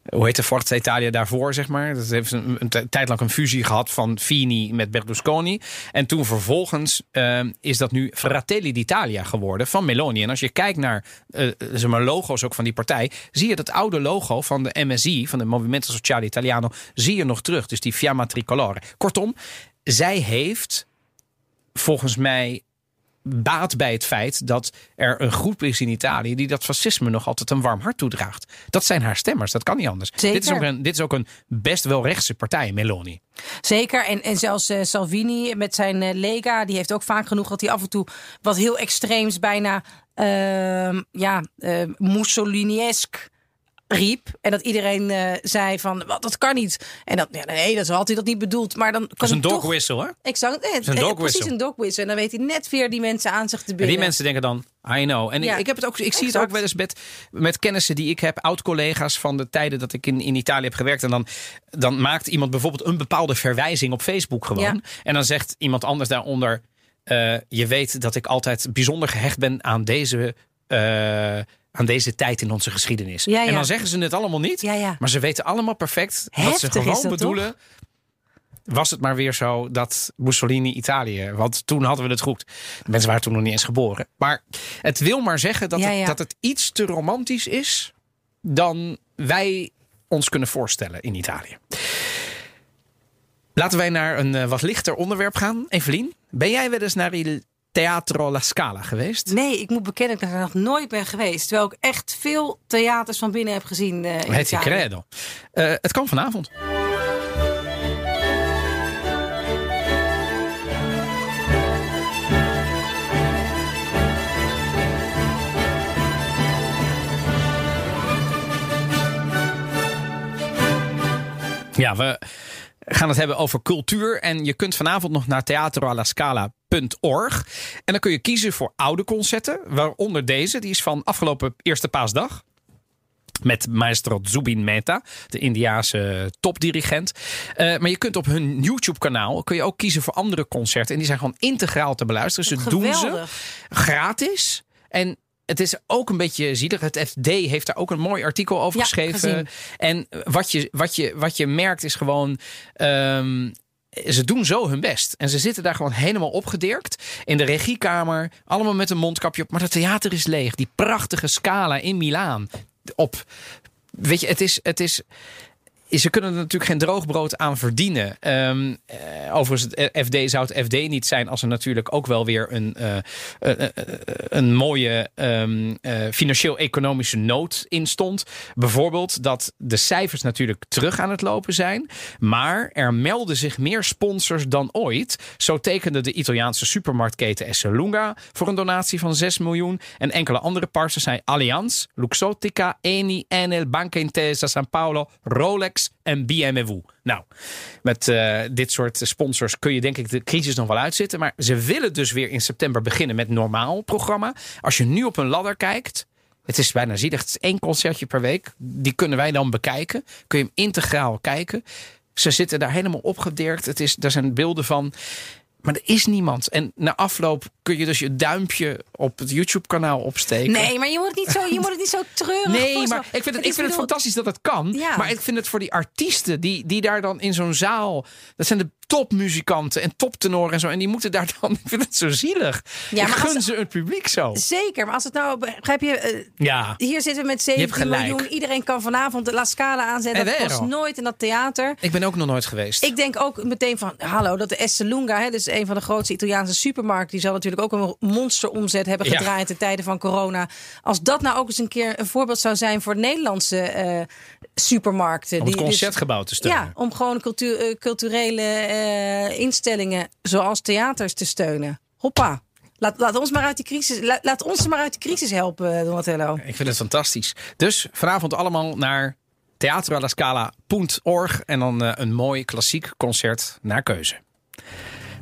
hoe 0.10 0.26
heette 0.26 0.44
Forza 0.44 0.76
Italia 0.76 1.10
daarvoor, 1.10 1.54
zeg 1.54 1.68
maar. 1.68 1.94
Dat 1.94 2.10
heeft 2.10 2.32
een, 2.32 2.56
een 2.60 2.90
tijd 2.90 3.08
lang 3.08 3.20
een 3.20 3.30
fusie 3.30 3.64
gehad 3.64 3.92
van 3.92 4.20
Fini 4.20 4.74
met 4.74 4.92
Berlusconi. 4.92 5.62
En 5.92 6.06
toen 6.06 6.26
vervolgens 6.26 7.02
ehm, 7.12 7.52
is 7.62 7.78
dat 7.78 7.92
nu 7.92 8.12
Fratelli 8.14 8.72
d'Italia 8.72 9.24
geworden 9.24 9.68
van 9.68 9.86
Meloni. 9.86 10.24
En 10.24 10.30
als 10.30 10.40
je 10.40 10.50
kijkt 10.50 10.78
naar 10.78 11.06
eh, 11.30 11.48
zeg 11.74 11.90
maar 11.90 12.04
logo's 12.04 12.44
ook 12.44 12.54
van 12.54 12.64
die 12.64 12.74
partij, 12.74 13.12
zie 13.32 13.48
je 13.48 13.56
dat 13.56 13.72
oude 13.72 14.00
logo 14.00 14.42
van 14.42 14.64
de 14.64 14.86
MSI, 14.86 15.28
van 15.28 15.40
de 15.40 15.46
Movimento 15.46 15.92
Sociale 15.92 16.26
Italiano, 16.26 16.70
zie 16.94 17.16
je 17.16 17.24
nog 17.24 17.42
terug. 17.42 17.66
Dus 17.66 17.80
die 17.80 17.94
Fiamma 17.94 18.26
Tricolore. 18.26 18.82
Kortom, 18.98 19.36
zij 19.84 20.18
heeft 20.18 20.88
volgens 21.74 22.16
mij 22.16 22.62
baat 23.36 23.78
bij 23.78 23.92
het 23.92 24.06
feit 24.06 24.48
dat 24.48 24.72
er 24.96 25.22
een 25.22 25.32
groep 25.32 25.64
is 25.64 25.82
in 25.82 25.88
Italië 25.88 26.36
die 26.36 26.48
dat 26.48 26.64
fascisme 26.64 27.10
nog 27.10 27.28
altijd 27.28 27.50
een 27.50 27.62
warm 27.62 27.80
hart 27.80 27.98
toedraagt. 27.98 28.54
Dat 28.70 28.86
zijn 28.86 29.02
haar 29.02 29.16
stemmers, 29.16 29.52
dat 29.52 29.64
kan 29.64 29.78
niet 29.78 29.88
anders. 29.88 30.12
Zeker. 30.16 30.40
Dit 30.40 30.50
is 30.50 30.56
ook 30.56 30.62
een, 30.62 30.82
dit 30.82 30.94
is 30.94 31.02
ook 31.02 31.14
een 31.14 31.28
best 31.48 31.84
wel 31.84 32.06
rechtse 32.06 32.34
partij, 32.34 32.72
Meloni. 32.72 33.20
Zeker. 33.62 34.06
En, 34.06 34.24
en 34.24 34.38
zelfs 34.38 34.70
eh, 34.70 34.84
Salvini 34.84 35.56
met 35.56 35.76
zijn 35.76 36.02
eh, 36.02 36.14
Lega, 36.14 36.66
die 36.66 36.76
heeft 36.76 36.94
ook 36.94 37.04
vaak 37.04 37.28
genoeg 37.28 37.48
dat 37.48 37.62
hij 37.62 37.70
af 37.70 37.82
en 37.82 37.90
toe 37.90 38.08
wat 38.42 38.58
heel 38.58 38.78
extreems, 38.78 39.40
bijna 39.40 39.84
ehm, 40.14 41.02
ja, 41.12 41.44
Mussolini-esk 41.98 43.30
riep. 43.88 44.30
En 44.42 44.52
dat 44.52 44.62
iedereen 44.62 45.10
eh, 45.10 45.32
zei 45.42 45.80
van, 45.80 46.04
wat, 46.08 46.22
dat 46.22 46.38
kan 46.38 46.56
niet. 46.56 46.88
En 47.06 47.18
dat, 47.18 47.28
ja, 47.32 47.46
nee, 47.46 47.76
dat 47.76 47.88
had 47.88 48.08
hij 48.08 48.16
dat 48.16 48.26
niet 48.26 48.38
bedoeld. 48.38 48.76
Maar 48.76 48.92
dan 48.92 49.02
kan 49.02 49.12
Dat 49.18 49.30
is 49.30 49.36
een 49.36 49.42
dog 49.42 49.52
toch... 49.52 49.64
whistle, 49.66 49.96
hoor. 49.96 50.16
Exact, 50.22 50.66
is 50.80 50.88
een 50.88 50.96
eh, 50.96 51.00
dog 51.00 51.14
precies 51.14 51.32
whistle. 51.34 51.52
een 51.52 51.58
dog 51.58 51.74
whistle. 51.76 52.02
En 52.02 52.08
dan 52.08 52.18
weet 52.18 52.32
hij 52.32 52.46
net 52.46 52.70
weer 52.70 52.90
die 52.90 53.00
mensen 53.00 53.32
aan 53.32 53.50
zich 53.50 53.60
te 53.60 53.70
En 53.72 53.76
binden. 53.76 53.96
die 53.96 54.04
mensen 54.04 54.24
denken 54.24 54.42
dan, 54.42 54.64
I 54.98 55.04
know. 55.04 55.34
En 55.34 55.44
Ja. 55.44 55.54
ik, 55.54 55.60
ik, 55.60 55.66
heb 55.66 55.76
het 55.76 55.86
ook, 55.86 55.98
ik 56.00 56.14
zie 56.14 56.28
het 56.28 56.38
ook 56.38 56.50
wel 56.50 56.62
eens 56.62 56.74
met, 56.74 57.00
met 57.32 57.60
kennissen 57.60 57.96
die 57.96 58.10
ik 58.10 58.20
heb, 58.20 58.40
oud-collega's 58.40 59.20
van 59.20 59.38
de 59.38 59.50
tijden 59.50 59.80
dat 59.80 59.94
ik 59.94 60.06
in, 60.08 60.22
in 60.22 60.36
Italië 60.36 60.64
heb 60.64 60.74
gewerkt. 60.74 61.04
En 61.04 61.10
dan, 61.10 61.28
dan 61.70 62.02
maakt 62.02 62.28
iemand 62.28 62.52
bijvoorbeeld 62.52 62.86
een 62.86 62.98
bepaalde 62.98 63.36
verwijzing 63.36 63.94
op 63.94 64.02
Facebook 64.02 64.46
gewoon. 64.46 64.64
Ja. 64.64 64.80
En 65.04 65.14
dan 65.14 65.24
zegt 65.26 65.56
iemand 65.58 65.84
anders 65.84 66.10
daaronder, 66.10 66.62
eh, 67.04 67.36
je 67.48 67.68
weet 67.68 68.02
dat 68.02 68.16
ik 68.16 68.26
altijd 68.26 68.68
bijzonder 68.74 69.10
gehecht 69.10 69.38
ben 69.38 69.64
aan 69.64 69.84
deze, 69.84 70.36
aan 71.78 71.86
deze 71.86 72.16
tijd 72.16 72.42
in 72.42 72.52
onze 72.52 72.72
geschiedenis. 72.72 73.24
Ja, 73.24 73.42
ja. 73.42 73.48
En 73.48 73.54
dan 73.54 73.66
zeggen 73.66 73.88
ze 73.88 73.98
het 73.98 74.14
allemaal 74.14 74.40
niet, 74.40 74.62
Ja, 74.62 74.74
ja. 74.74 74.96
maar 75.00 75.10
ze 75.10 75.20
weten 75.20 75.44
allemaal 75.46 75.76
perfect 75.76 76.28
wat 76.32 76.44
Heftig 76.44 76.60
ze 76.74 76.80
is 76.80 76.86
gewoon 76.86 77.02
dat, 77.02 77.12
bedoelen. 77.12 77.56
Was 78.64 78.90
het 78.90 79.02
maar 79.02 79.16
weer 79.16 79.34
zo 79.34 79.72
dat 79.72 80.14
Mussolini 80.16 80.74
Italië. 80.74 81.32
Want 81.32 81.68
toen 81.68 81.84
hadden 81.84 82.06
we 82.06 82.12
het 82.12 82.22
goed. 82.22 82.46
De 82.84 82.92
mensen 82.92 83.08
waren 83.08 83.22
toen 83.24 83.34
nog 83.34 83.42
niet 83.42 83.52
eens 83.52 83.64
geboren. 83.64 84.08
Maar 84.18 84.44
het 84.82 85.00
wil 85.00 85.20
maar 85.20 85.40
zeggen 85.40 85.70
dat, 85.70 85.80
Ja, 85.80 85.90
het, 85.90 86.08
dat 86.08 86.20
het 86.20 86.36
iets 86.40 86.72
te 86.72 86.86
romantisch 86.86 87.48
is. 87.48 87.94
dan 88.42 88.98
wij 89.16 89.70
ons 90.08 90.30
kunnen 90.30 90.48
voorstellen 90.48 91.02
in 91.02 91.16
Italië. 91.16 91.58
Laten 93.54 93.78
wij 93.78 93.90
naar 93.90 94.20
een 94.20 94.36
eh, 94.36 94.46
wat 94.50 94.62
lichter 94.62 94.94
onderwerp 94.94 95.36
gaan. 95.36 95.66
Evelien, 95.70 96.14
ben 96.30 96.50
jij 96.50 96.70
wel 96.70 96.80
eens 96.80 96.94
naar 96.94 97.10
Teatro 97.78 98.32
La 98.32 98.40
Scala 98.40 98.82
geweest? 98.82 99.34
Nee, 99.34 99.60
ik 99.62 99.70
moet 99.70 99.84
bekennen 99.84 100.18
dat 100.18 100.28
ik 100.28 100.34
daar 100.34 100.44
nog 100.44 100.54
nooit 100.54 100.90
ben 100.90 101.06
geweest. 101.06 101.48
Terwijl 101.48 101.72
ik 101.72 101.78
echt 101.80 102.18
veel 102.20 102.60
theaters 102.68 103.18
van 103.18 103.32
binnen 103.32 103.54
heb 103.54 103.64
gezien. 103.64 104.06
eh 104.06 104.24
in 104.24 104.32
Het 104.34 104.50
credo. 104.50 105.04
Eh, 105.52 105.66
het 105.66 105.92
kan 105.92 106.08
vanavond. 106.08 106.50
Ja, 121.76 121.96
we 121.96 122.20
gaan 122.88 123.10
het 123.10 123.18
hebben 123.18 123.38
over 123.38 123.62
cultuur. 123.62 124.22
En 124.22 124.46
je 124.46 124.54
kunt 124.54 124.76
vanavond 124.76 125.14
nog 125.14 125.28
naar 125.28 125.44
theatroalascala.org. 125.44 127.48
En 127.76 127.94
dan 127.94 128.00
kun 128.00 128.12
je 128.12 128.20
kiezen 128.20 128.54
voor 128.54 128.74
oude 128.76 129.04
concerten. 129.04 129.60
Waaronder 129.68 130.26
deze, 130.26 130.60
die 130.60 130.70
is 130.70 130.84
van 130.84 131.04
afgelopen 131.04 131.54
eerste 131.62 131.88
paasdag. 131.88 132.44
Met 133.42 133.68
maestro 133.70 134.20
Zubin 134.24 134.64
Mehta, 134.64 135.04
de 135.28 135.40
Indiaanse 135.40 136.32
topdirigent. 136.40 137.12
Eh, 137.56 137.78
maar 137.78 137.90
je 137.90 137.98
kunt 137.98 138.16
op 138.16 138.26
hun 138.26 138.62
YouTube-kanaal 138.62 139.44
kun 139.44 139.56
je 139.56 139.64
ook 139.64 139.78
kiezen 139.78 140.02
voor 140.02 140.14
andere 140.14 140.48
concerten. 140.48 140.92
En 140.92 140.98
die 140.98 141.06
zijn 141.08 141.20
gewoon 141.20 141.36
integraal 141.38 141.96
te 141.96 142.06
beluisteren. 142.06 142.62
Ze 142.62 142.70
doen 142.70 142.94
ze 142.94 143.00
Geweldig. 143.00 143.32
gratis. 143.70 144.64
En 144.90 145.18
het 145.48 145.60
is 145.60 145.76
ook 145.88 146.10
een 146.10 146.18
beetje 146.18 146.56
zielig. 146.56 146.82
Het 146.82 147.00
FD 147.08 147.26
heeft 147.28 147.66
daar 147.66 147.76
ook 147.76 147.92
een 147.92 148.00
mooi 148.00 148.24
artikel 148.24 148.62
over 148.62 148.78
Ja, 148.80 148.84
geschreven. 148.86 149.20
gezien. 149.20 149.48
En 149.78 150.08
wat 150.24 150.52
je, 150.52 150.68
wat, 150.72 150.96
je, 150.96 151.14
wat 151.16 151.38
je 151.38 151.48
merkt 151.48 151.84
is 151.84 151.96
gewoon. 151.96 152.40
ehm, 152.74 153.50
ze 154.10 154.24
doen 154.24 154.46
zo 154.46 154.70
hun 154.70 154.80
best. 154.80 155.14
En 155.14 155.30
ze 155.30 155.40
zitten 155.40 155.64
daar 155.64 155.76
gewoon 155.76 155.92
helemaal 155.92 156.30
opgedirkt. 156.30 157.04
In 157.24 157.38
de 157.38 157.44
regiekamer. 157.44 158.32
Allemaal 158.46 158.74
met 158.76 158.90
een 158.90 158.98
mondkapje 158.98 159.42
op. 159.44 159.52
Maar 159.52 159.62
het 159.62 159.72
theater 159.72 160.14
is 160.14 160.26
leeg. 160.26 160.56
Die 160.56 160.70
prachtige 160.76 161.28
scala 161.28 161.78
in 161.78 161.98
Milaan. 161.98 162.48
Op. 162.96 163.24
Weet 163.92 164.20
je, 164.22 164.28
het 164.28 164.42
is. 164.42 164.60
Het 164.64 164.80
is 164.80 165.02
ze 165.90 166.10
kunnen 166.10 166.30
er 166.30 166.36
natuurlijk 166.36 166.72
geen 166.72 166.80
droogbrood 166.80 167.38
aan 167.38 167.58
verdienen. 167.58 168.18
Ehm, 168.20 168.76
eh, 168.86 169.36
overigens, 169.36 169.76
het 169.76 170.06
FD 170.06 170.30
zou 170.30 170.46
het 170.46 170.66
FD 170.66 170.90
niet 170.90 171.06
zijn 171.06 171.28
als 171.28 171.42
er 171.42 171.48
natuurlijk 171.48 171.94
ook 171.94 172.08
wel 172.08 172.26
weer 172.26 172.48
een, 172.54 172.74
eh, 172.74 172.98
eh, 172.98 173.04
eh, 173.40 173.70
een 174.30 174.56
mooie 174.56 175.10
ehm, 175.16 175.76
eh, 175.82 175.94
financieel-economische 176.12 177.18
nood 177.18 177.66
in 177.68 177.86
stond. 177.86 178.24
Bijvoorbeeld 178.56 179.24
dat 179.24 179.54
de 179.58 179.78
cijfers 179.78 180.22
natuurlijk 180.22 180.66
terug 180.68 181.00
aan 181.00 181.10
het 181.10 181.22
lopen 181.22 181.54
zijn. 181.54 181.90
Maar 182.20 182.70
er 182.74 182.94
melden 182.94 183.38
zich 183.38 183.58
meer 183.58 183.84
sponsors 183.84 184.48
dan 184.48 184.70
ooit. 184.72 185.16
Zo 185.38 185.58
tekende 185.58 186.02
de 186.02 186.14
Italiaanse 186.14 186.66
supermarktketen 186.66 187.46
Esselunga 187.46 188.16
voor 188.32 188.48
een 188.48 188.56
donatie 188.56 189.00
van 189.00 189.16
6 189.16 189.38
miljoen. 189.38 189.80
En 189.98 190.12
enkele 190.12 190.40
andere 190.40 190.66
partners 190.66 191.04
zijn 191.04 191.22
Allianz, 191.26 191.86
Luxottica, 191.96 192.78
Eni, 192.82 193.24
Enel, 193.28 193.66
Banca 193.66 194.00
Intesa, 194.00 194.48
San 194.48 194.70
Paolo, 194.70 195.10
Rolex 195.24 195.77
en 196.04 196.26
BMW. 196.26 196.80
Nou, 197.04 197.24
met 197.82 198.08
eh, 198.08 198.42
dit 198.52 198.72
soort 198.72 199.00
sponsors 199.04 199.60
kun 199.60 199.74
je 199.74 199.82
denk 199.82 199.98
ik 199.98 200.10
de 200.10 200.24
crisis 200.24 200.56
nog 200.56 200.68
wel 200.68 200.78
uitzitten. 200.78 201.20
Maar 201.20 201.34
ze 201.38 201.56
willen 201.56 201.94
dus 201.94 202.12
weer 202.12 202.30
in 202.30 202.42
september 202.42 202.82
beginnen 202.82 203.16
met 203.16 203.30
normaal 203.30 203.82
programma. 203.82 204.36
Als 204.62 204.78
je 204.78 204.86
nu 204.86 205.04
op 205.04 205.18
een 205.18 205.28
ladder 205.28 205.56
kijkt, 205.56 206.08
het 206.46 206.58
is 206.58 206.72
bijna 206.72 206.96
zielig. 206.96 207.20
Het 207.20 207.30
is 207.30 207.38
één 207.38 207.60
concertje 207.60 208.06
per 208.06 208.22
week. 208.22 208.54
Die 208.58 208.94
kunnen 208.94 209.18
wij 209.18 209.32
dan 209.32 209.50
bekijken. 209.50 210.04
Kun 210.28 210.40
je 210.40 210.46
hem 210.46 210.54
integraal 210.66 211.20
kijken. 211.20 211.64
Ze 212.14 212.32
zitten 212.32 212.60
daar 212.60 212.72
helemaal 212.72 213.00
opgedirkt. 213.00 213.66
Het 213.66 213.80
is, 213.80 213.96
daar 213.96 214.12
zijn 214.12 214.34
beelden 214.34 214.64
van. 214.64 214.94
Maar 215.62 215.74
er 215.74 215.82
is 215.84 216.06
niemand. 216.06 216.50
En 216.50 216.72
na 216.76 216.96
afloop 216.96 217.46
kun 217.62 217.78
je 217.78 217.86
dus 217.86 218.00
je 218.00 218.16
duimpje 218.16 218.86
op 218.92 219.20
het 219.20 219.30
YouTube-kanaal 219.30 220.00
opsteken. 220.00 220.52
Nee, 220.52 220.80
maar 220.80 220.90
je 220.90 220.98
moet 220.98 221.08
het 221.08 221.16
niet 221.16 221.30
zo, 221.30 221.46
je 221.46 221.60
moet 221.60 221.70
het 221.70 221.78
niet 221.78 221.88
zo 221.88 222.02
treurig 222.14 222.52
Nee, 222.52 222.88
maar 222.88 223.06
ik 223.12 223.24
vind 223.24 223.36
het, 223.36 223.46
ik 223.46 223.54
vind 223.54 223.68
het 223.68 223.76
fantastisch 223.76 224.14
dat 224.14 224.26
het 224.26 224.40
kan. 224.42 224.74
Ja. 224.74 224.98
Maar 224.98 225.12
ik 225.12 225.22
vind 225.22 225.38
het 225.38 225.48
voor 225.48 225.60
die 225.60 225.74
artiesten 225.74 226.40
die, 226.40 226.66
die 226.66 226.82
daar 226.82 227.02
dan 227.02 227.22
in 227.22 227.34
zo'n 227.34 227.54
zaal. 227.54 228.06
Dat 228.36 228.48
zijn 228.48 228.60
de 228.60 228.70
topmuzikanten 228.88 229.82
en 229.82 229.94
toptenoren 229.96 230.54
en 230.54 230.60
zo. 230.60 230.68
En 230.68 230.80
die 230.80 230.88
moeten 230.88 231.12
daar 231.12 231.36
dan. 231.42 231.52
Ik 231.64 231.70
vind 231.70 231.82
het 231.84 231.96
zo 231.96 232.10
zielig. 232.10 232.64
Ja, 232.90 233.08
maar 233.08 233.18
gun 233.18 233.36
als- 233.36 233.46
ze 233.46 233.54
het 233.56 233.70
publiek 233.70 234.08
zo. 234.08 234.32
Zeker, 234.36 234.86
maar 234.86 234.94
als 234.94 235.04
het 235.04 235.14
nou, 235.14 235.40
begrijp 235.40 235.82
je, 235.82 235.98
eh, 235.98 236.26
Ja. 236.36 236.74
hier 236.78 237.02
zitten 237.02 237.22
we 237.24 237.28
met 237.30 237.46
hebt 237.46 237.58
17 237.58 237.82
gelijk. 237.82 238.02
miljoen. 238.08 238.28
Iedereen 238.28 238.64
kan 238.64 238.82
vanavond 238.82 239.26
de 239.26 239.34
La 239.34 239.46
Scala 239.46 239.86
aanzetten. 239.86 240.26
Dat 240.26 240.36
kost 240.38 240.62
nooit 240.62 240.98
in 240.98 241.04
dat 241.04 241.20
theater. 241.20 241.76
Ik 241.80 241.92
ben 241.92 242.04
ook 242.04 242.16
nog 242.16 242.28
nooit 242.28 242.46
geweest. 242.46 242.84
Ik 242.84 242.96
denk 242.96 243.22
ook 243.22 243.44
meteen 243.44 243.78
van, 243.78 243.94
hallo, 243.98 244.36
dat 244.38 244.50
de 244.50 244.56
Esselunga, 244.56 245.20
hè, 245.22 245.30
dus 245.30 245.48
een 245.48 245.66
van 245.66 245.76
de 245.76 245.82
grootste 245.82 246.14
Italiaanse 246.14 246.54
supermarkten, 246.54 247.12
die 247.12 247.20
zal 247.20 247.34
natuurlijk 247.34 247.62
ook 247.62 247.72
een 247.72 247.96
monsteromzet 248.10 248.86
hebben 248.86 249.10
Ja. 249.10 249.18
gedraaid 249.18 249.50
in 249.50 249.58
tijden 249.58 249.86
van 249.86 249.98
corona. 250.00 250.50
Als 250.82 251.02
dat 251.02 251.22
nou 251.22 251.38
ook 251.38 251.48
eens 251.48 251.58
een 251.58 251.68
keer 251.68 252.00
een 252.00 252.08
voorbeeld 252.08 252.40
zou 252.40 252.56
zijn 252.56 252.82
voor 252.82 252.96
Nederlandse 252.96 253.60
eh, 253.62 254.02
supermarkten. 254.56 255.40
Om 255.40 255.46
het 255.46 255.54
die 255.56 255.56
dus- 255.56 255.70
concertgebouw 255.70 256.24
te 256.24 256.36
steunen. 256.36 256.62
Ja, 256.62 256.72
om 256.74 256.94
gewoon 256.94 257.22
eh, 257.36 257.76
culturele 257.80 258.42
eh, 258.78 259.40
instellingen 259.40 260.08
zoals 260.22 260.62
theaters 260.62 261.14
te 261.14 261.26
steunen. 261.26 261.80
Hoppa. 261.98 262.42
Laat, 262.78 263.00
laat 263.00 263.16
ons 263.16 263.32
maar 263.32 263.44
uit 263.44 263.56
die 263.56 263.66
crisis. 263.66 264.00
Laat, 264.02 264.24
laat 264.24 264.44
ons 264.44 264.68
maar 264.68 264.80
uit 264.80 264.92
die 264.92 265.10
crisis 265.10 265.32
helpen, 265.32 265.86
Donatello. 265.86 266.36
Ik 266.36 266.56
vind 266.56 266.68
het 266.68 266.78
fantastisch. 266.78 267.36
Dus 267.56 267.88
vanavond 267.92 268.34
allemaal 268.34 268.76
naar 268.76 269.16
theatroalascala.org 269.58 271.42
en 271.42 271.60
dan 271.60 271.84
eh, 271.84 271.92
een 271.96 272.14
mooi 272.14 272.46
klassiek 272.46 272.92
concert 272.98 273.60
naar 273.62 273.84
keuze. 273.84 274.16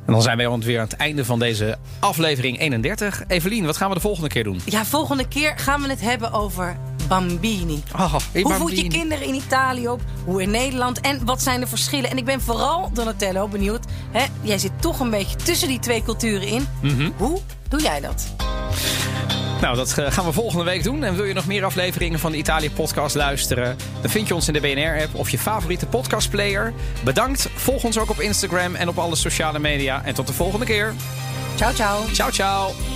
En 0.06 0.12
dan 0.12 0.22
zijn 0.22 0.36
wij 0.36 0.46
alweer 0.46 0.78
aan 0.78 0.84
het 0.84 0.96
einde 0.96 1.24
van 1.24 1.38
deze 1.38 1.78
aflevering 1.98 2.60
31. 2.60 3.22
Evelien, 3.26 3.66
wat 3.66 3.76
gaan 3.76 3.88
we 3.88 3.94
de 3.94 4.00
volgende 4.00 4.28
keer 4.28 4.44
doen? 4.44 4.60
Ja, 4.64 4.84
volgende 4.84 5.28
keer 5.28 5.58
gaan 5.58 5.82
we 5.82 5.88
het 5.88 6.00
hebben 6.00 6.32
over 6.32 6.76
bambini. 7.08 7.82
Oh, 7.94 8.14
Hoe 8.14 8.20
voed 8.20 8.42
je 8.42 8.44
bambini. 8.58 8.88
kinderen 8.88 9.26
in 9.26 9.34
Italië 9.34 9.88
op? 9.88 10.00
Hoe 10.24 10.42
in 10.42 10.50
Nederland? 10.50 11.00
En 11.00 11.24
wat 11.24 11.42
zijn 11.42 11.60
de 11.60 11.66
verschillen? 11.66 12.10
En 12.10 12.16
ik 12.18 12.24
ben 12.24 12.40
vooral, 12.40 12.90
Donatello, 12.92 13.48
benieuwd. 13.48 13.84
Hè, 14.10 14.24
jij 14.42 14.58
zit 14.58 14.72
toch 14.80 15.00
een 15.00 15.10
beetje 15.10 15.36
tussen 15.36 15.68
die 15.68 15.78
twee 15.78 16.02
culturen 16.02 16.48
in. 16.48 16.66
Mhm. 16.82 17.10
Hoe 17.16 17.38
doe 17.68 17.80
jij 17.80 18.00
dat? 18.00 18.34
Nou, 19.60 19.76
dat 19.76 19.98
eh, 19.98 20.12
gaan 20.12 20.24
we 20.24 20.32
volgende 20.32 20.64
week 20.64 20.82
doen. 20.82 21.04
En 21.04 21.14
wil 21.14 21.24
je 21.24 21.34
nog 21.34 21.46
meer 21.46 21.64
afleveringen 21.64 22.18
van 22.18 22.32
de 22.32 22.38
Italië 22.38 22.70
Podcast 22.70 23.14
luisteren? 23.14 23.76
Dan 24.00 24.10
vind 24.10 24.28
je 24.28 24.34
ons 24.34 24.46
in 24.48 24.52
de 24.52 24.60
BNR-app 24.60 25.14
of 25.14 25.30
je 25.30 25.38
favoriete 25.38 25.86
podcastplayer. 25.86 26.72
Bedankt. 27.04 27.48
Volg 27.54 27.84
ons 27.84 27.98
ook 27.98 28.10
op 28.10 28.20
Instagram 28.20 28.74
en 28.74 28.88
op 28.88 28.98
alle 28.98 29.16
sociale 29.16 29.58
media. 29.58 30.04
En 30.04 30.14
tot 30.14 30.26
de 30.26 30.32
volgende 30.32 30.66
keer. 30.66 30.94
Ciao, 31.56 31.72
ciao. 31.72 32.04
Ciao, 32.12 32.30
ciao. 32.30 32.95